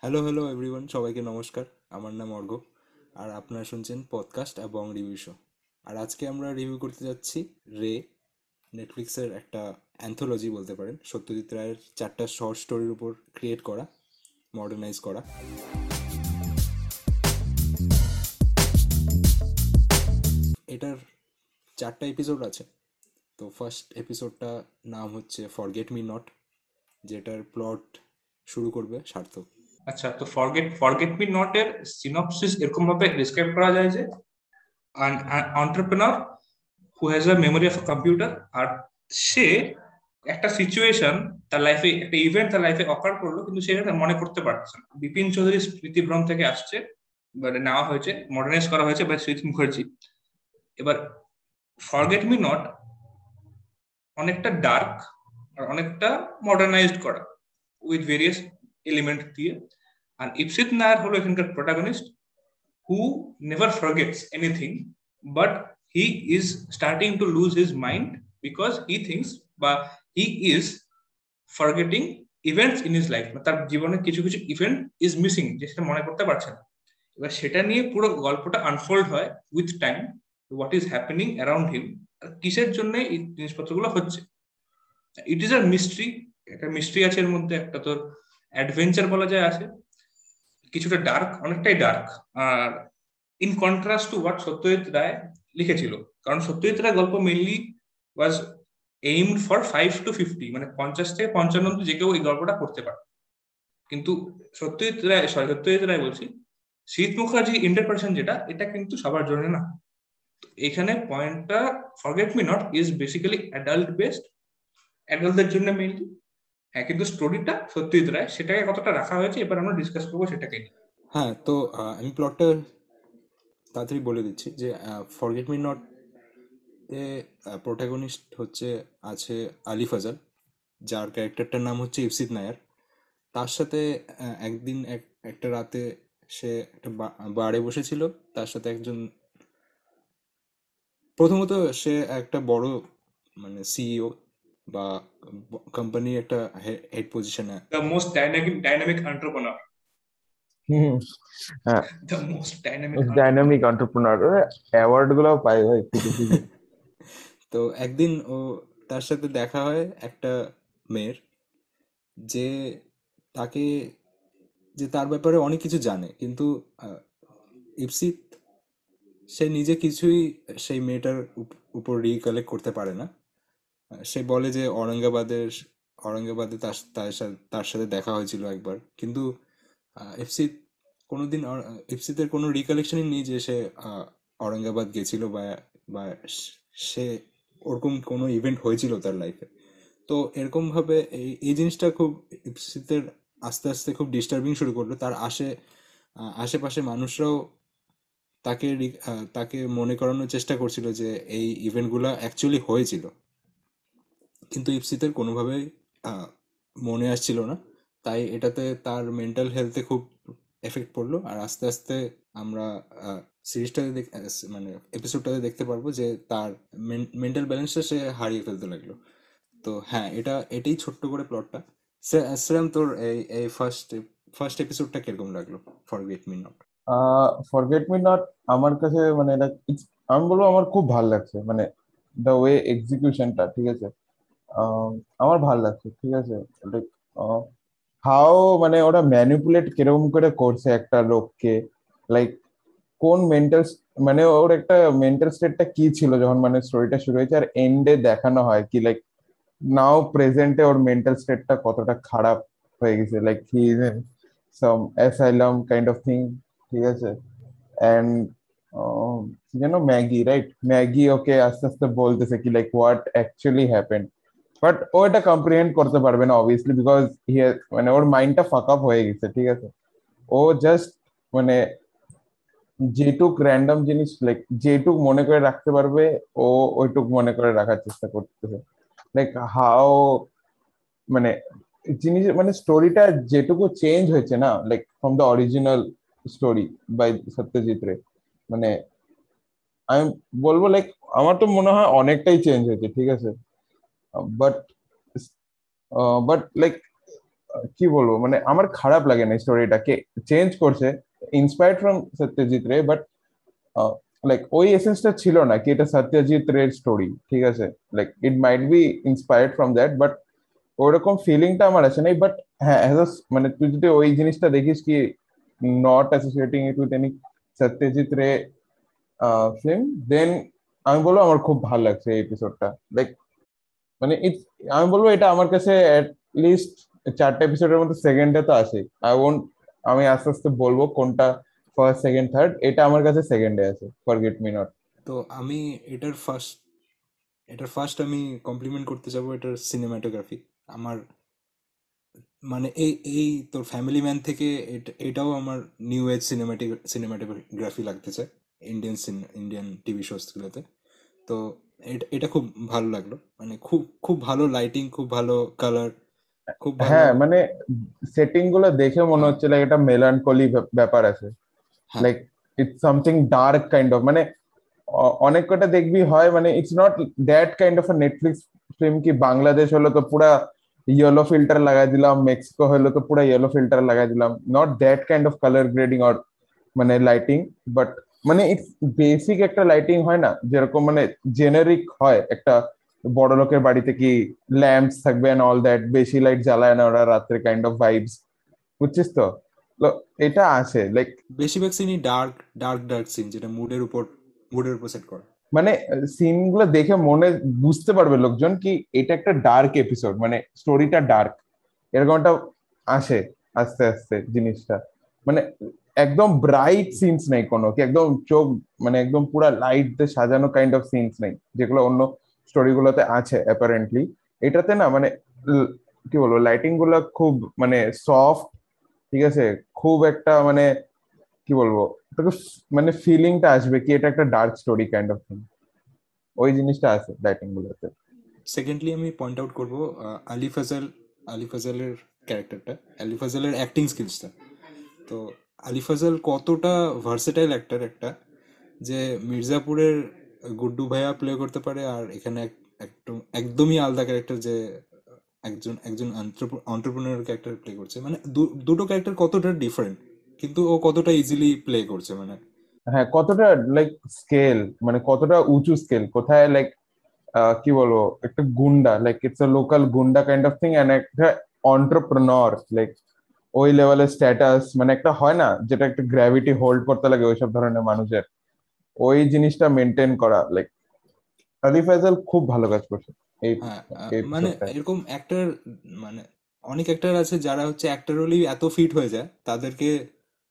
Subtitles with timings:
[0.00, 2.58] Hello hello everyone সবাইকে নমস্কার। আমার নাম অর্ঘ
[3.14, 5.34] আর আপনারা শুনছেন পডকাস্ট এবং রিভিউ শো
[5.84, 8.02] আর আজকে আমরা রিভিউ করতে যাচ্ছি রে
[8.74, 13.86] নেটফ্লিক্সের একটা অ্যান্থোলজি বলতে পারেন। সত্যজিৎ রায়ের চারটা শর্ট স্টোরির উপর ক্রিয়েট করা
[14.56, 15.22] মডার্নাইজ করা।
[20.66, 20.96] এটার
[21.76, 22.64] চারটা এপিসোড আছে।
[23.38, 26.30] তো ফার্স্ট এপিসোডটা নাম হচ্ছে ফরগেট মি নট
[27.04, 27.98] যেটার প্লট
[28.46, 29.44] শুরু করবে সার্থক।
[29.90, 31.68] আচ্ছা তো ফরগেট ফরগেট মি নট এর
[32.00, 34.02] সিনপসিস এরকম ভাবে ডিসক্রাইব করা যায় যে,
[34.94, 35.14] an
[35.64, 36.14] entrepreneur
[37.02, 38.66] has a memory of computer আর
[39.28, 39.46] সে
[40.26, 41.14] একটা সিচুয়েশন
[41.50, 45.26] তার লাইফে একটা ইভেন্ট তার লাইফে অকার করল, কিন্তু সে মনে করতে পারছে না। বিপিন
[45.34, 46.76] চৌধুরী স্মৃতিভ্রম থেকে আসছে
[47.34, 49.82] মানে নেওয়া হয়েছে মডার্নাইজ করা হয়েছে বাই স্মৃতি মুখার্জি
[50.78, 50.96] এবার
[51.80, 52.62] ফরগেট মি নট
[54.18, 54.94] অনেকটা ডার্ক
[55.56, 56.08] আর অনেকটা
[56.48, 57.20] মডার্নাইজড করা
[57.82, 58.38] উইথ ভেরিয়াস
[58.90, 59.52] এলিমেন্ট দিয়ে।
[60.20, 62.04] আর ইপসিত নায়ার হলো এখানকার protagonist
[62.88, 62.98] who
[63.50, 64.70] never forgets anything
[65.24, 65.52] but
[65.94, 66.04] he
[66.36, 66.44] is
[66.76, 68.08] starting to lose his mind
[68.44, 69.28] because he thinks
[69.62, 69.72] বা
[70.16, 70.64] he is
[71.58, 72.02] forgetting
[72.50, 76.24] events in his life তার জীবনে কিছু কিছু ইভেন্ট ইজ মিসিং যে সেটা মনে করতে
[76.28, 76.60] পারছে না।
[77.18, 79.96] এবার সেটা নিয়ে পুরো গল্পটা আনফোল্ড হয় with time
[80.50, 81.84] what is happening around him
[82.22, 84.20] আর কিসের জন্য এই জিনিসপত্রগুলো হচ্ছে।
[85.32, 86.06] ইট ইজ আর মিস্ট্রি
[86.52, 87.96] একটা মিস্ট্রি আছে এর মধ্যে, একটা তোর
[88.54, 89.64] অ্যাডভেঞ্চার বলা যায় আছে।
[90.72, 92.06] কিছুটা ডার্ক অনেকটাই dark
[92.46, 92.70] R
[93.40, 95.14] in contrast to what Satyajit Ray
[95.58, 95.92] লিখেছিল,
[96.24, 97.56] কারণ সত্যজিৎ রায় গল্প mainly
[98.16, 98.34] was
[99.02, 103.00] aimed for five to fifty মানে পঞ্চাশ থেকে পঞ্চান্ন যে কেউ এই গল্পটা করতে পারে
[103.90, 104.12] কিন্তু
[104.60, 106.24] সত্যজিৎ রায় সরি সত্যজিৎ রায় বলছি
[106.88, 109.60] শীত মুখার্জি ইন্টারপ্রেশন যেটা, এটা কিন্তু সবার জন্য না।
[110.68, 111.60] এখানে পয়েন্টটা
[112.00, 114.24] forget me not is basically adult based
[115.08, 116.04] অ্যাডাল্টদের জন্য মেইনলি
[116.74, 120.58] হ্যাঁ কিন্তু স্টোরিটা সত্যি রায় সেটাকে কতটা রাখা হয়েছে, এবার আমরা ডিসকাস করব সেটাকে
[121.12, 121.54] হ্যাঁ তো
[122.00, 122.46] আমি প্লটটা
[123.74, 124.68] তাড়াতাড়ি বলে দিচ্ছি যে
[125.18, 125.78] ফরগেট মি নট
[127.00, 127.04] এ
[127.64, 128.68] প্রোটাগনিস্ট হচ্ছে,
[129.12, 129.36] আছে
[129.72, 130.16] আলি ফাজাল
[130.80, 132.56] যার ক্যারেক্টারটার নাম হচ্ছে ইফসিত নায়ার।
[133.34, 133.80] তার সাথে
[134.48, 135.82] একদিন এক, একটা রাতে
[136.36, 136.90] সে একটা
[137.38, 138.00] বারে বসেছিল,
[138.34, 138.98] তার সাথে একজন,
[141.18, 141.52] প্রথমত
[141.82, 142.66] সে একটা বড়
[143.36, 144.08] মানে সিইও
[144.68, 144.84] বা
[145.72, 146.38] কোম্পানি একটা
[146.92, 149.56] হেড পজিশনে the most dynamic dynamic entrepreneur
[151.66, 154.18] হ্যাঁ। The most dynamic dynamic entrepreneur
[154.70, 155.80] অ্যাওয়ার্ডগুলো পাই ভাই।
[157.52, 158.36] তো একদিন ও
[158.88, 160.32] তার সাথে দেখা হয় একটা
[160.88, 161.16] মেয়ের
[162.16, 162.48] যে
[163.34, 163.64] তাকে
[164.76, 166.46] যে তার ব্যাপারে অনেক কিছু জানে কিন্তু
[167.76, 168.18] ইপসিত
[169.30, 170.20] সে নিজে কিছুই
[170.56, 171.18] সেই মেয়েটার
[171.74, 173.06] উপর রিকালেক্ট করতে পারে না।
[173.90, 175.48] সে বলে যে ঔরঙ্গাবাদের,
[175.98, 176.76] ঔরঙ্গাবাদে তার
[177.52, 179.22] তার সাথে দেখা হয়েছিল একবার। কিন্তু
[180.24, 180.52] এফসিত
[181.10, 181.42] কোনোদিন
[181.88, 183.56] এফসিতের কোনো রিকালেকশনই নেই যে সে
[184.40, 185.44] ঔরঙ্গাবাদ গেছিল বা
[185.94, 186.04] বা
[186.88, 187.06] সে
[187.62, 189.46] ওরকম কোনো ইভেন্ট হয়েছিল তার লাইফে
[190.08, 192.10] তো এরকমভাবে এই এই জিনিসটা খুব
[192.44, 193.02] ইপসিতের
[193.42, 195.48] আস্তে আস্তে খুব ডিস্টার্বিং শুরু করল। তার আশে
[196.36, 197.36] আশেপাশে মানুষরাও
[198.44, 198.68] তাকে
[199.32, 203.04] তাকে মনে করানোর চেষ্টা করছিল যে এই ইভেন্টগুলো অ্যাকচুয়ালি হয়েছিল।
[204.52, 205.64] কিন্তু ইপসিতের কোনোভাবেই
[206.76, 207.56] মনে আসছিল না।
[208.06, 210.00] তাই এটাতে তার মেন্টাল হেলথে খুব
[210.68, 211.96] এফেক্ট পড়ল। আর আস্তে আস্তে
[212.42, 212.66] আমরা
[213.50, 214.02] সিরিজটাতে
[214.54, 216.50] মানে এপিসোডটাতে দেখতে পারব যে তার
[217.22, 218.90] মেন্টাল ব্যালেন্সটা সে হারিয়ে ফেলতে লাগল।
[219.64, 221.58] তো হ্যাঁ এটা, এটাই ছোট্ট করে প্লটটা
[222.44, 223.88] শ্রেয়াম, তোর এই এই ফার্স্ট
[224.36, 225.54] ফার্স্ট এপিসোডটা কীরকম লাগল?
[225.90, 226.56] Forget me not
[227.50, 228.22] forget me not
[228.54, 229.48] আমার কাছে মানে এটা
[230.14, 231.64] আমি বলব আমার খুব ভালো লাগছে। মানে
[232.16, 233.86] দ্য ওয়ে এক্সিকিউশনটা ঠিক আছে?
[235.22, 236.36] আমার ভালো লাগছে, ঠিক আছে?
[236.72, 236.86] লাইক
[238.04, 241.54] হাও মানে ওরা ম্যানিপুলেট কীরকম করে করছে একটা লোককে?
[242.08, 242.30] লাইক
[243.02, 243.62] কোন মেন্টাল
[244.06, 248.40] মানে ওর একটা মেন্টাল স্টেটটা কি ছিল যখন মানে স্টোরিটা শুরু হয়েছে আর এন্ডে দেখানো
[248.48, 248.78] হয় কি?
[248.86, 248.98] লাইক
[249.60, 252.38] নাও প্রেজেন্টে ওর মেন্টাল স্টেটটা কতটা খারাপ
[252.80, 253.16] হয়ে গেছে?
[253.26, 253.96] Like he is in
[254.60, 256.18] some asylum kind of thing
[256.72, 257.10] ঠিক আছে?
[257.80, 258.10] অ্যান্ড
[259.60, 264.06] যেন ম্যাগি রাইট ম্যাগি ওকে আস্তে আস্তে বলতেছে কি like what actually happened
[264.62, 267.02] but ও এটা কম্প্রিহেন্ড করতে পারবে না অবভিয়াসলি বিকজ
[267.76, 269.66] মানে ওর মাইন্ডটা ফাক আপ হয়ে গেছে, ঠিক আছে?
[270.38, 270.88] ও জাস্ট
[271.32, 271.56] মানে
[272.80, 276.04] যেটুক র্যান্ডম জিনিস লাইক যেটুক মনে করে রাখতে পারবে,
[276.44, 276.46] ও
[276.80, 278.58] ওইটুক মনে করে রাখার চেষ্টা করতেছে।
[279.14, 279.94] লাইক হাও
[281.08, 281.30] মানে
[282.02, 285.80] জিনিস মানে স্টোরিটা যেটুকু চেঞ্জ হয়েছে না like from the original
[286.24, 286.64] story
[286.98, 287.94] by Satyajit Ray
[288.50, 288.68] মানে
[289.88, 290.04] আমি
[290.46, 290.86] বলব লাইক
[291.18, 293.30] আমার তো মনে হয় অনেকটাই চেঞ্জ হয়েছে, ঠিক আছে?
[294.40, 294.56] বাট
[296.28, 296.74] বাট লাইক
[297.78, 298.10] কি বলব?
[298.24, 299.94] মানে আমার খারাপ লাগে না স্টোরিটাকে
[300.30, 300.86] চেঞ্জ করছে
[301.40, 303.00] inspired from Satyajit Ray but
[304.28, 307.66] like ওই এসেন্সটা ছিল না কি এটা সত্যজিৎ রের স্টোরি ঠিক আছে?
[307.96, 310.12] Like it might be inspired from that but
[310.78, 312.34] ওরকম ফিলিংটা আমার আছে নাই বাট
[312.66, 312.82] হ্যাঁ
[313.34, 314.96] মানে তুই যদি ওই জিনিসটা দেখিস কি
[315.86, 317.08] not associating it with any
[317.60, 318.30] Satyajit Ray
[319.60, 319.82] film
[320.12, 320.30] then
[320.86, 323.08] আমি বলব আমার খুব ভালো লাগছে এই এপিসোডটা লাইক
[324.00, 324.14] মানে
[324.70, 325.72] আমি বলব এটা আমার কাছে
[326.42, 326.72] লিস্ট
[327.06, 329.40] চারটা এপিসোডের মধ্যে সেকেন্ডে তো আছে আই ওন্ট
[329.84, 331.26] আমি আস্তে আস্তে বলব কোনটা
[331.76, 334.68] ফার্স্ট সেকেন্ড থার্ড এটা আমার কাছে সেকেন্ডে আছে ফরগেট মি নট
[335.06, 336.52] তো আমি এটার ফার্স্ট
[337.48, 340.36] এটার ফার্স্ট আমি কমপ্লিমেন্ট করতে যাব এটার সিনেমাটোগ্রাফি
[340.68, 340.96] আমার
[342.42, 344.46] মানে এই এই তোর ফ্যামিলি ম্যান থেকে
[345.08, 348.22] এটাও আমার নিউ এজ সিনেমাটিক সিনেমাটোগ্রাফি লাগতেছে
[348.62, 348.96] ইন্ডিয়ান
[349.40, 350.60] ইন্ডিয়ান টিভি শোসগুলোতে
[351.28, 351.36] তো
[352.16, 355.90] এটা খুব ভালো লাগল। মানে খুব খুব ভালো লাইটিং খুব ভালো কালার
[356.62, 357.38] খুব হ্যাঁ মানে
[358.14, 360.46] সেটিংগুলো দেখে মনে হচ্ছে লাইক এটা মেলানকলি
[360.78, 361.26] ব্যাপার আছে।
[361.92, 362.16] Like
[362.58, 364.20] it's something dark kind of মানে
[365.28, 366.94] অনেক কটা দেখবি হয় মানে it's not
[367.30, 368.40] that kind of Netflix
[368.78, 370.30] film কি বাংলাদেশ হলো তো পুরা
[370.88, 375.24] ইয়েলো ফিল্টার লাগাই দিলাম মেক্সিকো হলো তো পুরা ইয়েলো ফিল্টার লাগাই দিলাম not that kind
[375.30, 376.14] of colour grading or
[376.76, 377.38] মানে লাইটিং
[377.76, 377.90] বাট
[378.24, 378.42] মানে
[378.98, 380.30] বেসিক একটা লাইটিং হয় না?
[380.50, 381.02] যেরকম মানে
[381.38, 382.54] জেনারিক হয় একটা
[383.04, 384.10] বড় লোকের বাড়িতে কি
[384.62, 388.12] ল্যাম্পস থাকবে এন্ড অল দ্যাট বেশি লাইট জ্বালায় না ওরা রাত্রে কাইন্ড অফ ভাইবস
[388.80, 389.26] বুঝছিস তো?
[390.26, 394.02] এটা আছে লাইক বেশিরভাগ সিনই ডার্ক ডার্ক ডার্ক সিন যেটা মুডের উপর
[394.52, 395.72] মুডের উপর সেট করে। মানে
[396.16, 397.28] সিনগুলো দেখে মনে
[397.64, 401.32] বুঝতে পারবে লোকজন কি এটা একটা ডার্ক এপিসোড মানে স্টোরিটা ডার্ক
[401.92, 402.32] এরকম একটা
[402.86, 403.18] আসে
[403.54, 404.76] আস্তে আস্তে জিনিসটা।
[405.26, 405.40] মানে
[406.04, 408.46] একদম ব্রাইট সিনস নেই কোনো, কি একদম চোখ
[408.84, 412.00] মানে একদম পুরা লাইট দিয়ে সাজানো কাইন্ড অফ সিনস নেই, যেগুলো অন্য
[412.50, 414.02] স্টোরি গুলোতে আছে অ্যাপারেন্টলি
[414.46, 415.08] এটাতে না মানে
[416.10, 418.48] কি বলব লাইটিংগুলো খুব মানে সফট
[419.10, 419.44] ঠিক আছে?
[419.80, 420.64] খুব একটা মানে
[421.46, 421.76] কি বলব
[422.76, 425.38] মানে ফিলিংটা আসবে কি এটা একটা dark story kind of thing
[426.42, 427.86] ওই জিনিসটা আছে লাইটিং গুলোতে।
[428.54, 429.74] সেকেন্ডলি আমি পয়েন্ট আউট করব
[430.34, 430.84] আলি ফাজাল,
[431.34, 431.94] আলি ফাজালের
[432.28, 434.28] ক্যারেক্টারটা আলি ফাজালের অ্যাক্টিং স্কিলসটা
[435.08, 435.16] তো
[435.66, 436.74] আলি ফাজাল কতটা
[437.06, 438.08] ভার্সেটাইল অ্যাক্টার একটা
[438.80, 438.98] যে
[439.30, 439.96] মির্জাপুরের
[440.60, 442.40] গুড্ডু ভাইয়া প্লে করতে পারে আর এখানে
[442.86, 444.54] একদম একদমই আলাদা ক্যারেক্টার যে
[445.48, 446.08] একজন একজন
[446.74, 448.16] অন্টারপ্রিনার ক্যারেক্টার প্লে করছে। মানে
[448.66, 449.98] দুটো ক্যারেক্টার কতটা ডিফারেন্ট
[450.40, 452.34] কিন্তু ও কতটা ইজিলি প্লে করছে মানে।
[452.86, 453.46] হ্যাঁ কতটা
[453.76, 456.68] লাইক স্কেল মানে কতটা উঁচু স্কেল কোথায় লাইক
[457.62, 457.94] কি বলব,
[458.26, 461.26] একটা গুন্ডা like it's a local goonda kind of thing and একটা
[461.74, 462.90] অন্টারপ্রেনর লাইক
[463.54, 467.84] ওই লেভেলের স্ট্যাটাস মানে একটা হয় না যেটা একটা গ্র্যাভিটি হোল্ড করতে লাগে ওইসব ধরনের
[467.90, 468.24] মানুষের
[468.96, 470.68] ওই জিনিসটা মেনটেন করা লাইক
[471.62, 473.10] আলি ফাইজাল খুব ভালো কাজ করছে।
[473.42, 473.82] এই হ্যাঁ,
[474.26, 475.44] মানে এরকম অ্যাক্টর
[475.96, 476.22] মানে
[476.64, 479.88] অনেক অ্যাক্টর আছে যারা হচ্ছে অ্যাক্টর হলেই এত ফিট হয়ে যায় তাদেরকে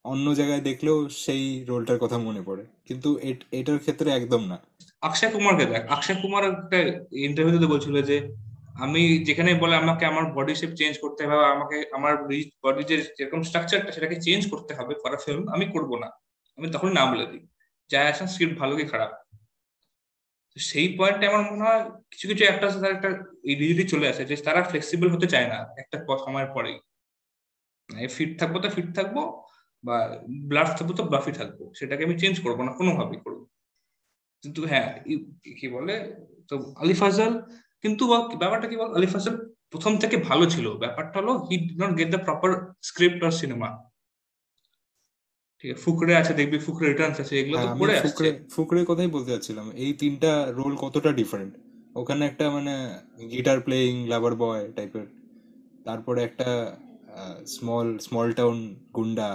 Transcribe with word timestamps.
অন্য 0.05 0.27
জায়গায় 0.35 0.61
দেখলেও 0.61 0.97
সেই 1.23 1.43
রোলটার 1.69 2.00
কথা 2.00 2.17
মনে 2.17 2.41
পড়ে। 2.41 2.63
কিন্তু 2.88 3.09
এটার 3.51 3.79
ক্ষেত্রে 3.79 4.09
একদম 4.11 4.41
না। 4.47 4.57
অক্ষয় 5.03 5.31
কুমারকে 5.31 5.65
দেখ 5.65 5.81
অক্ষয় 5.91 6.17
কুমার 6.21 6.43
একটা 6.51 6.77
ইন্টারভিউতে 7.27 7.67
বলছিল 7.67 7.95
যে 8.01 8.17
আমি 8.77 9.01
যেখানে 9.27 9.51
বলে 9.63 9.75
আমাকে 9.83 10.03
আমার 10.12 10.25
বডি 10.38 10.53
শেপ 10.59 10.71
চেঞ্জ 10.79 10.94
করতে 11.03 11.21
হবে 11.29 11.45
আমাকে 11.56 11.77
আমার 11.97 12.13
বডি 12.65 12.83
যে 12.89 12.95
যেরকম 13.18 13.41
স্ট্রাকচারটা 13.50 13.91
সেটাকে 13.95 14.18
চেঞ্জ 14.25 14.41
করতে 14.53 14.71
হবে 14.77 14.94
ফর 15.01 15.12
ফিল্ম 15.25 15.44
আমি 15.56 15.65
করব 15.75 15.91
না। 16.03 16.09
আমি 16.57 16.68
তখন 16.75 16.89
নাম 16.97 17.07
বলে 17.13 17.25
দিই। 17.31 17.44
যা 17.89 18.00
আসা 18.12 18.25
স্ক্রিপ্ট 18.33 18.56
ভালো 18.62 18.74
কি 18.79 18.85
খারাপ? 18.94 19.12
সেই 20.57 20.88
পয়েন্টে 20.97 21.25
আমার 21.31 21.44
মনে 21.51 21.63
হয় 21.68 21.83
কিছু 22.12 22.25
কিছু 22.31 22.44
একটা 22.51 22.68
তার 22.83 22.91
একটা 22.97 23.09
রিজিডি 23.62 23.83
চলে 23.94 24.06
আসে, 24.12 24.24
যে 24.29 24.35
তারা 24.47 24.62
ফ্লেক্সিবল 24.69 25.07
হতে 25.15 25.27
চায় 25.33 25.47
না 25.53 25.59
একটা 25.81 25.97
সময়ের 26.25 26.50
পরেই। 26.56 26.77
ফিট 28.15 28.31
থাকব 28.39 28.56
তো 28.63 28.69
ফিট 28.75 28.89
থাকব, 28.97 29.18
বা 29.83 29.97
ব্লাড 30.50 30.69
থাকব 30.77 30.89
তো 31.00 31.03
ব্লাফি 31.12 31.31
থাকব। 31.39 31.60
সেটাকে 31.79 32.03
আমি 32.07 32.15
চেঞ্জ 32.22 32.36
করব 32.46 32.60
না, 32.67 32.72
কোনোভাবেই 32.79 33.19
করব 33.25 33.39
কিন্তু 34.43 34.62
হ্যাঁ 34.72 34.89
কি 35.60 35.67
বলে? 35.75 35.96
তো 36.50 36.55
আলি 36.81 36.96
ফাজাল 37.01 37.34
কিন্তু 37.84 38.03
ব্যাপারটা 38.41 38.67
কি 38.72 38.75
বল 38.79 38.89
আলি 38.98 39.07
ফাজাল 39.13 39.36
প্রথম 39.72 39.93
থেকে 40.03 40.15
ভালো 40.29 40.46
ছিল। 40.53 40.65
ব্যাপারটা 40.84 41.15
হলো 41.22 41.34
he 41.48 41.55
not 41.81 41.91
get 42.00 42.10
the 42.15 42.22
proper 42.27 42.50
script 42.89 43.19
or 43.24 43.34
cinema 43.41 43.69
ঠিক 45.60 45.69
আছে 45.72 45.81
ফুকরে 45.86 46.13
আছে 46.22 46.34
দেখবি 46.39 46.57
ফুকরে 46.65 46.86
রিটার্নস 46.88 47.17
আছে 47.24 47.34
এগুলো 47.41 47.55
তো 47.55 47.62
হ্যাঁ, 47.62 47.77
পড়ে 47.79 47.93
আসছে। 48.00 48.27
ফুকরে 48.55 48.79
কথাই 48.86 49.10
বলতে 49.15 49.29
যাচ্ছিলাম 49.31 49.65
এই 49.84 49.91
তিনটা 50.01 50.31
রোল 50.60 50.74
কতটা 50.84 51.12
ডিফারেন্ট 51.12 51.53
ওখানে 51.96 52.22
একটা 52.25 52.46
মানে 52.50 52.74
গিটার 53.31 53.57
প্লেইং 53.65 53.93
লাভার 54.12 54.34
বয় 54.36 54.63
টাইপের 54.77 55.05
তারপরে 55.86 56.19
একটা 56.24 56.50
স্মল 57.55 57.88
স্মল 58.05 58.27
টাউন 58.39 58.57
গুন্ডা। 58.98 59.29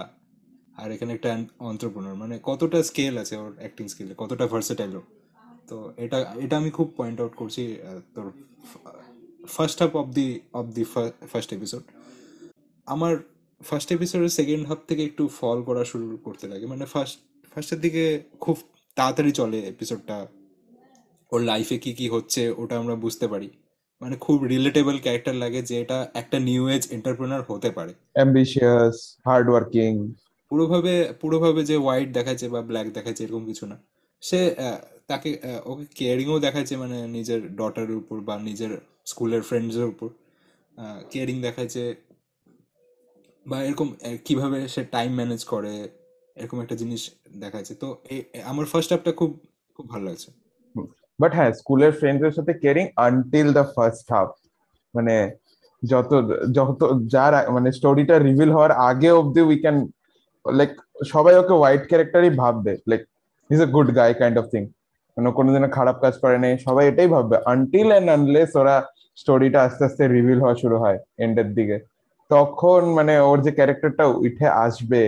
আর 0.79 0.89
এখানে 0.91 1.11
একটা 1.13 1.31
অন্টারপ্রেনার 1.71 2.17
মানে 2.23 2.35
কতটা 2.49 2.79
স্কেল 2.83 3.15
আছে 3.19 3.35
ওর 3.37 3.53
অ্যাক্টিং 3.59 3.85
স্কিলে 3.89 4.15
কতটা 4.15 4.45
ভার্সেটাইল 4.53 4.95
তো 5.69 5.77
এটা 6.05 6.19
এটা 6.45 6.55
আমি 6.57 6.71
খুব 6.71 6.89
পয়েন্ট 6.97 7.19
আউট 7.21 7.35
করছি 7.41 7.63
তোর 8.15 8.27
first 9.57 9.79
half 9.83 9.93
of 10.01 10.07
the 10.19 10.29
of 10.61 10.67
the 10.77 10.85
first 11.33 11.51
episode 11.57 11.83
আমার 12.87 13.13
ফার্স্ট 13.61 13.89
এপিসোডের 13.93 14.33
সেকেন্ড 14.39 14.63
হাফ 14.69 14.81
থেকে 14.89 15.03
একটু 15.05 15.25
ফল 15.39 15.59
করা 15.69 15.83
শুরু 15.85 16.07
করতে 16.27 16.47
লাগে। 16.49 16.67
মানে 16.67 16.85
ফার্স্ট 16.87 17.17
ফার্স্টের 17.53 17.81
দিকে 17.81 18.05
খুব 18.41 18.57
তাড়াতাড়ি 18.97 19.33
চলে 19.41 19.59
এপিসোডটা 19.73 20.17
ওর 21.33 21.41
লাইফে 21.51 21.77
কি 21.79 21.93
কি 21.99 22.07
হচ্ছে 22.09 22.43
ওটা 22.57 22.75
আমরা 22.79 22.95
বুঝতে 22.95 23.27
পারি। 23.29 23.49
মানে 24.01 24.17
খুব 24.17 24.39
রিলেটেবল 24.45 24.97
ক্যারেক্টার 24.99 25.35
লাগে 25.35 25.61
যে 25.63 25.75
এটা 25.81 25.99
একটা 26.15 26.37
নিউ 26.49 26.63
এজ 26.69 26.83
এন্টারপ্রেনার 26.97 27.43
হতে 27.49 27.71
পারে। 27.71 27.93
অ্যাম্বিশিয়াস 28.19 28.95
হার্ড 29.27 29.47
ওয়ার্কিং 29.51 29.93
পুরোভাবে 30.51 30.95
পুরোভাবে 31.21 31.61
যে 31.71 31.77
হোয়াইট 31.77 32.09
দেখাচ্ছে 32.13 32.47
বা 32.49 32.61
ব্ল্যাক 32.63 32.87
দেখাচ্ছে 32.97 33.23
এরকম 33.25 33.45
কিছু 33.51 33.65
না। 33.67 33.77
সে 34.23 34.41
তাকে 35.09 35.31
ওকে 35.71 35.85
কেয়ারিংও 35.99 36.37
দেখাচ্ছে 36.47 36.75
মানে 36.83 36.99
নিজের 37.17 37.41
ডটারের 37.61 37.97
উপর 38.03 38.17
বা 38.29 38.35
নিজের 38.49 38.73
স্কুলের 39.11 39.43
ফ্রেন্ডসের 39.49 39.87
উপর। 39.93 40.09
কেয়ারিং 41.13 41.37
দেখাচ্ছে 41.47 41.83
বা 43.47 43.57
এরকম 43.69 43.89
কীভাবে 44.27 44.59
সে 44.75 44.83
টাইম 44.95 45.11
ম্যানেজ 45.21 45.41
করে, 45.53 45.75
এরকম 46.41 46.59
একটা 46.65 46.77
জিনিস 46.83 47.03
দেখাচ্ছে 47.45 47.73
তো 47.83 47.89
আমার 48.51 48.67
ফার্স্ট 48.73 48.91
হাফটা 48.93 49.13
খুব 49.21 49.31
খুব 49.77 49.87
ভালো 49.93 50.05
লাগছে। 50.09 50.29
বাট 51.19 51.33
হ্যাঁ 51.37 51.51
স্কুলের 51.61 51.93
ফ্রেন্ডসদের 52.01 52.37
সাথে 52.39 52.53
caring 52.63 52.85
until 53.07 53.49
the 53.59 53.65
first 53.75 54.07
half 54.15 54.31
মানে 54.95 55.15
যত 55.83 56.11
যত, 56.59 56.81
যার 57.15 57.33
মানে 57.57 57.69
স্টোরিটা 57.79 58.17
রিভিল 58.29 58.51
হওয়ার 58.57 58.73
আগে 58.91 59.11
অব্দি 59.21 59.41
উই 59.49 59.57
ক্যান 59.65 59.77
লাইক 60.47 60.71
সবাই 61.13 61.35
ওকে 61.41 61.55
হোয়াইট 61.61 61.83
ক্যারেক্টারই 61.91 62.31
ভাববে। 62.43 62.73
Like 62.91 63.03
is 63.51 63.61
a 63.67 63.69
good 63.77 63.89
guy 63.99 64.11
kind 64.21 64.37
of 64.41 64.47
thing 64.53 64.63
মানে 65.17 65.29
কোনোদিনও 65.39 65.69
খারাপ 65.79 65.97
কাজ 66.05 66.15
করে 66.23 66.37
নেই। 66.45 66.55
সবাই 66.67 66.85
এটাই 66.91 67.09
ভাববে 67.15 67.37
আনটিল 67.53 67.89
এন্ড 67.99 68.09
আনলেস 68.11 68.51
ওরা 68.57 68.77
স্টোরিটা 69.19 69.59
আস্তে 69.67 69.83
আস্তে 69.85 70.03
রিভিল 70.09 70.39
হওয়া 70.41 70.57
শুরু 70.63 70.77
হয় 70.79 70.99
এন্ডের 71.25 71.49
দিকে। 71.55 71.77
তখন 72.31 72.81
মানে 72.99 73.13
ওর 73.21 73.39
যে 73.47 73.51
ক্যারেক্টারটা 73.59 74.05
উঠে 74.19 74.47
আসবে 74.65 75.03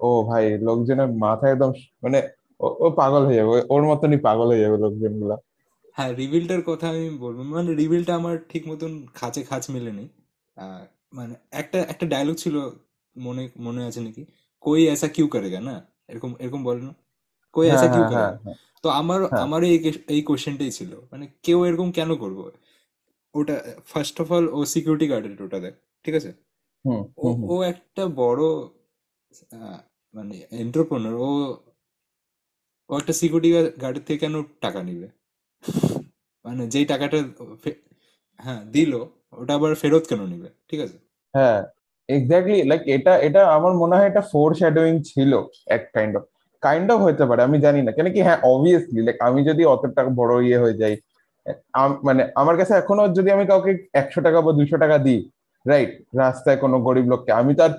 ও 0.00 0.08
ভাই 0.30 0.44
লোকজনের 0.68 1.08
মাথা 1.24 1.46
একদম 1.48 1.70
মানে 2.02 2.18
ও 2.84 2.86
পাগল 3.00 3.22
হয়ে 3.28 3.38
যাবে 3.40 3.50
ওর 3.74 3.82
মতনই 3.90 4.18
পাগল 4.28 4.46
হয়ে 4.52 4.64
যাবে 4.64 4.76
লোকজনগুলা 4.84 5.36
হ্যাঁ 5.96 6.10
রিভিলটার 6.20 6.62
কথা 6.66 6.86
আমি 6.88 7.04
বলব। 7.24 7.38
মানে 7.52 7.70
রিভিলটা 7.74 8.12
আমার 8.14 8.36
ঠিক 8.48 8.62
মতন 8.68 8.92
খাঁচে 9.14 9.40
খাঁচ 9.42 9.64
মেলেনি। 9.70 10.04
মানে 11.12 11.34
একটা 11.60 11.78
একটা 11.92 12.04
ডায়লগ 12.06 12.36
ছিল 12.36 12.56
মনে 13.16 13.42
মনে 13.66 13.80
আছে 13.88 14.00
নাকি? 14.00 14.22
কই 14.64 14.80
এসা 14.94 15.08
কিউ 15.08 15.26
করেগা? 15.34 15.60
না? 15.60 15.74
এরকম 16.08 16.30
এরকম 16.40 16.60
বলে 16.64 16.82
না? 16.88 16.92
কই 17.54 17.66
এসা 17.70 17.88
কিউ 17.94 18.02
করেগা? 18.10 18.30
তো 18.86 18.90
আমার 19.00 19.20
আমার 19.44 19.60
এই 19.70 19.76
এই 20.14 20.20
কোশ্চেনটাই 20.28 20.72
ছিল। 20.78 20.92
মানে 21.12 21.24
কেউ 21.44 21.58
এরকম 21.68 21.88
কেন 21.98 22.10
করব? 22.22 22.38
ওটা 23.34 23.56
ফার্স্ট 23.92 24.16
অফ 24.22 24.28
অল 24.36 24.44
ও 24.56 24.58
সিকিউরিটি 24.74 25.06
গার্ডের 25.12 25.42
ওটা 25.46 25.58
দেখ 25.64 25.74
ঠিক 26.04 26.14
আছে? 26.20 26.30
ও 27.52 27.54
একটা 27.72 28.02
বড় 28.22 28.42
মানে 30.14 30.34
এন্টারপ্রনার 30.62 31.14
ও 31.26 31.30
ও 32.90 32.92
একটা 33.00 33.14
সিকিউরিটি 33.20 33.50
গার্ডের 33.82 34.04
থেকে 34.08 34.20
কেন 34.24 34.34
টাকা 34.64 34.80
নিবে? 34.88 35.08
মানে 36.44 36.62
যেই 36.72 36.86
টাকাটা 36.92 37.18
হ্যাঁ 38.40 38.62
দিল 38.74 38.92
ওটা 39.40 39.52
আবার 39.58 39.72
ফেরত 39.82 40.04
কেন 40.10 40.20
নিবে? 40.32 40.48
ঠিক 40.68 40.80
আছে? 40.86 40.98
হ্যাঁ 41.34 41.60
এক্স্যাক্টলি 42.08 42.58
লাইক 42.70 42.82
এটা 42.96 43.12
এটা 43.28 43.42
আমার 43.56 43.72
মনে 43.82 43.94
হয় 43.98 44.08
এটা 44.10 44.22
ফোর 44.32 44.48
শ্যাডোয়িং 44.60 44.94
ছিল 45.10 45.32
এক 45.76 45.82
কাইন্ড 45.96 46.14
অফ 46.20 46.24
কাইন্ড 46.62 46.88
অফ 46.94 47.00
হতে 47.06 47.24
পারে, 47.30 47.40
আমি 47.48 47.56
জানি 47.66 47.80
না। 47.86 47.90
কেন 47.96 48.06
কি 48.14 48.20
হ্যাঁ 48.26 48.38
অবভিয়াসলি 48.52 49.00
লাইক 49.06 49.16
আমি 49.28 49.40
যদি 49.48 49.62
অতটা 49.74 50.02
বড় 50.20 50.34
ইয়ে 50.46 50.58
হয়ে 50.62 50.80
যাই 50.82 50.94
মানে 52.06 52.22
আমার 52.40 52.56
কাছে 52.60 52.72
এখনও 52.80 53.04
যদি 53.18 53.28
আমি 53.36 53.44
কাউকে 53.50 53.70
একশো 54.00 54.20
টাকা 54.26 54.38
বা 54.46 54.50
দুইশো 54.58 54.76
টাকা 54.84 54.96
দিই 55.06 55.20
রাইট 55.66 55.92
রাস্তায় 56.20 56.58
কোনো 56.64 56.76
গরিব 56.86 57.06
লোককে, 57.12 57.30
আমি 57.40 57.52
তার 57.60 57.72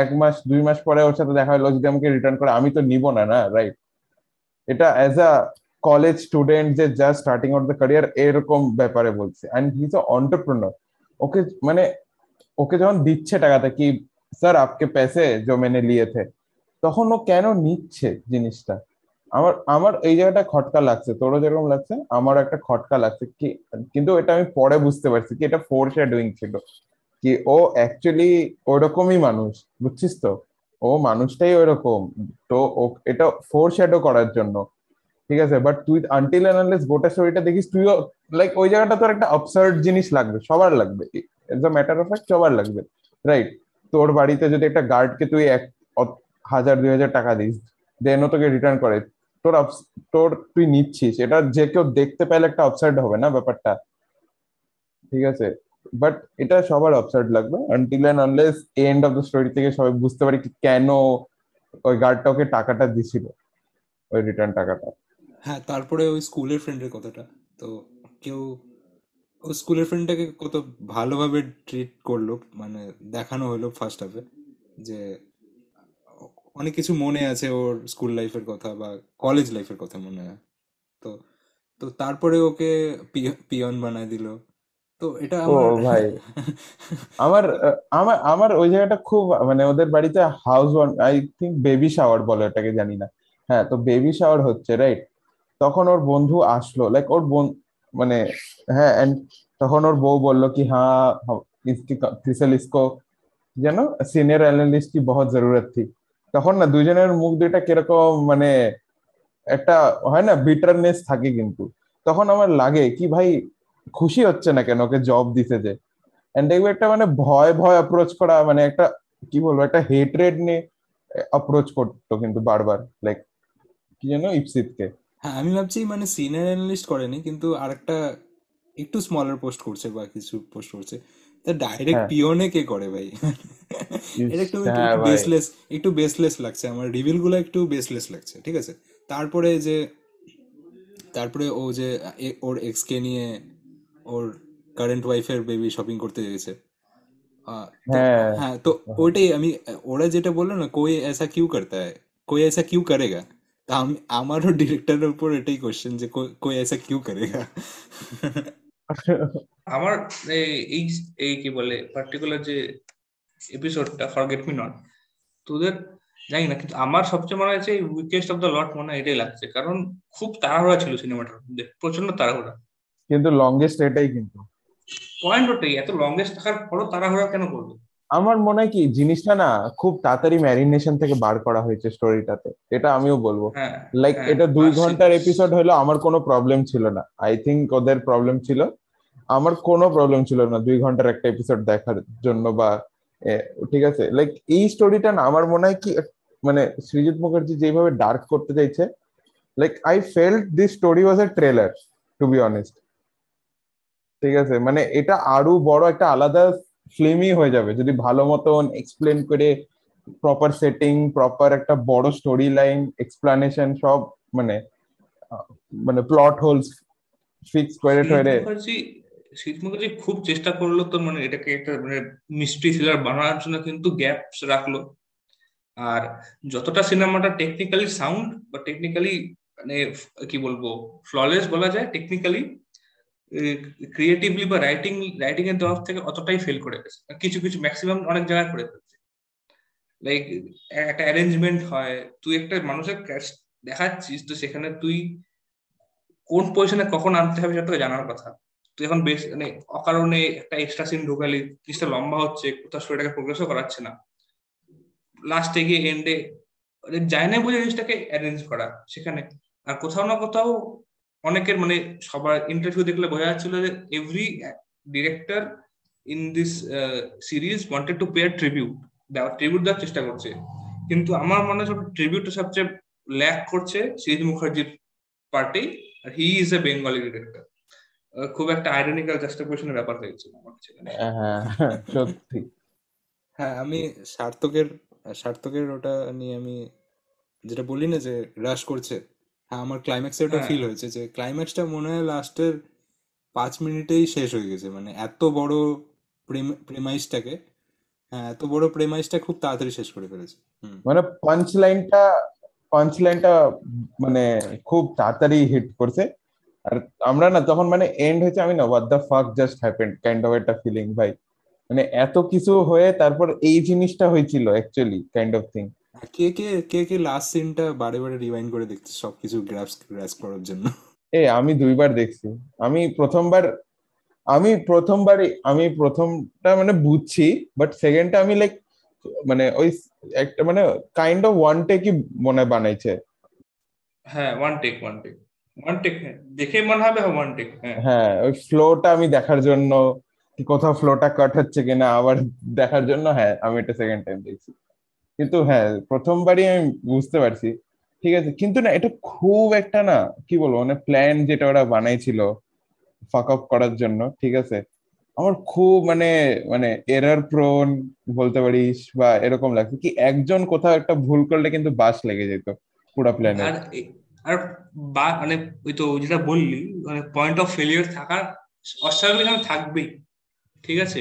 এক 0.00 0.08
মাস, 0.20 0.34
দুই 0.50 0.60
মাস 0.66 0.78
পরে 0.86 1.00
ওর 1.08 1.14
সাথে 1.18 1.32
দেখা 1.38 1.52
হলো 1.54 1.70
যদি 1.76 1.86
আমাকে 1.92 2.06
রিটার্ন 2.16 2.36
করে, 2.40 2.50
আমি 2.58 2.68
তো 2.76 2.80
নিব 2.90 3.04
না 3.18 3.24
না 3.32 3.38
রাইট 3.56 3.74
এটা 4.68 4.86
অ্যাজ 4.98 5.16
আ 5.28 5.30
কলেজ 5.88 6.16
স্টুডেন্ট 6.26 6.68
যে 6.78 6.84
just 7.00 7.18
starting 7.22 7.48
out 7.54 7.64
the 7.70 7.76
career 7.80 8.06
এরকম 8.24 8.60
ব্যাপারে 8.80 9.10
বলছে। 9.20 9.44
And 9.50 9.68
he 9.76 9.82
is 9.88 9.94
entrepreneur 10.16 10.74
okay 11.20 11.40
মানে 11.68 11.82
ওকে 12.58 12.76
যখন 12.82 12.96
দিচ্ছে 13.06 13.36
টাকাটা 13.44 13.68
কি 13.78 13.86
স্যার 14.40 14.54
আপকে 14.64 14.86
পেসে 14.96 15.26
জো 15.46 15.54
মেনে 15.62 15.80
লিয়ে 15.90 16.06
থে 16.12 16.22
তখন 16.82 17.06
ও 17.14 17.18
কেন 17.30 17.44
নিচ্ছে 17.66 18.08
জিনিসটা? 18.32 18.74
আমার 19.32 19.52
আমার 19.76 19.92
এই 20.08 20.14
জায়গাটা 20.18 20.42
খটকা 20.52 20.80
লাগছে, 20.88 21.10
তোরও 21.20 21.38
যেরকম 21.44 21.66
লাগছে, 21.72 21.94
আমারও 22.18 22.42
একটা 22.44 22.58
খটকা 22.66 22.96
লাগছে 23.04 23.24
কি, 23.38 23.48
কিন্তু 23.92 24.10
এটা 24.20 24.30
আমি 24.36 24.46
পরে 24.58 24.76
বুঝতে 24.86 25.08
পারছি 25.12 25.32
কি, 25.38 25.42
এটা 25.48 25.60
ফোর 25.68 25.84
শেডুইং 25.94 26.26
ছিল 26.40 26.54
কি 27.22 27.30
ও 27.54 27.56
অ্যাকচুয়ালি 27.76 28.30
ওরকমই 28.72 29.18
মানুষ, 29.26 29.52
বুঝছিস 29.82 30.12
তো? 30.24 30.32
ও 30.82 30.90
মানুষটাই 31.08 31.54
ওইরকম 31.60 32.00
তো 32.50 32.58
ও, 32.80 32.82
এটা 33.10 33.24
ফোর 33.50 33.68
শ্যাডো 33.76 33.98
করার 34.06 34.28
জন্য, 34.36 34.56
ঠিক 35.30 35.38
আছে? 35.44 35.56
বাট 35.66 35.76
তুই 35.86 35.98
আনটিল 36.18 36.44
অ্যানালিস 36.48 36.82
গোটা 36.92 37.08
স্টোরিটা 37.12 37.42
দেখিস, 37.48 37.66
তুইও 37.72 37.94
লাইক 38.38 38.50
ওই 38.60 38.68
জায়গাটা 38.72 38.96
তোর 39.00 39.10
একটা 39.14 39.26
অবসার্ড 39.38 39.74
জিনিস 39.86 40.06
লাগবে, 40.16 40.38
সবার 40.48 40.72
লাগবে 40.80 41.04
as 41.54 41.62
a 41.68 41.70
matter 41.76 41.96
of 42.02 42.06
fact 42.10 42.26
সবার 42.32 42.52
লাগবে 42.58 42.80
রাইট 43.24 43.48
তোর 43.92 44.08
বাড়িতে 44.18 44.44
যদি 44.54 44.64
একটা 44.70 44.82
গার্ডকে 44.92 45.24
তুই 45.32 45.44
হাজার, 46.44 46.74
দুই 46.82 46.90
হাজার 46.94 47.10
টাকা 47.18 47.32
দিস 47.40 47.54
দেনও 48.00 48.28
তোকে 48.32 48.46
রিটার্ন 48.48 48.78
করে। 48.84 48.96
তোর 49.44 49.54
তোর 50.14 50.28
তুই 50.54 50.64
নিচ্ছিস। 50.74 51.14
এটা 51.24 51.38
যে 51.56 51.64
কেউ 51.72 51.84
দেখতে 51.98 52.22
পেলে 52.30 52.44
একটা 52.48 52.62
অবসার্ড 52.68 52.96
হবে 53.04 53.16
না 53.22 53.28
ব্যাপারটা। 53.36 53.72
ঠিক 55.12 55.24
আছে? 55.32 55.46
বাট 56.02 56.14
এটা 56.42 56.56
সবার 56.70 56.92
অবসার্ড 57.00 57.28
লাগবে। 57.36 57.58
Until 57.74 58.02
and 58.04 58.20
unless 58.26 58.56
end 58.88 59.02
of 59.06 59.12
the 59.16 59.22
story 59.28 59.50
থেকে 59.56 59.68
সবাই 59.78 59.92
বুঝতে 60.04 60.22
পারি 60.26 60.38
কেন 60.66 60.88
ওই 61.88 61.94
গার্ডটা 62.02 62.28
ওকে 62.30 62.44
টাকাটা 62.56 62.84
দিছিল, 62.96 63.24
ওই 64.10 64.20
রিটার্ন 64.28 64.52
টাকাটা। 64.58 64.88
হ্যাঁ 65.44 65.60
তারপরে 65.70 66.02
ওই 66.14 66.20
স্কুলের 66.28 66.60
ফ্রেন্ডের 66.64 66.90
কথাটা। 66.96 67.24
তো 67.60 67.66
কেউ, 68.24 68.40
ও 69.44 69.48
স্কুলের 69.60 69.86
ফ্রেন্ডটাকে 69.88 70.24
কত 70.42 70.54
ভালোভাবে 70.96 71.38
ট্রিট 71.66 71.92
করল 72.08 72.28
মানে 72.60 72.80
দেখানো 73.16 73.44
হলো 73.52 73.66
ফার্স্ট 73.78 73.98
হাফে 74.02 74.22
যে 74.88 74.98
অনেক 76.56 76.72
কিছু 76.74 76.94
মনে 76.94 77.20
আছে 77.26 77.46
ওর 77.50 77.86
স্কুল 77.86 78.10
লাইফের 78.12 78.44
কথা 78.44 78.74
বা 78.74 78.88
কলেজ 79.18 79.46
লাইফের 79.50 79.76
কথা 79.76 79.98
মনে 79.98 80.20
হয়। 80.20 80.38
তো 81.02 81.10
তো 81.80 81.86
তারপরে 81.90 82.36
ওকে 82.40 82.70
পিয়ন 83.48 83.74
বানায় 83.80 84.06
দিল। 84.06 84.26
তো 85.02 85.06
এটা 85.18 85.36
আমার 85.44 85.72
ভাই। 85.84 86.02
আমার 87.18 87.44
আমার 87.90 88.16
আমার 88.22 88.50
ওই 88.52 88.68
জায়গাটা 88.70 88.96
খুব 88.96 89.24
মানে 89.46 89.62
ওদের 89.64 89.88
বাড়িতে 89.90 90.20
house 90.46 90.70
I 90.98 91.14
think 91.38 91.54
baby 91.58 91.88
shower 91.88 92.20
বলে 92.22 92.42
ওটাকে 92.46 92.70
জানি 92.72 92.96
না। 92.96 93.06
হ্যাঁ 93.48 93.64
তো 93.70 93.74
বেবি 93.76 94.12
শাওয়ার 94.12 94.40
হচ্ছে 94.40 94.72
রাইট 94.76 95.00
তখন 95.60 95.88
ওর 95.88 96.00
বন্ধু 96.00 96.36
আসলো 96.42 96.84
লাইক 96.88 97.06
ওর 97.10 97.20
বোন 97.20 97.46
মানে 97.94 98.16
হ্যাঁ 98.68 98.92
এন্ড 99.02 99.14
তখন 99.60 99.80
ওর 99.84 99.96
বউ 99.96 100.16
বলল 100.18 100.42
কি 100.48 100.62
হ্যাঁ 100.62 101.06
যেন 103.56 103.78
সিনিয়র 104.12 104.42
অ্যানালিস্ট 104.42 104.88
কি 104.92 104.98
বহুত 105.00 105.26
জরুরত 105.28 105.66
থी। 105.74 105.82
তখন 106.34 106.54
না 106.60 106.66
দুজনের 106.74 107.10
মুখ 107.20 107.32
দুইটা 107.40 107.60
কীরকম 107.66 108.10
মানে 108.30 108.50
একটা 109.46 109.76
হয় 110.10 110.24
না 110.28 110.34
বিটারনেস 110.46 110.98
থাকে 111.08 111.28
কিন্তু। 111.38 111.62
তখন 112.06 112.26
আমার 112.34 112.48
লাগে 112.60 112.84
কি 112.98 113.04
ভাই 113.14 113.28
খুশি 113.98 114.20
হচ্ছে 114.28 114.50
না 114.56 114.62
কেন 114.66 114.78
ওকে 114.86 114.98
জব 115.10 115.26
দিতে 115.38 115.56
যে? 115.64 115.72
এন্ড 116.34 116.46
দেখবে 116.50 116.68
একটা 116.74 116.86
মানে 116.92 117.04
ভয় 117.24 117.52
ভয় 117.60 117.76
অ্যাপ্রোচ 117.78 118.10
করা 118.20 118.36
মানে 118.48 118.60
একটা 118.68 118.84
কি 119.30 119.38
বলব, 119.44 119.58
একটা 119.68 119.80
হেট্রেড 119.90 120.34
নিয়ে 120.46 120.60
অ্যাপ্রোচ 121.32 121.66
করতো 121.76 122.12
কিন্তু 122.22 122.38
বারবার 122.48 122.78
লাইক 123.04 123.18
কি 123.98 124.06
যেন 124.12 124.24
ইপসিতকে 124.40 124.86
হ্যাঁ 125.22 125.36
আমি 125.40 125.50
ভাবছি 125.56 125.78
মানে 125.92 126.04
সিনিয়র 126.14 126.46
অ্যানালিস্ট 126.50 126.86
করেনি, 126.92 127.18
কিন্তু 127.26 127.48
আরেকটা 127.64 127.96
একটু 128.76 128.98
স্মলার 129.06 129.36
পোস্ট 129.44 129.60
করছে 129.66 129.86
বা 129.96 130.02
কিছু 130.14 130.34
পোস্ট 130.52 130.70
করছে। 130.74 130.96
ডাইরেক্ট 131.46 132.02
পিওনে 132.10 132.46
কে 132.50 132.62
করে 132.64 132.88
ভাই? 132.88 133.08
এটা 134.32 134.42
একটু 134.42 134.58
বেসলেস 135.08 135.44
একটু 135.70 135.88
বেসলেস 135.90 136.34
লাগছে। 136.40 136.64
আমার 136.68 136.86
রিভিলগুলো 136.92 137.34
একটু 137.36 137.58
বেসলেস 137.66 138.06
লাগছে 138.10 138.34
ঠিক 138.40 138.56
আছে? 138.56 138.72
তারপরে 139.10 139.50
যে 139.58 139.76
তারপরে 141.12 141.46
ও 141.50 141.62
যে 141.72 141.88
ওর 142.42 142.54
এক্স 142.58 142.82
কে 142.84 142.96
নিয়ে 143.00 143.26
ওর 144.04 144.24
কারেন্ট 144.76 145.04
ওয়াইফের 145.06 145.40
বেবি 145.42 145.68
শপিং 145.70 145.96
করতে 145.98 146.20
গেছে। 146.24 146.52
হ্যাঁ। 147.92 148.54
তো 148.64 148.70
ওইটাই 148.98 149.32
আমি 149.32 149.50
ওরা 149.84 150.06
যেটা 150.08 150.30
বলল 150.30 150.50
না 150.52 150.66
কই 150.68 150.92
এসা 151.10 151.26
কিউ 151.26 151.46
করতে 151.46 151.74
হয় 151.76 151.94
কই 152.28 152.40
এসা 152.42 152.62
কিউ 152.62 152.80
করেগা 152.80 153.22
তা 153.68 153.72
আমি 153.76 153.94
আমারও 154.08 154.50
ডিরেক্টরের 154.52 155.08
উপর 155.08 155.28
এটাই 155.32 155.56
কোশ্চেন 155.56 155.92
যে 155.96 156.06
কই 156.40 156.54
এসা 156.54 156.76
কিউ 156.76 156.98
করেগা 156.98 157.42
আমার 159.66 159.92
এই 160.28 160.88
এই 161.16 161.36
কি 161.36 161.50
বলে 161.50 161.88
পার্টিকুলার 161.94 162.42
যে 162.42 162.78
এপিসোডটা 163.54 164.06
ফরগেট 164.06 164.48
মি 164.48 164.52
নট 164.52 164.72
তোদের 165.46 165.72
জানি 166.30 166.48
না 166.48 166.54
কিন্তু 166.54 166.76
আমার 166.76 167.04
সবচেয়ে 167.04 167.40
মনে 167.40 167.50
হয়েছে 167.50 167.82
উইকেস্ট 167.82 168.30
অফ 168.30 168.38
দ্য 168.38 168.46
লট 168.46 168.76
মনে 168.76 168.92
হয় 168.92 168.98
এটাই 168.98 169.14
লাগছে। 169.14 169.46
কারণ 169.46 169.96
খুব 170.12 170.34
তাড়াহুড়া 170.40 170.76
ছিল 170.76 170.96
সিনেমাটার 170.96 171.36
মধ্যে 171.36 171.64
প্রচণ্ড 171.80 172.10
তাড়াহুড়া। 172.10 172.52
কিন্তু 173.10 173.30
লংগেস্ট 173.30 173.80
এটাই 173.80 174.08
কিন্তু। 174.08 174.38
পয়েন্ট 175.22 175.50
ওটাই 175.50 175.76
এত 175.76 175.90
লংগেস্ট 175.90 176.34
থাকার 176.34 176.66
পরও 176.70 176.86
তাড়াহুড়া 176.86 177.26
কেন 177.26 177.46
করবে? 177.46 177.74
আমার 178.10 178.38
মনে 178.38 178.60
হয় 178.60 178.68
কি 178.68 178.88
জিনিসটা 178.88 179.34
না 179.34 179.68
খুব 179.78 180.00
তাড়াতাড়ি 180.02 180.38
ম্যারিনেশন 180.38 180.98
থেকে 180.98 181.14
বার 181.14 181.38
করা 181.38 181.62
হয়েছে 181.62 181.90
স্টোরিটাতে 181.90 182.50
এটা 182.70 182.94
আমিও 182.94 183.16
বলব। 183.16 183.52
লাইক 183.94 184.16
হ্যাঁ, 184.16 184.28
এটা 184.28 184.46
দুই 184.46 184.70
ঘণ্টার 184.70 185.12
এপিসোড 185.12 185.50
হলো 185.54 185.72
আমার 185.72 185.98
কোনো 185.98 186.20
প্রবলেম 186.20 186.64
ছিল 186.64 186.86
না। 186.86 187.02
আই 187.18 187.36
থিঙ্ক 187.36 187.72
ওদের 187.72 188.00
প্রবলেম 188.00 188.40
ছিল 188.40 188.60
আমার 189.36 189.54
কোনো 189.68 189.86
প্রবলেম 189.90 190.20
ছিল 190.24 190.40
না 190.44 190.58
দুই 190.66 190.76
ঘণ্টার 190.80 191.12
একটা 191.12 191.26
এপিসোড 191.28 191.58
দেখার 191.70 191.96
জন্য 192.26 192.44
বা 192.60 192.68
ঠিক 193.70 193.82
আছে? 193.90 194.04
লাইক 194.10 194.30
এই 194.56 194.64
স্টোরিটা 194.68 195.10
না 195.12 195.22
আমার 195.30 195.44
মনে 195.46 195.64
হয় 195.66 195.78
কি 195.84 195.90
মানে 196.42 196.62
সৃজিত 196.86 197.16
মুখার্জি 197.16 197.54
যেভাবে 197.54 197.90
ডার্ক 198.02 198.22
করতে 198.32 198.52
চাইছে 198.54 198.82
like 199.56 199.72
I 199.84 199.96
felt 200.14 200.44
this 200.58 200.70
story 200.76 201.02
was 201.04 201.18
a 201.20 201.28
trailer 201.38 201.70
to 202.20 202.24
be 202.26 202.38
honest 202.40 202.74
ঠিক 204.22 204.34
আছে? 204.36 204.54
মানে 204.58 204.80
এটা 205.00 205.14
আরও 205.36 205.52
বড় 205.70 205.84
একটা 205.90 206.06
আলাদা 206.14 206.44
ফিল্মই 206.94 207.32
হয়ে 207.32 207.54
যাবে 207.56 207.70
যদি 207.74 207.92
ভালো 208.04 208.22
মতন 208.24 208.62
এক্সপ্লেন 208.74 209.18
করে 209.30 209.48
প্রপার 210.22 210.50
সেটিং 210.52 210.94
প্রপার 211.10 211.48
একটা 211.52 211.74
বড় 211.86 212.06
স্টোরি 212.10 212.48
লাইন 212.58 212.78
এক্সপ্লানেশন 212.98 213.68
সব 213.74 213.98
মানে 214.34 214.56
মানে 215.86 216.00
প্লট 216.02 216.36
হোলস 216.44 216.66
ফিক্স 217.52 217.74
করে 217.84 218.02
ঠরে 218.04 218.34
শীত 219.40 219.56
মুখার্জি 219.64 219.88
খুব 220.04 220.16
চেষ্টা 220.28 220.50
করল 220.60 220.78
তো 220.92 220.96
মানে 221.06 221.18
এটাকে 221.26 221.48
একটা 221.54 221.72
মানে 221.84 221.98
মিস্ট্রি 222.40 222.68
থ্রিলার 222.74 222.98
বানানোর 223.06 223.38
জন্য 223.42 223.56
কিন্তু 223.66 223.88
গ্যাপস 224.00 224.38
রাখল। 224.52 224.74
আর 225.76 226.02
যতটা 226.54 226.82
সিনেমাটা 226.90 227.28
টেকনিক্যালি 227.40 227.86
সাউন্ড 228.00 228.28
বা 228.50 228.58
টেকনিক্যালি 228.66 229.14
মানে 229.58 229.76
কি 230.30 230.36
বলব 230.46 230.62
ফ্ললেস 231.10 231.44
বলা 231.54 231.68
যায় 231.74 231.86
টেকনিক্যালি 231.94 232.42
ক্রিয়েটিভলি 233.94 234.44
বা 234.52 234.56
রাইটিং 234.58 234.94
রাইটিং 235.24 235.44
এর 235.48 235.58
তরফ 235.62 235.78
থেকে 235.86 236.00
অতটাই 236.10 236.38
ফেল 236.46 236.58
করে 236.64 236.78
গেছে। 236.82 236.98
কিছু 237.22 237.38
কিছু 237.44 237.58
ম্যাক্সিমাম 237.64 237.98
অনেক 238.12 238.24
জায়গায় 238.30 238.50
করে 238.52 238.64
ফেলছে। 238.70 238.96
লাইক 240.02 240.22
একটা 240.82 241.02
অ্যারেঞ্জমেন্ট 241.06 241.60
হয়, 241.70 241.96
তুই 242.22 242.32
একটা 242.40 242.54
মানুষের 242.70 242.96
দেখাচ্ছিস, 243.64 244.20
তো 244.28 244.32
সেখানে 244.42 244.68
তুই 244.82 244.96
কোন 246.30 246.44
পজিশনে 246.54 246.84
কখন 246.94 247.12
আনতে 247.20 247.38
হবে 247.42 247.54
সেটা 247.54 247.82
জানার 247.84 248.04
কথা। 248.10 248.28
এখন 248.86 249.00
বেশ 249.08 249.20
মানে 249.32 249.48
অকারণে 249.78 250.20
একটা 250.40 250.56
এক্সট্রা 250.64 250.86
সিন 250.90 251.00
ঢোকালি, 251.10 251.40
জিনিসটা 251.64 251.86
লম্বা 251.94 252.18
হচ্ছে, 252.24 252.46
কোথাও 252.62 252.80
স্টোরিটাকে 252.82 253.14
প্রোগ্রেসও 253.16 253.50
করাচ্ছে 253.50 253.78
না। 253.86 253.92
লাস্টে 255.22 255.60
গিয়ে 255.68 255.80
এন্ডে 255.90 256.14
যায় 257.12 257.28
না 257.30 257.36
বলে 257.44 257.56
জিনিসটাকে 257.62 257.94
অ্যারেঞ্জ 258.10 258.38
করা 258.50 258.66
সেখানে। 258.92 259.22
আর 259.66 259.74
কোথাও 259.84 260.04
না 260.10 260.16
কোথাও 260.24 260.48
অনেকের 261.24 261.56
মানে 261.62 261.76
সবার 262.08 262.36
ইন্টারভিউ 262.54 262.84
দেখলে 262.90 263.06
বোঝা 263.12 263.28
যাচ্ছিল 263.30 263.52
যে 263.64 263.70
every 263.98 264.26
director 264.94 265.42
in 266.06 266.20
this 266.36 266.52
series 267.28 267.58
wanted 267.70 267.96
to 268.02 268.06
pay 268.14 268.30
tribute 268.40 268.72
দেওয়া 269.14 269.30
ট্রিবিউট 269.38 269.62
দেওয়ার 269.64 269.82
চেষ্টা 269.84 270.00
করছে। 270.06 270.30
কিন্তু 270.90 271.10
আমার 271.22 271.40
মনে 271.48 271.62
হয় 271.66 271.78
ট্রিবিউটটা 271.96 272.32
সবচেয়ে 272.38 272.66
ল্যাক 273.20 273.38
করছে, 273.52 273.78
সিরিজ 274.02 274.22
মুখার্জির 274.30 274.68
party 275.32 275.62
R 276.04 276.10
he 276.18 276.26
is 276.42 276.50
a 276.56 276.58
Bengali 276.66 277.00
director 277.06 277.41
খুব 278.34 278.46
একটা 278.50 278.68
আইরনিক্যাল 278.70 279.16
জাস্টিফিকেশনের 279.18 279.76
ব্যাপার 279.78 279.96
হয়েছে 279.98 280.26
আমার 280.30 280.52
কাছে 280.54 280.70
হ্যাঁ 280.98 281.12
হ্যাঁ, 281.50 281.74
সত্যি। 281.94 282.38
হ্যাঁ 283.38 283.54
আমি 283.62 283.78
সার্থকের 284.14 284.68
সার্থকের 285.14 285.66
ওটা 285.70 285.94
নিয়ে 286.12 286.34
আমি 286.36 286.56
যেটা 287.44 287.64
বলি 287.70 287.86
না 287.86 287.98
যে 287.98 288.14
রাশ 288.38 288.60
করছে 288.64 288.96
হ্যাঁ 289.52 289.60
আমার 289.62 289.78
ক্লাইম্যাক্সে 289.86 290.22
ওটা 290.24 290.32
হ্যাঁ। 290.32 290.46
ফিল 290.48 290.62
হয়েছে 290.64 290.86
যে 290.88 291.02
ক্লাইম্যাক্সটা 291.08 291.62
মনে 291.66 291.88
হয় 291.88 292.04
লাস্টের 292.04 292.54
পাঁচ 293.36 293.52
মিনিটেই 293.62 294.04
শেষ 294.06 294.28
হয়ে 294.34 294.50
গেছে 294.50 294.68
মানে 294.70 294.90
এত 295.06 295.22
বড় 295.30 295.54
প্রেমাইসটাকে 296.68 297.34
হ্যাঁ 298.12 298.26
এত 298.30 298.42
বড় 298.44 298.64
প্রেমাইসটা 298.68 299.16
খুব 299.18 299.36
তাড়াতাড়ি 299.40 299.70
শেষ 299.70 299.88
করে 299.92 300.06
ফেলেছে 300.08 300.36
হুম। 300.62 300.76
মানে 300.84 301.00
পাঞ্চ 301.22 301.48
লাইনটা 301.56 302.02
পাঞ্চ 302.72 302.94
লাইনটা 303.00 303.32
মানে 304.00 304.22
খুব 304.66 304.82
তাড়াতাড়ি 304.96 305.38
হিট 305.46 305.66
করছে। 305.78 306.02
আর 306.64 306.76
আমরা 307.10 307.26
না 307.34 307.40
তখন 307.50 307.66
মানে 307.74 307.84
এন্ড 308.06 308.18
হয়েছে 308.24 308.40
আমি 308.46 308.54
না 308.58 308.64
what 308.70 308.84
the 308.92 308.98
fuck 309.10 309.26
just 309.38 309.56
happened 309.64 309.92
kind 310.04 310.22
of 310.26 310.32
একটা 310.40 310.54
ফিলিং 310.62 310.86
ভাই। 310.98 311.10
মানে 311.70 311.82
এত 312.04 312.16
কিছু 312.32 312.52
হয়ে 312.70 312.88
তারপর 313.02 313.26
এই 313.48 313.58
জিনিসটা 313.68 314.06
হয়েছিল 314.12 314.44
অ্যাকচুয়ালি 314.54 315.00
কাইন্ড 315.14 315.32
অফ 315.38 315.44
থিং 315.54 315.64
কে 316.16 316.26
কে 316.38 316.46
কে 316.72 316.80
কে 316.88 316.96
লাস্ট 317.08 317.28
সিনটা 317.32 317.64
বারে 317.82 317.98
বারে 318.02 318.16
রিওয়াইন্ড 318.24 318.48
করে 318.54 318.66
দেখছে 318.72 318.92
সবকিছু 319.02 319.36
গ্রাস 319.50 319.70
গ্রাস 319.90 320.12
করার 320.22 320.42
জন্য? 320.48 320.64
এ 321.12 321.20
আমি 321.38 321.52
দুইবার 321.62 321.90
দেখছি। 322.00 322.28
আমি 322.66 322.80
প্রথমবার 322.98 323.44
আমি 324.26 324.50
প্রথমবারই 324.70 325.28
আমি 325.50 325.64
প্রথমটা 325.80 326.50
মানে 326.60 326.72
বুঝছি 326.86 327.26
বাট 327.58 327.70
সেকেন্ডটা 327.82 328.16
আমি 328.24 328.34
লাইক 328.40 328.52
মানে 329.28 329.44
ওই 329.60 329.68
একটা 330.22 330.42
মানে 330.48 330.62
কাইন্ড 331.00 331.22
অফ 331.28 331.34
ওয়ান 331.42 331.58
টেকই 331.68 331.92
মনে 332.26 332.44
বানাইছে। 332.52 332.92
হ্যাঁ 334.06 334.32
one 334.40 334.52
take 334.62 334.74
one 334.82 334.96
take 335.02 335.14
one 335.56 335.76
take 335.82 335.94
হ্যাঁ। 336.02 336.16
দেখে 336.30 336.58
মনে 336.62 336.82
হবে 336.86 337.00
ওয়ান 337.06 337.28
টেক 337.36 337.48
হ্যাঁ। 337.62 337.76
হ্যাঁ 337.86 338.12
ওই 338.24 338.32
ফ্লোটা 338.46 338.88
আমি 338.92 339.06
দেখার 339.08 339.40
জন্য 339.40 339.70
কোথাও 340.38 340.74
ফ্লোটা 340.74 341.08
কাট 341.08 341.32
হচ্ছে 341.36 341.60
কিনা 341.62 341.86
আবার 341.98 342.16
দেখার 342.54 342.82
জন্য 342.86 343.06
হ্যাঁ 343.08 343.34
আমি 343.42 343.56
এটা 343.58 343.72
সেকেন্ড 343.72 344.02
টাইম 344.06 344.18
দেখছি। 344.22 344.50
কিন্তু 345.18 345.36
হ্যাঁ 345.48 345.68
প্রথমবারই 345.90 346.44
আমি 346.52 346.62
বুঝতে 346.84 347.16
পারছি। 347.18 347.48
ঠিক 348.04 348.14
আছে 348.14 348.30
কিন্তু 348.32 348.58
না 348.60 348.70
এটা 348.70 348.88
খুব 349.10 349.46
একটা 349.52 349.80
না 349.82 349.98
কি 350.28 350.34
বলব 350.38 350.54
মানে 350.58 350.76
প্ল্যান 350.86 351.16
যেটা 351.26 351.44
ওরা 351.46 351.62
বানাইছিল 351.64 352.20
ফাক 353.12 353.28
আপ 353.30 353.42
করার 353.50 353.72
জন্য 353.76 354.00
ঠিক 354.20 354.34
আছে? 354.34 354.58
আমার 355.16 355.34
খুব 355.46 355.76
মানে 355.84 356.08
মানে 356.48 356.68
এরার 356.86 357.20
প্রোন 357.22 357.66
বলতে 358.14 358.38
পারিস 358.40 358.78
বা 358.96 359.08
এরকম 359.26 359.50
লাগছে 359.54 359.76
কি 359.82 359.88
একজন 360.10 360.40
কোথাও 360.46 360.74
একটা 360.74 360.94
ভুল 361.06 361.20
করলে 361.30 361.48
কিন্তু 361.50 361.70
বাস 361.72 361.96
লেগে 362.04 362.26
যেত 362.26 362.46
পুরো 362.96 363.10
প্ল্যানে 363.12 363.42
আর 364.28 364.34
বা 364.96 365.06
মানে 365.22 365.34
ওই 365.66 365.74
তো 365.80 365.84
যেটা 366.02 366.18
বললি 366.30 366.60
মানে 366.86 367.00
পয়েন্ট 367.16 367.38
অফ 367.42 367.48
ফেলিয়ার 367.56 367.84
থাকার 367.96 368.22
অস্বাভাবিক 368.88 369.40
থাকবেই, 369.48 369.88
ঠিক 370.64 370.78
আছে? 370.86 371.00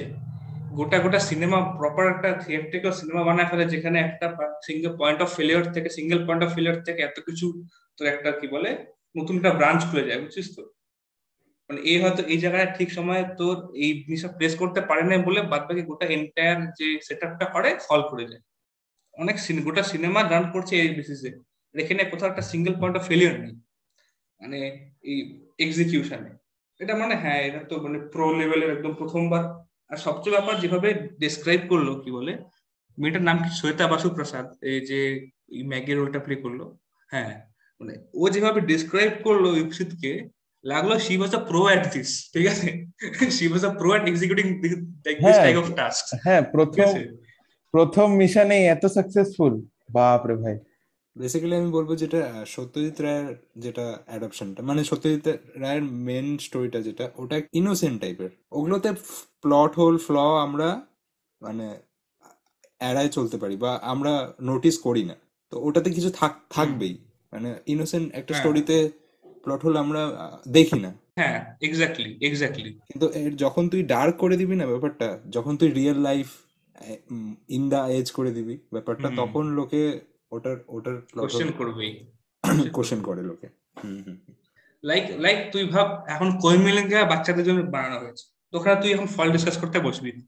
গোটা 0.78 0.98
গোটা 1.04 1.20
সিনেমা 1.30 1.60
প্রপার 1.80 2.06
একটা 2.14 2.30
থিয়েট্রিক্যাল 2.44 2.94
সিনেমা 3.02 3.22
বানায় 3.28 3.50
ফেলে, 3.52 3.66
যেখানে 3.74 3.98
একটা 4.08 4.26
সিঙ্গেল 4.68 4.92
পয়েন্ট 5.02 5.20
অফ 5.26 5.30
ফেলিয়ার 5.38 5.64
থেকে 5.76 5.90
সিঙ্গেল 5.98 6.20
পয়েন্ট 6.28 6.42
অফ 6.46 6.50
ফেলিয়ার 6.56 6.78
থেকে 6.88 7.00
এত 7.10 7.18
কিছু 7.28 7.46
তোর 7.98 8.06
একটা 8.14 8.30
কি 8.40 8.48
বলে, 8.56 8.70
নতুন 9.18 9.34
একটা 9.40 9.52
ব্রাঞ্চ 9.60 9.82
খুলে 9.90 10.04
যায়, 10.08 10.20
বুঝছিস 10.24 10.48
তো? 10.56 10.64
মানে 11.70 11.80
এই 11.92 11.98
হয়তো 12.04 12.22
এই 12.34 12.40
জায়গায় 12.44 12.68
ঠিক 12.78 12.90
সময়ে 12.98 13.24
তোর 13.40 13.56
এই 13.84 13.90
জিনিসটা 14.06 14.30
প্লেস 14.38 14.54
করতে 14.62 14.80
পারে 14.90 15.02
না 15.10 15.16
বলে 15.28 15.40
বাদ 15.52 15.62
বাকি 15.68 15.84
গোটা 15.90 16.06
এন্টায়ার 16.16 16.60
যে 16.80 16.88
সেট 17.08 17.22
আপটা 17.28 17.46
করে 17.54 17.70
ফল 17.88 18.02
করে 18.12 18.26
যায়। 18.32 18.44
অনেক 19.22 19.36
গোটা 19.68 19.84
সিনেমা 19.92 20.20
রান 20.24 20.44
করছে 20.54 20.74
এই 20.84 20.92
বেসিসে 20.98 21.30
এখানে 21.76 22.02
কোথাও 22.12 22.30
একটা 22.32 22.44
সিঙ্গেল 22.52 22.74
পয়েন্ট 22.80 22.96
অফ 22.98 23.04
ফেলিয়ার 23.10 23.36
নেই। 23.44 23.54
মানে 24.42 24.60
এই 25.10 25.18
এক্সিকিউশনে 25.66 26.32
এটা 26.80 26.94
মানে 27.02 27.16
হ্যাঁ 27.24 27.42
এটা 27.48 27.60
তো 27.70 27.76
মানে 27.86 27.98
প্রো 28.14 28.26
লেভেলের 28.40 28.74
একদম 28.76 28.94
প্রথমবার। 29.02 29.44
আর 29.92 29.98
সবচেয়ে 30.06 30.36
ব্যাপার 30.36 30.56
যেভাবে 30.64 30.90
ডিসক্রাইব 31.24 31.62
করল 31.72 31.88
কি 32.04 32.10
বলে? 32.18 32.34
মেয়েটার 32.98 33.24
নাম 33.28 33.38
কি? 33.44 33.50
শ্বেতা 33.60 33.86
বাসু 33.92 34.08
প্রসাদ 34.16 34.48
এই 34.70 34.80
যে 34.90 35.00
ম্যাগি 35.72 35.94
রোলটা 35.94 36.20
প্লে 36.26 36.36
করল। 36.44 36.62
হ্যাঁ 37.10 37.34
মানে 37.82 37.94
ও 38.22 38.24
যেভাবে 38.34 38.60
ডিসক্রাইব 38.72 39.14
করল 39.26 39.46
ইপসিতকে 39.64 40.12
লাগল 40.64 40.92
she 41.06 41.14
was 41.20 41.32
a 41.40 41.42
pro 41.50 41.62
at 41.70 41.84
this 41.94 42.10
ঠিক 42.34 42.46
আছে? 42.54 42.70
She 43.38 43.46
was 43.52 43.64
a 43.70 43.72
pro 43.80 43.90
at 43.94 44.04
executing 44.12 44.46
this. 44.62 44.74
Type 45.46 45.58
of 45.62 45.68
task 45.80 46.06
হ্যাঁ 46.26 46.42
প্রথম 46.56 46.90
প্রথম 47.74 48.08
মিশনে 48.22 48.58
এত 48.76 48.84
সাকসেসফুল 48.98 49.54
বাপ 49.98 50.22
রে 50.30 50.36
ভাই। 50.44 50.56
বেসিক্যালি 51.18 51.56
আমি 51.56 51.72
বলব 51.72 51.96
যেটা 51.96 52.46
সত্যজিৎ 52.48 53.02
রায়ের 53.02 53.36
যেটা 53.58 53.98
অ্যাডাপশনটা 54.06 54.64
মানে 54.64 54.84
সত্যজিৎ 54.84 55.28
রায়ের 55.56 55.84
মেন 55.84 56.38
স্টোরিটা 56.38 56.82
যেটা 56.82 57.12
ওটা 57.16 57.42
ইনোসেন্ট 57.54 58.02
টাইপের 58.02 58.30
ওগুলোতে 58.52 58.92
প্লট 59.42 59.72
হোল 59.76 59.98
ফ্ল 59.98 60.18
আমরা 60.18 60.82
মানে 61.42 61.80
এড়ায় 62.80 63.10
চলতে 63.10 63.38
পারি 63.38 63.56
বা 63.56 63.80
আমরা 63.84 64.34
নোটিস 64.42 64.80
করি 64.80 65.04
না। 65.04 65.16
তো 65.50 65.60
ওটাতে 65.60 65.90
কিছু 65.90 66.10
থাক 66.10 66.34
থাকবেই। 66.50 66.98
মানে 67.32 67.56
ইনোসেন্ট 67.66 68.14
একটা। 68.14 68.34
স্টোরিতে 68.34 68.90
প্লট 69.44 69.62
হোল 69.64 69.78
আমরা 69.78 70.02
দেখি 70.48 70.80
না। 70.80 70.94
হ্যাঁ 71.16 71.56
এক্স্যাক্টলি 71.62 72.18
এক্স্যাক্টলি 72.22 72.74
কিন্তু 72.74 73.10
এর 73.10 73.36
যখন 73.36 73.70
তুই 73.70 73.84
ডার্ক 73.84 74.16
করে 74.18 74.38
দিবি 74.38 74.56
না 74.56 74.66
ব্যাপারটা 74.68 75.20
যখন 75.30 75.58
তুই 75.58 75.70
real 75.72 76.00
life 76.00 76.28
in 77.50 77.70
the 77.70 77.88
edge 77.88 78.12
করে 78.12 78.32
দিবি 78.32 78.58
ব্যাপারটা 78.72 79.12
তখন 79.18 79.48
লোকে 79.48 80.11
ওটার 80.32 80.58
ওটার 80.68 80.96
কোশ্চেন 81.16 81.50
করবেই 81.60 81.92
কোশ্চেন 82.74 83.00
করে 83.08 83.22
লোকে 83.30 83.48
হুম 83.78 84.00
হুম 84.06 84.18
হুম। 84.18 84.36
লাইক 84.84 85.04
লাইক 85.26 85.38
তুই 85.54 85.64
ভাব 85.74 85.88
এখন 86.14 86.28
কৈমিলিঙ্গা 86.44 87.00
বাচ্চাদের 87.12 87.46
জন্য 87.48 87.60
বানানো 87.76 87.98
হয়েছে 88.04 88.24
তো 88.52 88.58
ওখানে 88.60 88.78
তুই 88.82 88.90
এখন 88.96 89.08
ফল 89.16 89.28
ডিসকাস 89.36 89.56
করতে 89.62 89.78
বসবি 89.88 90.12
না। 90.12 90.22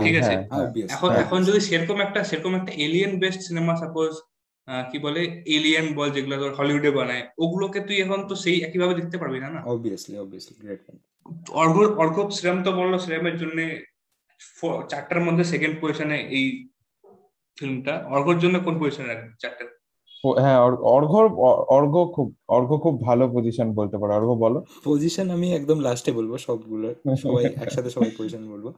ঠিক 0.00 0.14
আছে। 0.20 0.34
হ্যাঁ 0.34 0.42
হ্যাঁ। 0.50 0.64
Obvious, 0.64 0.88
এখন 0.94 1.08
হ্যাঁ। 1.10 1.22
এখন 1.24 1.38
যদি 1.48 1.60
সেরকম 1.68 1.98
একটা 2.00 2.20
সেরকম 2.30 2.52
একটা 2.54 2.72
এলিয়েন 2.84 3.12
বেসড 3.20 3.42
সিনেমা 3.48 3.74
সাপোজ 3.82 4.12
কি 4.90 4.98
বলে 4.98 5.20
এলিয়েন 5.54 5.86
বল 5.96 6.08
যেগুলো 6.16 6.34
তোর 6.42 6.52
হলিউডে 6.58 6.90
বানায় 6.90 7.24
ওগুলোকে 7.38 7.80
তুই 7.88 7.96
এখন 8.04 8.20
তো 8.28 8.34
সেই 8.44 8.56
একইভাবে 8.66 8.94
দেখতে 9.00 9.16
পারবি 9.18 9.38
না 9.40 9.48
না 9.48 9.60
obviously 9.74 10.14
obviously 10.24 10.54
great 10.62 10.80
point 10.84 11.00
অর্ঘ 11.62 11.76
অর্ঘ 12.02 12.16
শ্রীরাম 12.28 12.58
তো 12.66 12.70
বলল 12.80 12.92
শ্রীরামের 13.02 13.36
জন্য 13.42 13.58
চারটার 14.90 15.20
মধ্যে 15.26 15.44
সেকেন্ড 15.52 15.74
পজিশনে 15.80 16.18
এই 16.38 16.46
ফিল্মটা? 17.58 18.06
অর্ঘর 18.10 18.38
জন্য 18.38 18.60
কোন 18.60 18.80
পজিশনে 18.80 19.06
রাখবে 19.06 19.30
চারটা। 19.38 19.64
হ্যাঁ 20.40 20.60
অর- 20.60 20.76
অর্ঘ্য 20.76 21.18
অ- 21.42 21.64
অর্ঘ্য 21.68 22.12
খুব 22.14 22.36
অর্ঘ 22.48 22.82
খুব 22.82 23.02
ভালো 23.02 23.28
পজিশন 23.28 23.74
বলতে 23.74 23.98
পারো। 23.98 24.14
অর্ঘ 24.14 24.40
বলো। 24.40 24.64
পজিশন 24.84 25.30
আমি 25.30 25.54
একদম 25.54 25.78
লাস্টে 25.80 26.12
বলব 26.12 26.36
সবগুলো। 26.38 26.94
সবাই 27.16 27.44
একসাথে 27.62 27.90
সবাই 27.90 28.10
পজিশন 28.18 28.50
বলব। 28.50 28.72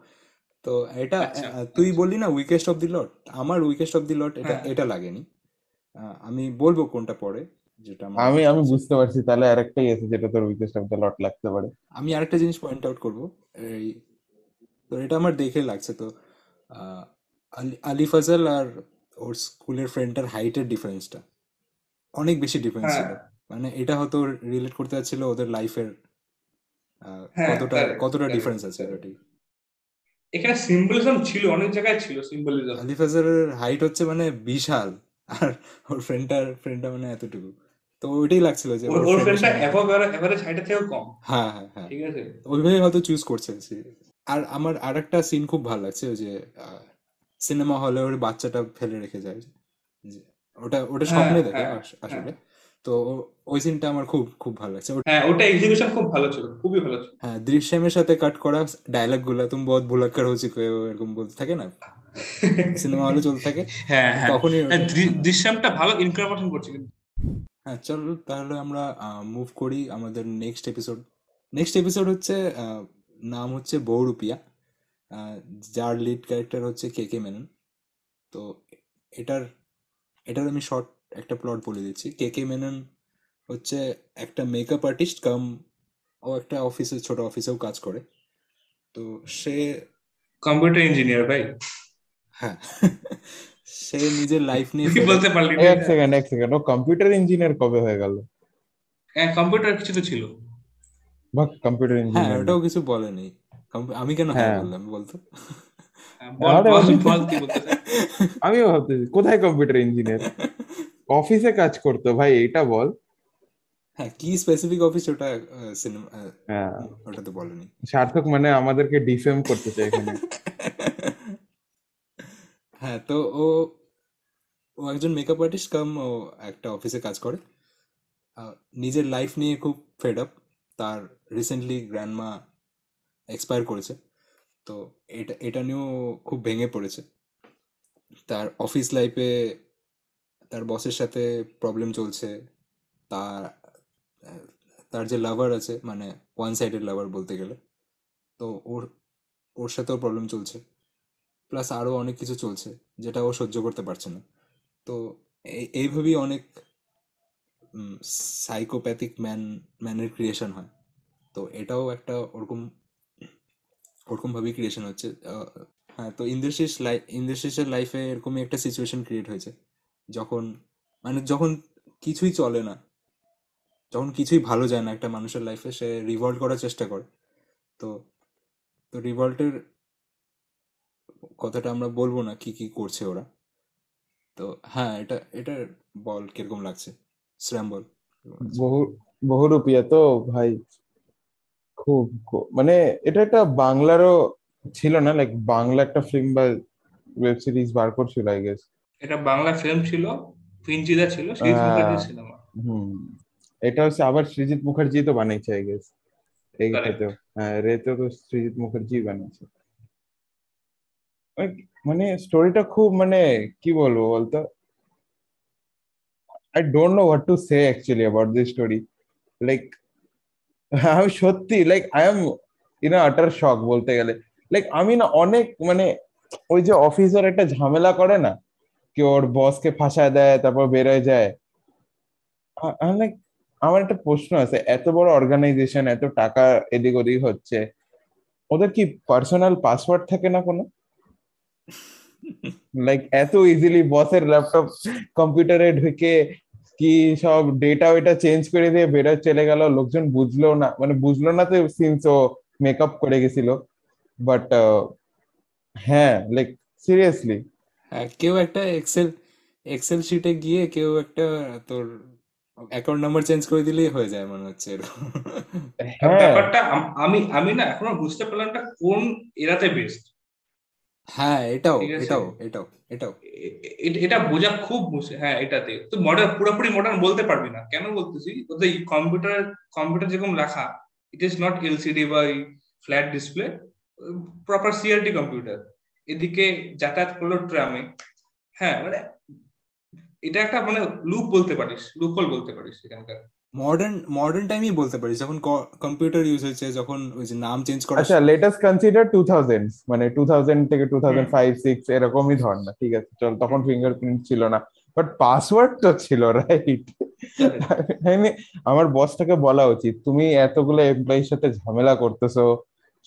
তো 0.62 0.87
এটা 0.95 1.21
আচ্ছা, 1.21 1.49
আহ, 1.49 1.65
তুই 1.65 1.93
বললি 1.93 2.19
না 2.19 2.27
উইকেস্ট 2.27 2.69
অফ 2.69 2.77
দি 2.77 2.89
লট 2.89 3.11
আমার 3.29 3.62
উইকেস্ট 3.62 3.97
অফ 3.97 4.03
দি 4.03 4.15
লট 4.15 4.39
এটা 4.39 4.49
হ্যাঁ। 4.49 4.73
এটা 4.73 4.85
লাগেনি। 4.85 5.25
আহ, 5.95 6.15
আমি 6.21 6.53
বলব 6.53 6.85
কোনটা 6.85 7.15
পরে 7.15 7.47
যেটা 7.79 8.07
আমার 8.07 8.27
আমি 8.27 8.47
আমি 8.47 8.61
বুঝতে 8.61 8.95
পারছি। 8.95 9.23
তাহলে 9.23 9.49
আরেকটাই 9.49 9.93
আছে 9.93 10.09
যেটা 10.09 10.29
তোর 10.29 10.43
উইকেস্ট 10.43 10.79
অফ 10.79 10.85
দ্য 10.85 10.95
লট 10.95 11.15
লাগতে 11.23 11.49
পারে। 11.51 11.69
আমি 11.91 12.15
আরেকটা 12.15 12.39
জিনিস 12.39 12.59
পয়েন্ট 12.59 12.87
আউট 12.87 12.99
করব। 12.99 13.31
এই 13.55 14.01
তো 14.91 14.99
এটা 14.99 15.17
আমার 15.17 15.37
দেখে 15.37 15.62
লাগছে 15.62 15.95
তো। 15.95 16.11
আহ, 16.69 17.15
আলি- 17.57 17.79
আলি 17.83 18.07
ফাজল 18.07 18.42
আর 18.49 18.66
ওর 19.16 19.35
স্কুলের 19.37 19.88
ফ্রেন্ডটার 19.88 20.27
হাইটের 20.27 20.66
ডিফারেন্সটা 20.69 21.19
অনেক 22.14 22.37
বেশি 22.40 22.59
ডিফারেন্স 22.59 22.92
হ্যাঁ। 22.92 23.09
ছিল। 23.09 23.14
মানে 23.51 23.69
এটা 23.75 23.95
হয়তো 23.97 24.19
রিলেট 24.45 24.75
করতে 24.75 24.97
যাচ্ছিল 24.97 25.21
ওদের 25.23 25.49
লাইফের 25.49 25.88
হ্যাঁ, 27.35 27.49
কতটা 27.51 27.79
কতটা 27.99 28.27
ডিফারেন্স 28.29 28.62
আছে. 28.64 28.83
ওটাই 28.92 29.14
এখানে 30.33 30.55
সিম্বলিজম 30.59 31.16
ছিল 31.25 31.42
অনেক 31.47 31.71
জায়গায় 31.71 31.99
ছিল 32.01 32.16
সিম্বলিজম 32.23 32.75
আলিফ 32.81 33.01
আজহারের 33.01 33.51
হাইট 33.53 33.81
হচ্ছে 33.83 34.03
মানে 34.05 34.25
বিশাল 34.45 34.88
আর 35.29 35.49
ওর 35.90 36.01
ফ্রেন্ডটার 36.01 36.55
ফ্রেন্ডটা 36.55 36.88
মানে 36.90 37.07
এতটুকু। 37.12 37.51
তো 38.03 38.11
ওইটাই 38.11 38.40
লাগছিল 38.40 38.71
যে 38.79 38.87
ওর 38.88 39.19
ফ্রেন্ডটা 39.21 39.49
এভারেজ 40.16 40.40
হাইটের 40.42 40.64
থেকেও 40.64 40.83
কম। 40.88 41.05
হ্যাঁ 41.23 41.51
হ্যাঁ 41.53 41.69
হ্যাঁ। 41.75 41.88
ঠিক 41.88 42.03
আছে? 42.03 42.23
ওইভাবে 42.45 42.79
হয়তো 42.81 43.01
চুজ 43.01 43.21
করছে 43.25 43.53
সে- 43.61 43.85
আর 44.27 44.40
আমার 44.49 44.75
আরেকটা 44.79 45.19
সিন 45.23 45.42
খুব 45.47 45.64
ভালো 45.64 45.83
লাগছে 45.83 46.05
ওই 46.09 46.16
যে 46.16 46.31
সিনেমা 47.40 47.77
হলে 47.79 48.01
ওর 48.03 48.16
বাচ্চাটা 48.16 48.61
ফেলে 48.79 48.96
রেখে 49.01 49.20
যায়। 49.20 49.40
যে 50.05 50.20
ওটা 50.59 50.79
ওটা 50.85 51.05
হ্যাঁ, 51.05 51.11
স্বপ্নে 51.12 51.40
দেখে 51.42 51.64
হ্যাঁ, 51.64 51.81
আসলে। 52.03 52.33
তো 52.85 52.92
ওই 53.46 53.59
সিনটা 53.61 53.88
আমার 53.88 54.05
খুব 54.05 54.22
খুব 54.38 54.57
ভালো 54.57 54.72
লাগছে। 54.75 54.90
হ্যাঁ 55.09 55.22
ওটা 55.31 55.44
এক্সিকিউশন 55.44 55.88
খুব 55.94 56.07
ভালো 56.12 56.27
ছিল 56.33 56.44
খুবই 56.62 56.81
ভালো 56.81 56.96
ছিল। 57.03 57.11
হ্যাঁ 57.22 57.38
দৃশ্যমের 57.38 57.90
সাথে 57.90 58.12
কাট 58.16 58.35
করা 58.38 58.61
ডায়লগগুলা 58.90 59.44
তুমি 59.46 59.64
বহুত 59.64 59.85
ভুলাক্কার 59.85 60.25
হচ্ছে 60.27 60.49
এরকম 60.90 61.14
বলতে 61.14 61.35
থাকে 61.35 61.55
না? 61.55 61.66
সিনেমা 62.77 63.05
হলে 63.07 63.20
চলতে 63.22 63.42
থাকে 63.44 63.62
হ্যাঁ 63.88 64.12
হ্যাঁ। 64.14 64.31
তখনই 64.31 64.59
হ্যাঁ, 64.62 64.83
দৃশ্যমটা 65.22 65.68
ভালো 65.70 65.92
ইনকর্পোরেশন 66.01 66.49
করছে 66.51 66.70
কিন্তু। 66.72 66.88
হ্যাঁ 67.64 67.79
চলো 67.83 68.12
তাহলে 68.27 68.55
আমরা 68.59 68.83
মুভ 69.25 69.49
করি 69.55 69.81
আমাদের 69.90 70.27
নেক্সট 70.27 70.64
এপিসোড 70.68 70.99
নেক্সট 71.53 71.75
এপিসোড 71.77 72.07
হচ্ছে 72.09 72.35
নাম 73.20 73.49
হচ্ছে 73.55 73.79
বৌরুপিয়া 73.79 74.37
যার 75.75 75.99
লিড 75.99 76.27
ক্যারেক্টার 76.27 76.64
হচ্ছে 76.64 76.90
কে 76.90 77.07
কে 77.07 77.19
মেনন 77.19 77.47
তো 78.33 78.62
এটার 79.12 79.42
এটার 80.27 80.49
আমি 80.49 80.61
শর্ট 80.61 80.87
একটা 81.11 81.35
প্লট 81.35 81.69
বলে 81.69 81.81
দিচ্ছি। 81.81 82.11
কে 82.11 82.31
কে 82.31 82.45
মেনন 82.45 82.85
হচ্ছে 83.51 83.95
একটা 84.14 84.45
মেকআপ 84.45 84.85
আর্টিস্ট 84.85 85.21
কাম 85.23 85.59
ও 86.23 86.37
একটা 86.37 86.62
অফিসে 86.62 87.01
ছোট 87.01 87.21
অফিসেও 87.21 87.57
কাজ 87.57 87.81
করে। 87.81 88.01
তো 88.95 89.23
সে 89.27 89.81
কম্পিউটার 90.42 90.83
ইঞ্জিনিয়ার 90.83 91.25
ভাই। 91.29 91.42
হ্যাঁ। 92.31 92.57
সে 93.64 93.99
নিজের 94.11 94.42
লাইফ 94.42 94.75
নিয়ে 94.75 94.88
কি 94.95 95.01
বলতে 95.01 95.29
পারলি 95.29 95.66
এক 95.66 95.83
সেকেন্ড 95.83 96.14
এক 96.14 96.25
সেকেন্ড 96.27 96.55
ও 96.55 96.59
কম্পিউটার 96.59 97.12
ইঞ্জিনিয়ার 97.12 97.55
কবে 97.55 97.81
হয়ে 97.81 97.99
গেল? 97.99 98.21
হ্যাঁ 99.14 99.35
কম্পিউটার 99.35 99.77
কিছু 99.77 99.92
তো 99.95 100.01
ছিল। 100.01 100.35
বা 101.35 101.47
কম্পিউটার 101.62 101.97
হ্যাঁ 101.97 102.07
ইঞ্জিনিয়ার 102.07 102.40
ওটাও 102.40 102.61
কিছু 102.61 102.83
বলেনি। 102.83 103.31
আমি 103.95 104.12
কেন 104.15 104.29
হ্যাঁ। 104.31 104.57
বললাম 104.61 104.83
বলতো? 104.91 105.15
হ্যাঁ, 106.21 106.31
আমিও 108.43 108.67
ভাবতেছি 108.69 109.05
কোথায় 109.11 109.39
কম্পিউটার 109.39 109.77
ইঞ্জিনিয়ার 109.77 110.23
অফিসে 111.11 111.51
কাজ 111.53 111.73
করতো 111.79 112.09
ভাই 112.19 112.31
এটা 112.45 112.62
বল। 112.65 112.89
হ্যাঁ 113.99 114.11
কি 114.19 114.31
স্পেসিফিক 114.39 114.81
অফিস 114.83 115.05
ওটা 115.09 115.29
সিনেমা 115.75 116.09
হ্যাঁ। 116.49 116.71
ওটা 117.07 117.21
তো 117.23 117.31
বলেনি। 117.33 117.67
সার্থক 117.87 118.25
মানে 118.27 118.49
আমাদেরকে 118.53 118.97
ডিফেম 119.01 119.37
করতে 119.43 119.71
চাই 119.71 119.87
এখানে। 119.87 120.12
হ্যাঁ 122.81 122.99
তো 123.09 123.17
ও 123.37 123.45
ও 124.79 124.91
একজন 124.91 125.12
মেকআপ 125.15 125.39
আর্টিস্ট 125.43 125.69
কাম 125.73 125.89
ও 125.99 126.09
একটা 126.43 126.69
অফিসে 126.71 126.99
কাজ 127.01 127.17
করে। 127.19 127.39
আহ, 128.37 128.53
নিজের 128.75 129.05
লাইফ 129.07 129.31
নিয়ে 129.39 129.55
খুব 129.57 129.75
ফেড 129.99 130.17
আপ 130.19 130.31
তার 130.79 130.99
রিসেন্টলি 131.33 131.79
গ্র্যান্ডমা 131.91 132.31
এক্সপায়ার 133.29 133.67
করেছে। 133.67 133.95
তো 134.65 134.91
এটা 135.09 135.35
এটা 135.41 135.62
নিয়েও 135.62 136.19
খুব 136.25 136.45
ভেঙে 136.45 136.67
পড়েছে। 136.67 137.03
তার 138.27 138.49
অফিস 138.59 138.93
লাইফে 138.93 139.59
তার 140.51 140.65
বসের 140.65 140.93
সাথে 140.93 141.45
প্রবলেম 141.61 141.93
চলছে। 141.93 142.47
তার 143.09 143.71
তার 144.91 145.07
যে 145.07 145.19
লাভার 145.19 145.53
আছে 145.53 145.81
মানে 145.85 146.15
ওয়ান 146.37 146.55
সাইডেড 146.55 146.83
লাভার 146.83 147.09
বলতে 147.09 147.39
গেলে, 147.39 147.57
তো 148.39 148.61
ওর 148.65 148.91
ওর 149.57 149.69
সাথেও 149.69 149.99
প্রবলেম 149.99 150.27
চলছে। 150.27 150.61
প্লাস 151.49 151.73
আরও 151.73 151.95
অনেক 151.95 152.19
কিছু 152.19 152.35
চলছে, 152.35 152.77
যেটা 152.99 153.23
ও 153.23 153.33
সহ্য 153.33 153.62
করতে 153.62 153.83
পারছে 153.83 154.11
না। 154.11 154.21
তো 154.85 155.17
এই- 155.45 155.69
এইভাবেই 155.73 156.15
অনেক 156.15 156.43
সাইকোপ্যাথিক 158.03 159.15
ম্যান 159.21 159.61
ম্যানের 159.83 160.11
ক্রিয়েশন 160.15 160.53
হয়। 160.53 160.69
তো 161.35 161.49
এটাও 161.49 161.91
একটা 161.91 162.17
ওরকম 162.17 162.71
ওরকম 164.07 164.31
ভাবেই 164.37 164.55
ক্রিয়েশন 164.57 164.85
হচ্ছে 164.90 165.09
হ্যাঁ 165.97 166.11
তো 166.19 166.23
ইন্দ্রশিস 166.35 166.73
লাইফ 166.87 167.01
ইন্দ্রশিসের 167.19 167.66
লাইফে 167.75 168.01
এরকমই 168.12 168.40
একটা 168.42 168.59
সিচুয়েশন 168.64 169.01
ক্রিয়েট 169.07 169.27
হয়েছে। 169.33 169.51
যখন 170.09 170.42
মানে 171.05 171.21
যখন 171.33 171.51
কিছুই 172.03 172.33
চলে 172.40 172.61
না, 172.69 172.75
যখন 173.92 174.09
কিছুই 174.19 174.40
ভালো 174.51 174.64
যায় 174.73 174.85
না 174.87 174.90
একটা 174.92 175.09
মানুষের 175.16 175.42
লাইফে 175.49 175.71
সে 175.79 175.88
রিভল্ট 176.11 176.37
করার 176.42 176.59
চেষ্টা 176.64 176.85
করে। 176.92 177.05
তো 177.81 177.88
তো 178.92 178.97
রিভল্টের 179.09 179.55
কথাটা 181.38 181.69
আমরা 181.71 181.88
বলব 182.01 182.16
না 182.29 182.33
কি 182.42 182.51
কি 182.59 182.66
করছে 182.79 183.03
ওরা। 183.07 183.25
তো 184.37 184.45
হ্যাঁ 184.75 184.92
এটা 185.03 185.16
এটা 185.40 185.55
বল 186.05 186.23
কীরকম 186.35 186.61
লাগছে? 186.69 186.90
শ্রাম 187.40 187.66
বল। 187.73 187.83
বহু, 188.61 188.79
বহুরূপিয়া 189.23 189.83
তো 189.92 190.01
ভাই। 190.33 190.51
খুব 191.87 192.05
মানে 192.53 192.75
এটা 193.03 193.20
একটা 193.22 193.40
বাংলারও 193.62 194.14
ছিল 194.75 194.94
না 194.99 195.11
লাইক 195.12 195.31
বাংলা 195.46 195.81
একটা 195.83 196.01
ফিল্ম 196.11 196.29
বা 196.35 196.44
ওয়েব 197.16 197.38
সিরিজ 197.44 197.68
বার 197.72 197.88
করছিল 197.99 198.25
আই 198.29 198.40
গেস 198.42 198.61
এটা 199.03 199.16
বাংলা 199.31 199.51
ফিল্ম 199.62 199.81
ছিল 199.90 200.05
পিঞ্চিদা 200.68 201.07
ছিল 201.07 201.27
শহীদ 201.35 201.55
হ্যাঁ। 201.55 201.66
মুখার্জির 201.68 202.03
সিনেমা 202.07 202.37
হুম। 202.64 202.90
এটা 203.62 203.81
হচ্ছে 203.85 204.03
আবার 204.03 204.25
সৃজিত 204.33 204.61
মুখার্জি 204.64 204.99
তো 205.03 205.12
বানিয়েছে 205.12 205.51
আই 205.55 205.62
গেস 205.68 205.85
এইটাতেও 206.59 207.11
হ্যাঁ 207.37 207.55
রেতেও 207.66 207.94
তো 208.01 208.07
সৃজিত 208.20 208.55
মুখার্জি 208.62 208.96
বানিয়েছে 209.09 209.44
মানে 211.87 212.05
স্টোরিটা 212.25 212.62
খুব 212.75 212.88
মানে 213.01 213.20
কি 213.62 213.70
বলব 213.72 213.99
বলতো? 214.14 214.38
I 216.55 216.62
don't 216.75 216.94
know 216.96 217.03
what 217.03 217.22
to 217.29 217.35
say 217.46 217.59
actually 217.66 218.05
about 218.05 218.29
this 218.35 218.46
story 218.53 218.79
like 219.40 219.62
আমি 220.92 221.09
সত্যি 221.20 221.57
like 221.64 221.83
I 221.92 222.05
am 222.09 222.18
in 222.83 222.92
utter 223.07 223.29
shock 223.40 223.59
বলতে 223.70 223.90
গেলে। 223.98 224.12
লাইক 224.50 224.64
আমি 224.70 224.92
না 224.96 225.07
অনেক 225.22 225.46
মানে 225.61 225.85
ওই 226.50 226.61
যে 226.62 226.72
অফিসার 226.88 227.24
একটা 227.24 227.44
ঝামেলা 227.55 227.90
করে 227.92 228.16
না 228.18 228.33
কি 228.94 229.00
ওর 229.05 229.22
বসকে 229.38 229.70
ফাঁসায় 229.79 230.12
দেয় 230.16 230.37
তারপর 230.38 230.64
বেরোয় 230.66 231.02
যায়। 231.02 231.29
লাইক 233.00 233.12
আমার 233.62 233.81
একটা 233.83 233.96
প্রশ্ন 234.05 234.33
আছে 234.37 234.57
এত 234.66 234.87
বড় 234.88 235.09
অর্গানাইজেশন 235.12 235.85
এত 235.88 236.05
টাকা 236.20 236.44
এদিক 236.72 236.94
ওদিক 236.96 237.18
হচ্ছে 237.24 237.59
ওদের 238.50 238.70
কি 238.72 238.83
পার্সোনাল 239.09 239.55
পাসওয়ার্ড 239.64 240.02
থাকে 240.11 240.29
না 240.29 240.40
কোনো? 240.42 240.62
লাইক 242.87 243.00
এত 243.22 243.33
ইজিলি 243.52 243.83
বসের 243.94 244.24
ল্যাপটপ 244.29 244.66
কম্পিউটারে 245.14 245.68
ঢুকে 245.72 246.12
কি 246.81 246.93
সব 247.25 247.43
ডেটা 247.62 247.87
ওইটা 247.93 248.12
চেঞ্জ 248.25 248.43
করে 248.55 248.69
দিয়ে 248.71 248.87
বেরোয় 248.87 249.19
চলে 249.27 249.43
গেল 249.51 249.61
লোকজন 249.77 250.05
বুঝলো 250.11 250.49
না 250.62 250.69
মানে 250.81 250.95
বুঝলো 251.05 251.31
না 251.33 251.43
তো 251.45 251.57
সিন্স 251.79 252.01
ও 252.07 252.17
মেকআপ 252.61 252.93
করে 253.03 253.17
গেছিল 253.23 253.49
বাট 254.19 254.45
হ্যাঁ 255.77 256.15
লাইক 256.35 256.49
সিরিয়াসলি 256.89 257.39
হ্যাঁ 257.93 258.07
কেউ 258.19 258.35
একটা 258.37 258.61
এক্সেল 258.73 259.07
এক্সেল 259.67 260.01
শিটে 260.03 260.33
গিয়ে 260.45 260.62
কেউ 260.67 260.91
একটা 260.99 261.25
তোর 261.69 261.85
অ্যাকাউন্ট 262.71 263.01
নাম্বার 263.05 263.23
চেঞ্জ 263.23 263.43
করে 263.51 263.62
দিলেই 263.62 263.91
হয়ে 263.95 264.09
যায় 264.09 264.27
মনে 264.33 264.45
হচ্ছে 264.49 264.69
এরকম। 264.75 265.03
হ্যাঁ। 265.95 266.19
ব্যাপারটা 266.21 266.61
আমি 267.05 267.19
আমি 267.33 267.51
না 267.59 267.65
এখনও 267.65 267.95
বুঝতে 268.03 268.23
পারলাম 268.25 268.49
না 268.55 268.61
কোন 268.81 269.03
এরাতে 269.37 269.69
বেস্ট 269.69 270.03
হ্যাঁ 271.09 271.40
এটাও 271.57 271.79
এটাও 271.97 272.25
এটাও 272.47 272.64
এটাও। 272.95 273.12
এটা 274.05 274.16
বোঝা 274.33 274.51
খুব 274.66 274.81
মুশকিল 274.95 275.16
হ্যাঁ 275.23 275.37
এটাতে। 275.45 275.73
তো 275.90 275.95
মডার্ন 276.07 276.31
পুরোপুরি 276.38 276.69
মডার্ন 276.77 276.97
বলতে 277.01 277.23
পারবি 277.31 277.51
না। 277.51 277.61
কেন 277.73 277.85
বলতেছি? 277.99 278.31
ওদের 278.53 278.71
কম্পিউটার 278.92 279.38
কম্পিউটার 279.77 280.11
যেরকম 280.12 280.33
রাখা 280.37 280.64
ইট 281.14 281.21
ইজ 281.23 281.35
নট 281.45 281.55
এলসিডি 281.64 282.05
বা 282.12 282.21
flat 282.85 283.07
display 283.12 283.45
proper 284.49 284.73
CRT 284.81 285.11
computer 285.19 285.59
এদিকে 286.09 286.45
যাতায়াত 286.83 287.11
করল 287.19 287.33
ট্রামে 287.51 287.83
হ্যাঁ 288.57 288.77
মানে 288.85 288.99
এটা 290.23 290.38
একটা 290.42 290.59
মানে 290.69 290.81
লুপ 291.11 291.25
বলতে 291.35 291.55
পারিস 291.61 291.83
লুপহোল 292.01 292.27
বলতে 292.35 292.53
পারিস 292.57 292.77
এখানকার। 292.87 293.19
মডার্ন 293.61 293.97
মডার্ন 294.19 294.47
টাইমই 294.51 294.75
বলতে 294.81 294.97
পারিস। 295.01 295.16
যখন 295.25 295.38
কম্পিউটার 295.85 296.23
ইউজ 296.31 296.42
হয়েছে 296.47 296.66
যখন 296.79 296.99
ওই 297.19 297.25
যে 297.31 297.35
নাম 297.47 297.59
চেঞ্জ 297.66 297.81
করা 297.87 298.01
আচ্ছা 298.03 298.19
লেটেস্ট 298.31 298.59
কনসিডার 298.66 299.05
টু 299.14 299.21
থাউজেন্ড 299.31 299.66
মানে 299.90 300.05
টু 300.16 300.23
থাউজেন্ড 300.31 300.62
থেকে 300.71 300.85
টু 300.92 300.99
থাউজেন্ড 301.05 301.29
ফাইভ 301.35 301.51
সিক্স 301.64 301.85
এরকমই 301.97 302.37
ধর 302.42 302.55
না 302.66 302.71
ঠিক 302.81 302.92
আছে? 302.99 303.11
চল 303.21 303.33
তখন 303.42 303.59
ফিঙ্গারপ্রিন্ট 303.69 304.19
ছিল 304.29 304.42
না। 304.55 304.59
বাট 304.97 305.07
পাসওয়ার্ড 305.23 305.73
তো 305.83 305.90
ছিল 306.05 306.23
রাইট 306.40 306.85
আমার 308.71 308.87
বসটাকে 308.99 309.35
বলা 309.47 309.64
উচিত 309.75 309.95
তুমি 310.07 310.25
এতগুলো 310.47 310.81
এমপ্লয়ির 310.92 311.29
সাথে 311.31 311.47
ঝামেলা 311.59 311.95
করতেছো 312.03 312.45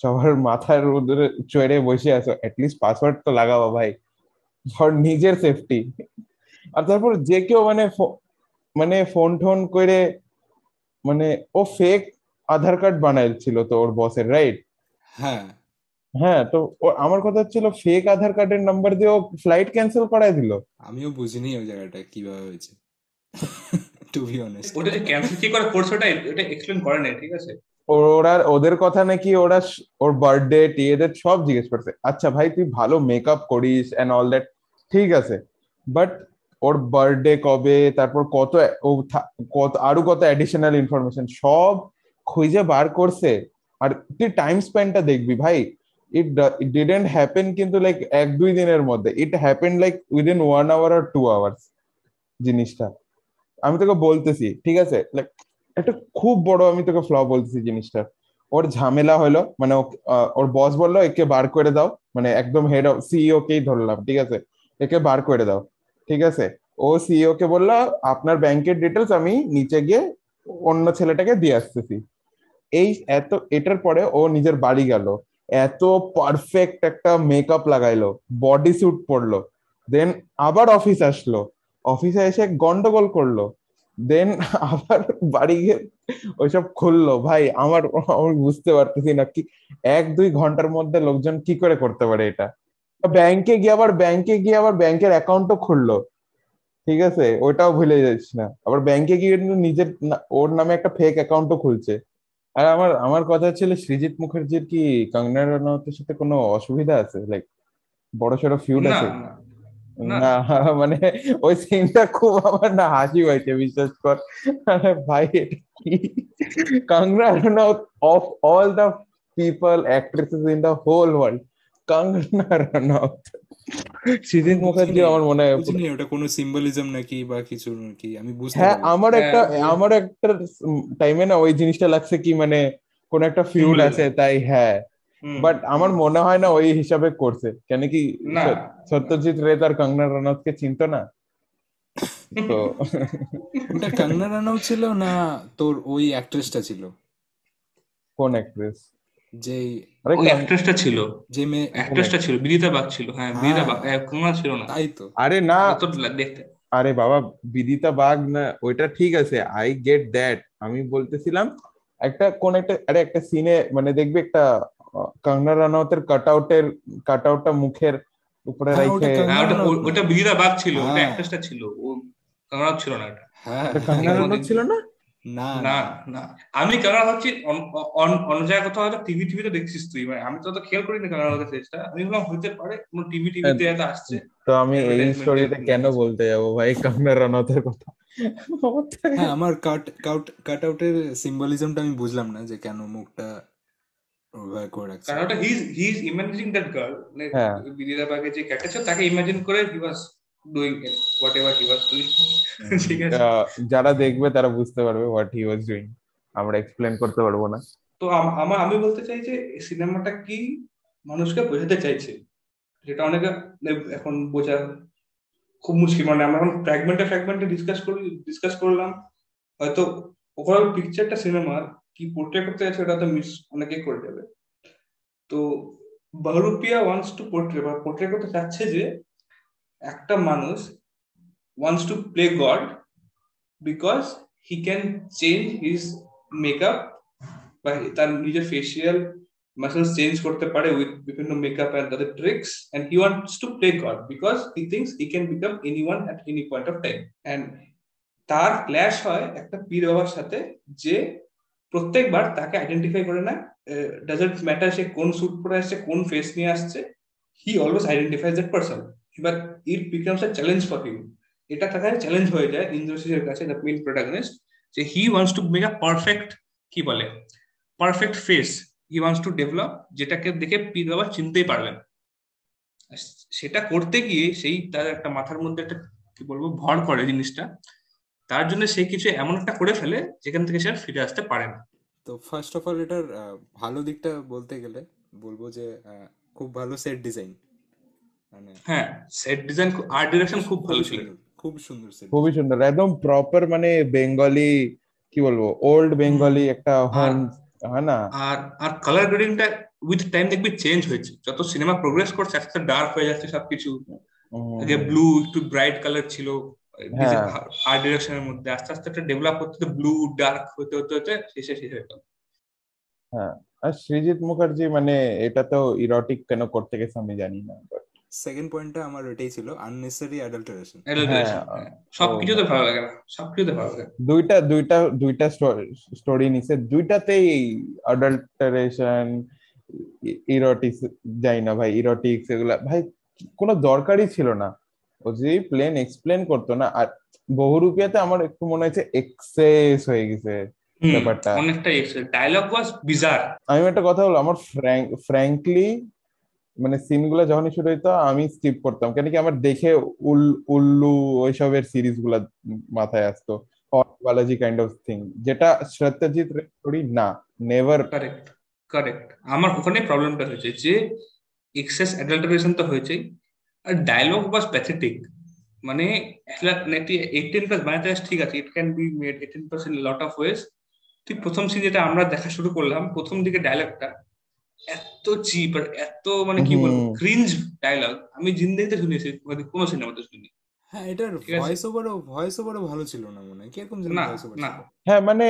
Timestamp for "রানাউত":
144.27-144.61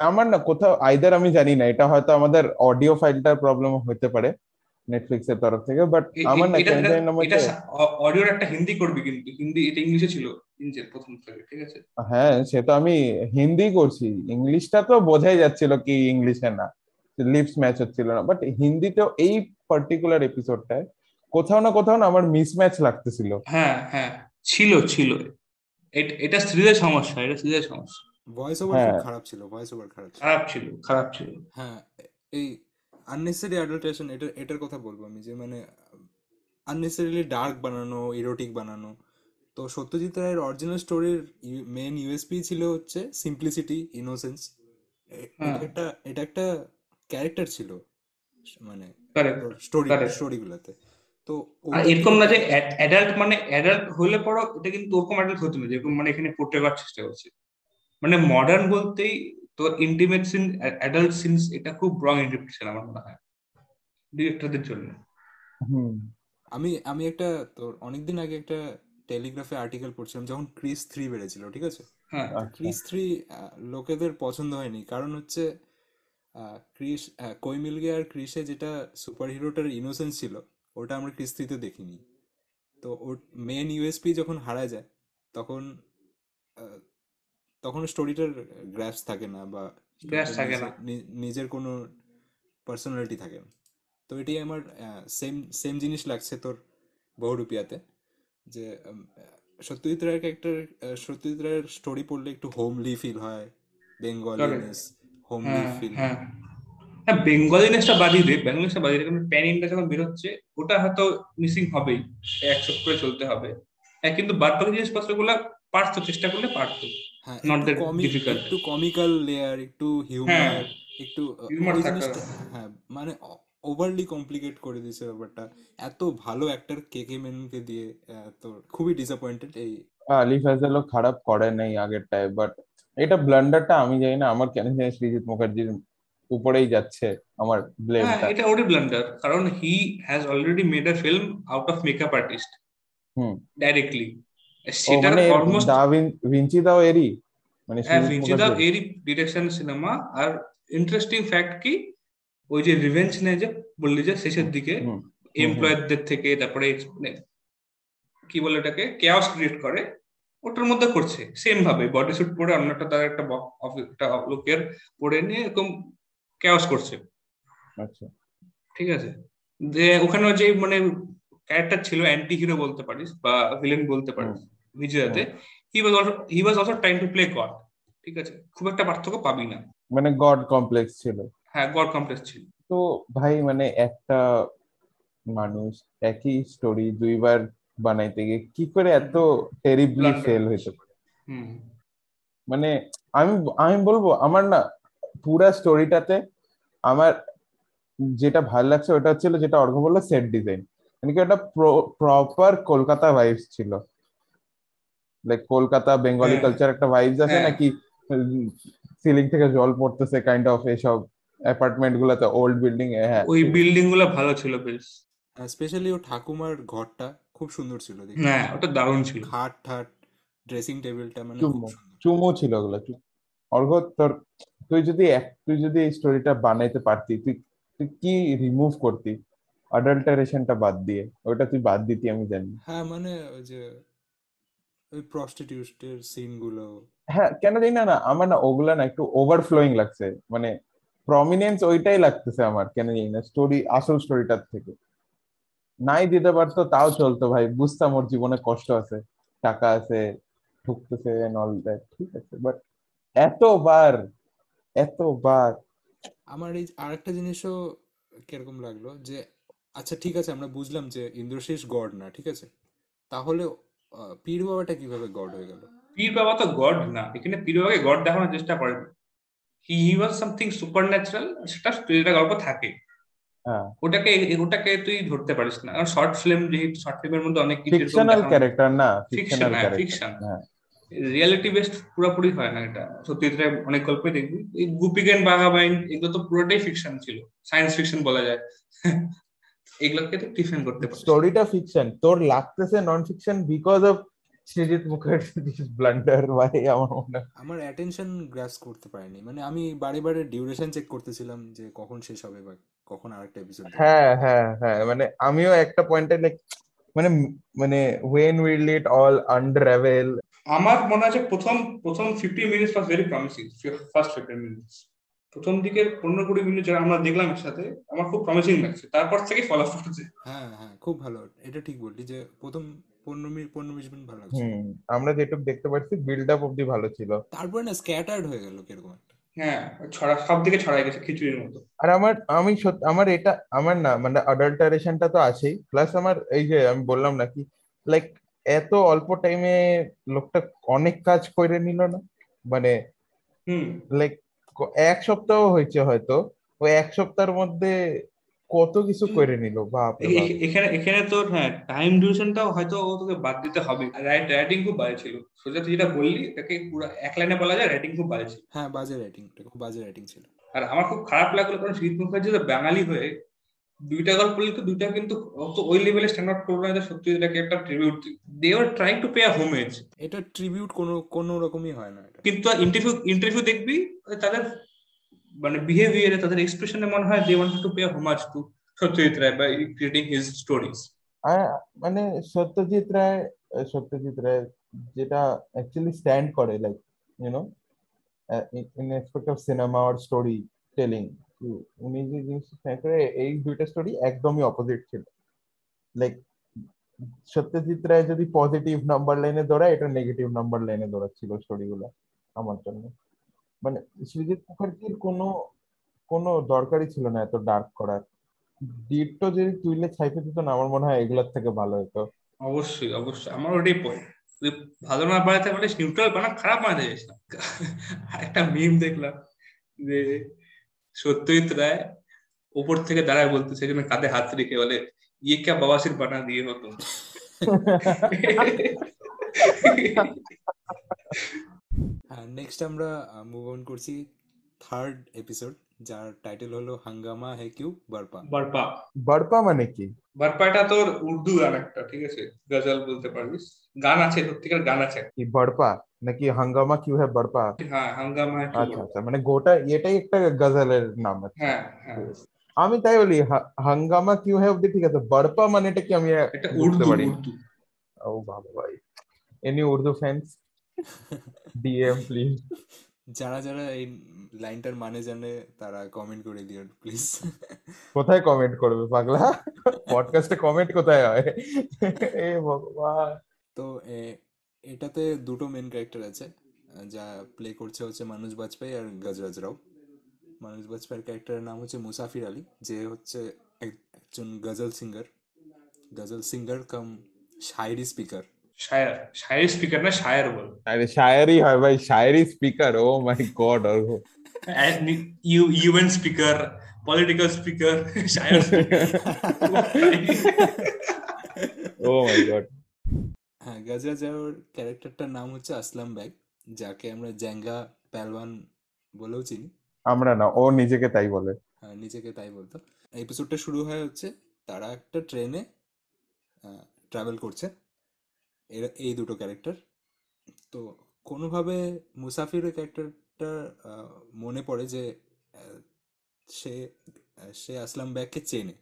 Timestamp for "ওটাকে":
158.58-158.84, 273.82-274.10, 274.36-274.70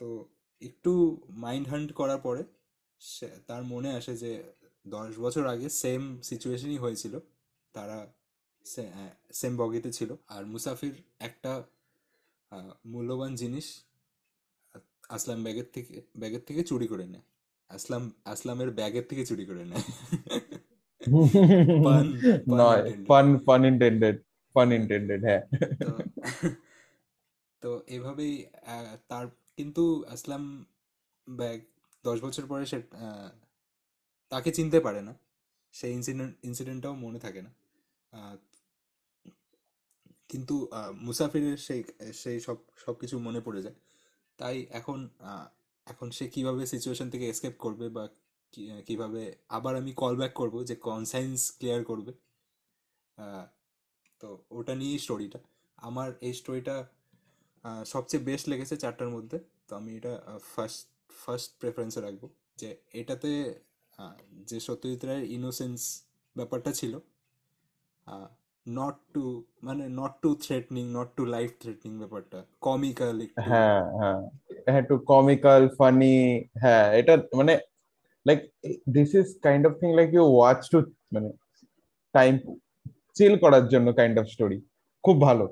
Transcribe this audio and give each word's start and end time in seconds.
তো 0.00 0.06
একটু 0.62 0.92
মাইন্ড 1.44 1.66
হান্ট 1.72 1.90
করার 2.00 2.20
পরে 2.26 2.42
সে, 3.00 3.28
তার 3.48 3.62
মনে 3.72 3.90
আসে 3.98 4.12
যে, 4.22 4.32
দশ 4.94 5.12
বছর 5.24 5.44
আগে 5.54 5.68
সেম 5.82 6.02
সিচুয়েশনই 6.30 6.78
হয়েছিল। 6.84 7.14
তারা 7.74 7.98
সেম 9.40 9.52
বগিতে 9.60 9.90
ছিল। 9.98 10.10
আর 10.34 10.42
মুসাফির 10.52 10.94
একটা 11.28 11.52
মূল্যবান 12.92 13.32
জিনিস 13.42 13.66
আসলাম 15.16 15.40
ব্যাগের 15.44 15.68
থেকে 15.74 15.94
ব্যাগের 16.20 16.42
থেকে 16.48 16.62
চুরি 16.70 16.86
করে 16.92 17.06
নেয়। 17.12 17.26
আসলাম 17.70 18.02
আসলামের 18.24 18.70
ব্যাগের 18.70 19.04
থেকে 19.10 19.22
চুরি 19.26 19.44
করে 19.46 19.64
নেয়। 19.64 19.84
নয় 22.60 22.82
পান 23.08 23.26
পান 23.46 23.60
ইন্টেন্ডেড 23.64 24.16
পান 24.56 24.68
ইন্টেন্ডেড 24.72 25.20
হ্যাঁ। 25.24 25.42
তো 27.62 27.70
এভাবেই 27.88 28.32
তার 29.08 29.26
কিন্তু 29.58 29.82
আসলাম 30.14 30.42
ব্যাগ 31.26 31.58
দশ 32.04 32.18
বছর 32.20 32.44
পরে 32.46 32.64
সে 32.66 32.78
তাকে 34.32 34.50
চিনতে 34.50 34.78
পারে 34.80 35.00
না। 35.02 35.12
সেই 35.74 35.92
ইনসিডেন্ট 35.92 36.32
ইনসিডেন্টটাও 36.42 36.94
মনে 37.04 37.18
থাকে 37.18 37.40
না। 37.42 37.50
কিন্তু 40.30 40.54
মুসাফিরের 41.00 41.56
সেই 41.66 41.80
সেই 42.14 42.38
সব 42.40 42.58
সব 42.84 42.94
কিছু 43.00 43.16
মনে 43.18 43.40
পড়ে 43.40 43.60
যায়। 43.62 43.76
তাই 44.38 44.56
এখন 44.70 44.98
আহ, 45.22 45.46
এখন 45.86 46.08
সে 46.16 46.24
কীভাবে 46.34 46.62
সিচুয়েশন 46.72 47.06
থেকে 47.12 47.24
এসকেপ 47.32 47.54
করবে 47.64 47.86
বা 47.96 48.04
কীভাবে 48.88 49.22
আবার 49.56 49.74
আমি 49.80 49.92
কল 50.02 50.14
ব্যাক 50.20 50.32
করব 50.40 50.54
যে 50.70 50.74
কনসাইন্স 50.88 51.38
ক্লিয়ার 51.58 51.82
করবে? 51.90 52.12
তো 54.20 54.28
ওটা 54.58 54.74
নিয়েই 54.80 55.00
স্টোরিটা 55.04 55.38
আমার 55.78 56.08
এই 56.26 56.32
স্টোরিটা 56.40 56.76
সবচেয়ে 57.94 58.22
বেস্ট 58.28 58.44
লেগেছে 58.52 58.74
চারটার 58.82 59.10
মধ্যে। 59.16 59.38
তো 59.68 59.72
আমি 59.80 59.90
এটা 59.98 60.12
ফার্স্ট 60.52 60.82
ফার্স্ট 61.22 61.50
প্রেফারেন্সে 61.60 62.00
রাখব 62.06 62.22
যে 62.60 62.68
এটাতে 63.00 63.30
যে 64.50 64.58
সত্যজিৎ 64.66 65.02
রায়ের 65.08 65.26
ইনোসেন্স 65.36 65.80
ব্যাপারটা 66.36 66.70
ছিল 66.80 66.94
নট 68.66 68.96
টু 69.14 69.24
মানে 69.62 69.84
not 70.00 70.12
to 70.22 70.30
threatening 70.44 70.84
not 70.98 71.08
to 71.16 71.22
life 71.26 71.50
threatening 71.62 71.92
ব্যাপারটা। 71.98 72.38
কমিক্যাল 72.60 73.16
হ্যাঁ 73.48 73.80
হ্যাঁ। 74.00 74.20
হ্যাঁ 74.64 74.78
একটু 74.82 74.96
কমিক্যাল 75.12 75.62
ফানি 75.78 76.14
হ্যাঁ 76.62 76.86
এটা 77.00 77.14
মানে 77.36 77.54
like 78.26 78.38
this 78.96 79.10
is 79.20 79.28
kind 79.46 79.62
of 79.68 79.72
thing 79.80 79.90
like 79.98 80.08
you 80.12 80.24
watch 80.36 80.60
to 80.72 80.78
মানে 81.14 81.28
টাইম 82.14 82.32
চিল 83.16 83.34
করার 83.44 83.64
জন্য 83.72 83.86
কাইন্ড 84.00 84.14
অফ 84.18 84.26
স্টোরি 84.34 84.58
খুব 85.04 85.16
ভালো। 85.20 85.46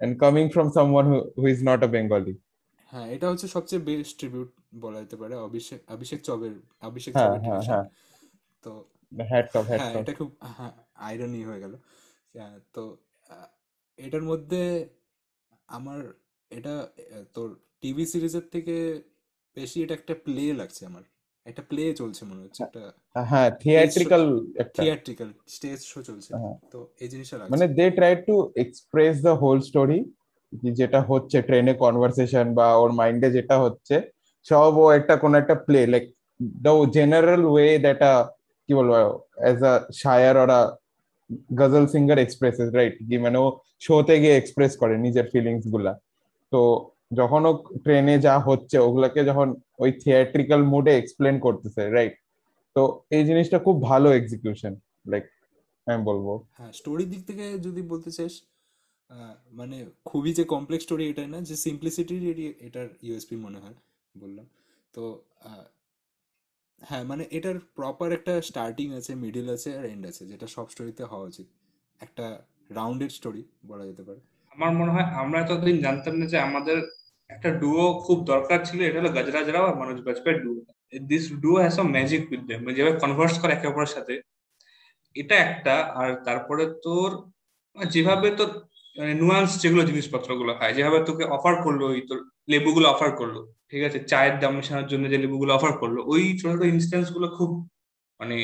And 0.00 0.12
coming 0.22 0.44
from 0.54 0.68
someone 0.76 1.04
who 1.38 1.44
is 1.54 1.58
not 1.68 1.80
a 1.86 1.88
Bengali 1.96 2.34
হ্যাঁ 2.92 3.06
এটা 3.14 3.26
হচ্ছে 3.30 3.46
সবচেয়ে 3.56 3.82
বেস্ট 3.88 4.12
ট্রিবিউট 4.20 4.50
বলা 4.84 4.98
যেতে 5.02 5.16
পারে 5.16 5.34
অভিষেক 5.48 5.80
অভিষেক 5.96 6.20
চবের 6.28 6.54
অভিষেক 6.82 7.12
হ্যাঁ 7.14 7.28
চবের 7.28 7.40
হ্যাঁ 7.46 7.62
হ্যাঁ। 7.70 7.84
তো 8.64 8.70
হ্যাট 9.12 9.46
টপ 9.54 9.64
হ্যাট 9.70 9.80
হ্যাঁ 9.80 9.92
এটা 10.00 10.12
খুব 10.20 10.30
হ্যাঁ। 10.58 10.72
আইরনি 11.00 11.40
হয়ে 11.44 11.60
গেল। 11.64 11.74
তো 12.74 12.82
এটার 13.98 14.24
মধ্যে 14.30 14.62
আমার 15.68 16.00
এটা 16.50 16.74
তোর 17.34 17.48
টিভি 17.82 18.04
সিরিজের 18.12 18.46
থেকে 18.54 18.76
বেশি 19.56 19.76
এটা 19.84 19.94
একটা 19.94 20.14
প্লে 20.26 20.44
লাগছে 20.52 20.82
আমার। 20.86 21.04
একটা 21.46 21.62
প্লে 21.70 21.82
চলছে 22.00 22.22
মনে 22.30 22.40
হচ্ছে 22.44 22.60
একটা 22.64 22.82
হ্যাঁ 23.30 23.48
থিয়েট্রিক্যাল 23.62 24.24
থিয়েট্রিক্যাল 24.76 25.30
স্টেজ 25.54 25.78
শো 25.90 25.98
চলছে। 26.02 26.30
হ্যাঁ। 26.34 26.56
তো 26.72 26.78
এই 27.02 27.08
জিনিসটা 27.12 27.36
লাগছে। 27.38 27.52
মানে 27.52 27.66
they 27.78 27.86
try 27.98 28.14
to 28.28 28.34
express 28.64 29.14
the 29.26 29.34
whole 29.42 29.58
story 29.68 29.98
যেটা 30.78 31.00
হচ্ছে 31.10 31.38
ট্রেনে 31.48 31.72
কনভারসেশন 31.82 32.46
বা 32.58 32.66
ওর 32.82 32.90
মাইন্ডে 32.92 33.28
যেটা 33.36 33.56
হচ্ছে 33.64 33.96
সব 34.46 34.72
ও 34.76 34.86
একটা 34.98 35.14
কোন 35.22 35.32
একটা 35.34 35.54
play 35.66 35.80
like 35.92 36.04
the 36.64 36.72
general 36.96 37.42
way 37.52 37.66
that 37.84 38.02
কি 38.68 38.72
বলব 38.78 38.92
as 39.42 39.58
a 39.64 39.74
shayar 40.00 40.36
or 40.36 40.50
a 40.50 40.60
ghazal 41.60 41.84
singer 41.94 42.18
expresses 42.22 42.68
right 42.78 42.94
কি 43.08 43.16
মানে 43.24 43.38
ও 43.44 43.46
শোতে 43.86 44.14
গিয়ে 44.22 44.34
এক্সপ্রেস 44.38 44.72
করে 44.82 44.94
নিজের 45.06 45.26
ফিলিংসগুলা 45.32 45.92
তো 46.52 46.60
যখন 47.20 47.42
ও 47.50 47.52
ট্রেনে 47.84 48.14
যা 48.26 48.34
হচ্ছে 48.48 48.76
ওগুলাকে 48.86 49.20
যখন 49.30 49.48
ওই 49.82 49.90
থিয়েট্রিক্যাল 50.02 50.60
মুডে 50.72 50.92
এক্সপ্লেন 50.96 51.34
করতেছে 51.46 51.82
রাইট 51.96 52.14
তো 52.76 52.82
এই 53.16 53.22
জিনিসটা 53.28 53.58
খুব 53.66 53.76
ভালো 53.90 54.08
এক্সিকিউশন 54.12 54.72
লাইক 55.12 55.24
আমি 55.86 56.02
বলব 56.10 56.26
হ্যাঁ 56.58 56.72
স্টোরির 56.78 57.08
দিক 57.12 57.22
থেকে 57.28 57.44
যদি 57.66 57.80
বলতে 57.92 58.10
চাস 58.18 58.34
মানে 59.60 59.76
খুবই 60.10 60.32
যে 60.38 60.44
কমপ্লেক্স 60.54 60.84
স্টোরি 60.86 61.04
এটাই 61.12 61.28
না, 61.34 61.38
যে 61.48 61.54
সিম্পলিসিটির 61.66 62.22
এটার 62.66 62.88
ইউএসপি 63.06 63.36
মনে 63.46 63.58
হয়, 63.64 63.76
বললাম। 64.14 64.46
তো 64.94 65.02
হ্যাঁ 66.82 67.04
মানে 67.10 67.24
এটার 67.38 67.58
প্রপার 67.78 68.08
একটা 68.18 68.32
স্টার্টিং 68.48 68.88
আছে 68.98 69.12
মিডিল 69.24 69.46
আছে 69.56 69.70
আর 69.78 69.84
এন্ড 69.92 70.04
আছে, 70.10 70.22
যেটা 70.30 70.46
সব 70.56 70.66
স্টোরিতে 70.72 71.02
হওয়া 71.10 71.26
উচিত। 71.30 71.46
একটা 72.00 72.24
রাউন্ডেড 72.78 73.10
স্টোরি 73.18 73.42
বলা 73.70 73.84
যেতে 73.88 74.02
পারে। 74.08 74.20
আমার 74.52 74.72
মনে 74.80 74.92
হয় 74.94 75.06
আমরা 75.22 75.38
এতদিন 75.44 75.76
জানতাম 75.86 76.14
না 76.20 76.24
যে 76.32 76.38
আমাদের 76.48 76.78
একটা 77.30 77.48
ডুও 77.60 77.84
খুব 78.06 78.18
দরকার 78.32 78.58
ছিল, 78.68 78.78
এটা 78.88 78.98
হলো 79.00 79.10
গজরাজ 79.16 79.46
রাও 79.54 79.64
আর 79.70 79.76
Manoj 79.80 80.00
বাজপেয়ীর 80.06 80.38
duo 80.44 80.56
this 81.10 81.24
duo 81.42 81.56
has 81.62 81.72
some 81.78 81.86
magic 81.96 82.22
with 82.30 82.42
them 82.50 82.60
যেভাবে 82.76 82.96
কনভার্স 83.02 83.34
করে 83.40 83.52
একে 83.54 83.66
অপরের 83.70 83.92
সাথে। 83.96 84.14
এটা 85.16 85.36
একটা, 85.46 85.74
আর 86.00 86.10
তারপরে 86.26 86.64
তোর 86.84 87.10
যেভাবে 87.76 88.28
তোর 88.38 88.50
নুয়ান্স 88.96 89.50
যেগুলো 89.62 89.82
জিনিসপত্রগুলো 89.90 90.52
হয় 90.58 90.72
যেভাবে 90.76 90.98
তোকে 91.08 91.24
অফার 91.36 91.54
করল, 91.64 91.80
ওই 91.92 92.00
তোর 92.08 92.18
লেবুগুলো 92.52 92.86
অফার 92.94 93.10
করল, 93.20 93.36
ঠিক 93.70 93.82
আছে? 93.88 93.98
চায়ের 94.10 94.34
দাম 94.42 94.52
মেশানোর 94.58 94.88
জন্য 94.92 95.04
যে 95.12 95.18
লেবুগুলো 95.24 95.50
অফার 95.58 95.72
করল, 95.82 95.96
ওই 96.12 96.22
ছোট 96.40 96.50
ছোট 96.52 96.62
ইনস্ট্যান্সগুলো 96.74 97.26
খুব 97.38 97.50
মানে 98.20 98.36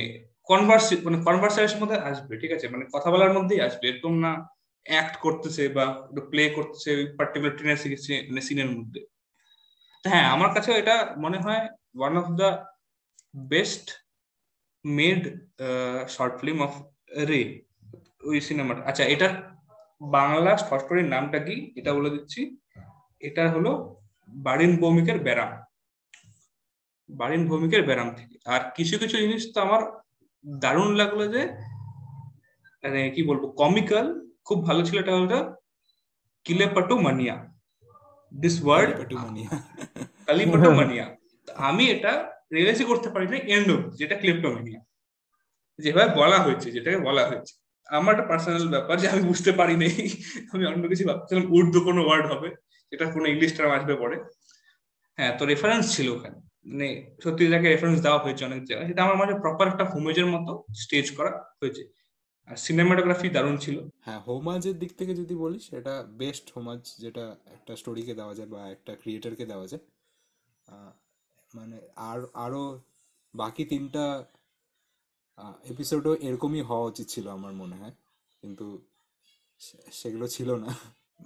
কনভার্স 0.50 0.86
মানে 1.06 1.18
কনভার্সেশনের 1.26 1.80
মধ্যে 1.82 1.98
আসবে, 2.10 2.32
ঠিক 2.42 2.52
আছে? 2.56 2.66
মানে 2.74 2.84
কথা 2.94 3.08
বলার 3.12 3.32
মধ্যেই 3.36 3.60
আসবে। 3.68 3.84
এরকম 3.90 4.14
না 4.24 4.32
অ্যাক্ট 4.86 5.14
করতেছে 5.24 5.62
বা 5.76 5.84
প্লে 6.30 6.42
করতেছে 6.56 6.90
ওই 6.98 7.06
পার্টিকুলার 7.18 7.54
ট্রেনের 7.56 7.78
মানে 8.30 8.42
সিনের 8.48 8.70
মধ্যে। 8.76 9.00
হ্যাঁ 10.04 10.26
আমার 10.34 10.50
কাছে 10.56 10.70
এটা 10.80 10.96
মনে 11.24 11.38
হয় 11.44 11.62
one 11.98 12.14
of 12.20 12.26
the 12.40 12.48
best 13.52 13.86
made 14.84 15.20
short 16.16 16.34
film 16.40 16.58
of 16.66 16.72
Ray 17.30 17.40
ওই 18.28 18.36
সিনেমাটা 18.48 18.82
আচ্ছা 18.90 19.04
এটার 19.14 19.32
বাংলা 20.00 20.56
শর্ট 20.56 20.88
নামটা 20.92 21.38
কি? 21.38 21.72
এটা 21.76 21.94
বলে 21.94 22.10
দিচ্ছি। 22.10 22.40
এটা 23.20 23.50
হলো 23.50 24.02
বারিন 24.28 24.76
ভৌমিকের 24.80 25.18
ব্যারাম। 25.18 25.50
বারিন 27.08 27.48
ভৌমিকের 27.48 27.82
ব্যারাম 27.82 28.08
থেকে। 28.14 28.36
আর 28.44 28.60
কিছু 28.76 28.98
কিছু 28.98 29.16
জিনিস 29.18 29.52
তো 29.54 29.60
আমার 29.60 29.82
দারুণ 30.44 30.94
লাগল 30.94 31.20
যে 31.34 31.42
মানে 32.84 33.10
কি 33.10 33.22
বলব 33.22 33.42
কমিক্যাল 33.56 34.06
খুব 34.44 34.66
ভালো 34.66 34.84
ছিল 34.84 34.98
এটা 34.98 35.12
হলো 35.16 35.56
কিলেপাটু 36.44 36.98
মানিয়া। 36.98 37.36
দিস 38.40 38.64
ওয়ার্ড 38.64 38.90
কালিপাটুমানিয়া 38.90 39.50
কালিপাটু 40.26 40.70
মানিয়া। 40.70 41.16
আমি 41.68 41.84
এটা 41.90 42.12
রিয়েলাইজ 42.52 42.84
করতে 42.84 43.08
পারি 43.10 43.26
না 43.28 43.36
এন্ড 43.36 43.96
যেটা 43.98 44.14
ক্লিপ্টোমানিয়া 44.16 44.80
যেভাবে 45.78 46.14
বলা 46.20 46.38
হয়েছে 46.42 46.70
যেটাকে 46.72 46.98
বলা 46.98 47.22
হয়েছে। 47.28 47.54
আমার 47.86 48.14
একটা 48.14 48.26
পার্সোনাল 48.26 48.68
ব্যাপার 48.68 49.00
যে 49.00 49.08
আমি 49.08 49.22
বুঝতে 49.22 49.52
পারি 49.52 49.76
নাই 49.76 50.10
আমি 50.52 50.66
অন্য 50.66 50.88
কিছু 50.88 51.04
ভাবছিলাম, 51.04 51.52
উর্দু 51.52 51.80
কোনো 51.80 52.06
ওয়ার্ড 52.06 52.26
হবে 52.26 52.50
যেটা 52.90 53.10
কোনো 53.10 53.26
ইংলিশ 53.28 53.56
টার্ম 53.56 53.72
আসবে 53.72 53.96
পরে। 53.96 54.24
হ্যাঁ 55.16 55.38
তো 55.38 55.46
রেফারেন্স 55.46 55.96
ছিল 55.96 56.08
ওখানে। 56.08 56.36
মানে 56.66 57.16
সত্যি 57.24 57.46
যাকে 57.46 57.68
রেফারেন্স 57.68 58.02
দেওয়া 58.02 58.18
হয়েছে 58.18 58.44
অনেক 58.44 58.64
জায়গায়, 58.64 58.88
সেটা 58.88 59.02
আমার 59.02 59.16
মাঝে 59.16 59.34
প্রপার 59.34 59.68
একটা 59.68 59.84
হোমেজের 59.84 60.26
মতো 60.26 60.64
স্টেজ 60.74 61.16
করা 61.16 61.54
হয়েছে। 61.62 62.06
আর 62.46 62.56
সিনেমাটোগ্রাফি 62.56 63.28
দারুণ 63.28 63.56
ছিল। 63.56 63.88
হ্যাঁ 64.00 64.20
হোমাজের 64.20 64.78
দিক 64.78 64.96
থেকে 64.96 65.14
যদি 65.14 65.34
বলিস 65.34 65.72
এটা 65.72 66.04
বেস্ট 66.08 66.52
হোমাজ 66.56 66.94
যেটা 66.98 67.36
একটা 67.46 67.76
স্টোরিকে 67.76 68.14
দেওয়া 68.14 68.34
যায় 68.34 68.48
বা 68.48 68.70
একটা 68.70 68.94
ক্রিয়েটারকে 68.94 69.46
দেওয়া 69.46 69.66
যায়। 69.66 69.80
মানে 71.54 71.80
আর, 71.96 72.26
আরও 72.34 72.80
বাকি 73.34 73.64
তিনটা 73.64 74.24
এপিসোডও 75.64 76.14
এরকমই 76.20 76.60
হওয়া 76.60 76.84
উচিত 76.86 77.06
ছিল 77.08 77.28
আমার 77.28 77.52
মনে 77.52 77.76
হয়। 77.76 77.94
কিন্তু 78.42 78.66
সেগুলো 79.92 80.26
ছিল 80.28 80.50
না। 80.56 80.70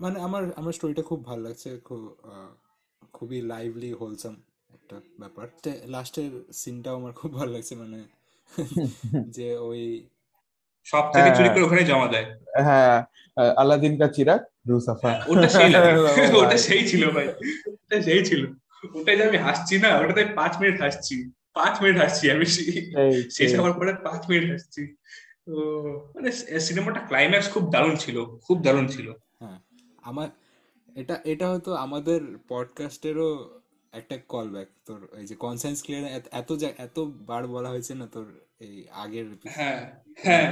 মানে 0.01 0.21
আমার 0.21 0.43
আমার 0.57 0.73
স্টোরিটা 0.73 1.03
খুব 1.03 1.25
ভালো 1.25 1.43
লাগছে 1.43 1.81
খুব 1.85 2.01
খুবই 3.13 3.41
লাইভলি 3.43 3.93
হোলসাম 3.93 4.35
একটা 4.71 5.01
ব্যাপার। 5.19 5.47
লাস্টের 5.87 6.31
সিনটাও 6.53 6.97
আমার 6.97 7.13
খুব 7.13 7.35
ভালো 7.35 7.53
লাগছে 7.53 7.75
মানে 7.77 7.99
যে 9.37 9.59
ওই 9.59 9.83
সব 10.85 11.05
থেকে 11.13 11.23
হ্যাঁ, 11.23 11.35
চুরি 11.35 11.49
হ্যাঁ। 11.49 11.55
করে 11.55 11.65
ওখানে 11.65 11.85
জমা 11.85 12.07
দেয়। 12.07 12.27
হ্যাঁ 12.63 12.97
আলাদিন 13.57 13.99
কা 13.99 14.09
চিরাগ 14.09 14.41
রুসাফা। 14.69 15.09
হ্যাঁ, 15.09 15.21
ওটা 15.29 15.49
সেই 15.49 15.71
ওটা 16.43 16.59
সেই 16.59 16.83
ছিল 16.89 17.11
ভাই। 17.11 17.27
ওটা 17.67 18.03
সেই 18.03 18.25
ছিল। 18.25 18.43
ওটাই 18.95 19.17
যে 19.17 19.25
আমি 19.25 19.39
হাসছি 19.39 19.79
না 19.79 19.99
ওটাতে 19.99 20.25
পাঁচ 20.35 20.53
মিনিট 20.61 20.81
হাসছি। 20.81 21.17
পাঁচ 21.61 21.83
মিনিট 21.83 21.99
হাসছি 22.03 22.31
আমি। 22.31 22.47
শেষ 23.31 23.55
হওয়ার 23.55 23.73
পরে 23.73 23.93
পাঁচ 24.05 24.31
মিনিট 24.31 24.51
হাসছি। 24.51 24.83
তো 25.47 25.55
মানে 26.15 26.29
সিনেমাটা 26.61 27.01
ক্লাইম্যাক্স 27.01 27.53
খুব 27.53 27.71
দারুণ 27.71 27.97
ছিল 27.97 28.17
খুব 28.39 28.63
দারুণ 28.63 28.87
ছিল। 28.89 29.07
হ্যাঁ 29.41 29.59
আমার 30.03 30.29
এটা 30.97 31.21
এটা 31.25 31.51
হয়তো 31.51 31.75
আমাদের 31.77 32.21
পডকাস্টেরও 32.49 33.61
একটা 33.93 34.19
কল 34.29 34.49
ব্যাক 34.49 34.69
তোর 34.87 35.09
এই 35.19 35.27
যে 35.27 35.35
কনসেন্স 35.35 35.83
ক্লিয়ার 35.83 36.05
এত 36.33 36.53
যা- 36.53 36.77
এত 36.79 36.97
বার 37.27 37.47
বলা 37.47 37.69
হয়েছে 37.69 37.95
না 37.95 38.07
তোর 38.07 38.27
এই 38.61 38.85
আগের 38.95 39.27
হ্যাঁ 39.49 39.81
হ্যাঁ 40.19 40.45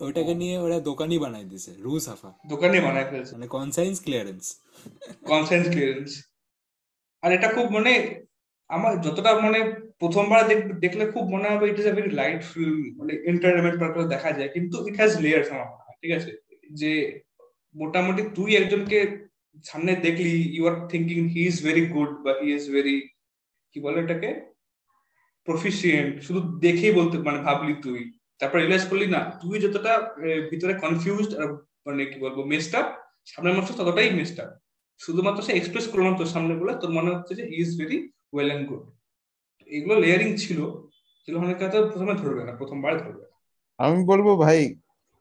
ওইটাকে 0.00 0.34
নিয়ে 0.34 0.58
ওরা 0.58 0.80
দোকানই 0.80 1.18
বানাই 1.18 1.44
দিছে 1.44 1.70
রু 1.78 2.00
সাফা। 2.00 2.30
দোকানই 2.48 2.80
বানায় 2.80 3.10
ফেলছে। 3.10 3.32
মানে 3.32 3.46
কনসাইন্স 3.48 4.02
ক্লিয়ারেন্স 4.02 4.44
কনসেন্স 5.26 5.68
ক্লিয়ারেন্স 5.68 6.10
আর 7.22 7.32
এটা 7.32 7.48
খুব 7.52 7.66
মানে 7.70 7.92
আমার 8.70 9.00
যতটা 9.00 9.40
মানে 9.40 9.60
প্রথমবার 10.02 10.40
দেখ- 10.50 10.74
দেখলে 10.84 11.04
খুব 11.14 11.24
মনে 11.34 11.48
হবে 11.52 11.64
it 11.70 11.78
is 11.82 11.86
a 11.92 11.94
very 11.98 12.10
light 12.20 12.40
film 12.52 12.78
মানে 12.98 13.12
এন্টারটেনমেন্ট 13.30 13.76
পারপাস 13.82 14.06
দেখা 14.14 14.30
যায়, 14.38 14.50
কিন্তু 14.54 14.76
ইট 14.88 14.96
হ্যাজ 15.00 15.12
লেয়ার্স 15.24 15.48
আমার 15.54 15.68
ঠিক 16.02 16.12
আছে? 16.18 16.30
যে 16.80 16.92
মোটামুটি 17.74 18.22
তুই 18.36 18.50
একজনকে 18.60 18.98
সামনে 19.70 19.92
দেখলি 20.06 20.32
you 20.56 20.62
are 20.70 20.76
thinking 20.92 21.18
he 21.34 21.42
is 21.50 21.56
very 21.66 21.84
good 21.94 22.10
বা 22.24 22.32
হি 22.40 22.48
ইজ 22.58 22.64
ভেরি 22.74 22.96
কি 23.72 23.78
বলে 23.84 23.98
এটাকে 24.04 24.30
প্রফিসিয়েন্ট 25.48 26.12
শুধু 26.26 26.40
দেখেই 26.66 26.92
বলতে 26.98 27.14
মানে 27.28 27.38
ভাবলি 27.46 27.74
তুই। 27.84 28.00
তারপর 28.40 28.56
রিয়েলাইজ 28.58 28.84
করলি, 28.90 29.06
না, 29.14 29.20
তুই 29.42 29.56
যতটা 29.64 29.92
ভিতরে 30.50 30.72
কনফিউজড 30.84 31.32
আর 31.40 31.48
মানে 31.86 32.02
কি 32.10 32.16
বলব 32.24 32.38
আপ 32.80 32.86
সামনের 33.30 33.54
মানুষ 33.56 33.68
ততটাই 33.78 34.08
আপ 34.44 34.50
শুধুমাত্র 35.00 35.40
সে 35.46 35.52
এক্সপ্রেস 35.56 35.86
করল 35.90 36.02
না 36.08 36.12
তোর 36.20 36.30
সামনে 36.34 36.52
বলে, 36.60 36.72
তোর 36.82 36.90
মনে 36.98 37.10
হচ্ছে 37.14 37.32
যে 37.38 37.44
he 37.50 37.56
is 37.64 37.70
very 37.80 37.98
well 38.32 38.48
and 38.50 38.66
good 38.70 38.84
এগুলো 39.72 39.94
লেয়ারিং 40.02 40.30
ছিল 40.44 40.60
যেগুলো 41.22 41.42
অনেকে 41.46 41.62
হয়তো 41.64 41.78
প্রথমে 41.92 42.14
ধরবে 42.22 42.42
না 42.46 42.52
প্রথমবার 42.60 42.92
ধরবে। 43.02 43.24
আমি 43.78 43.98
বলব 44.10 44.26
ভাই 44.44 44.60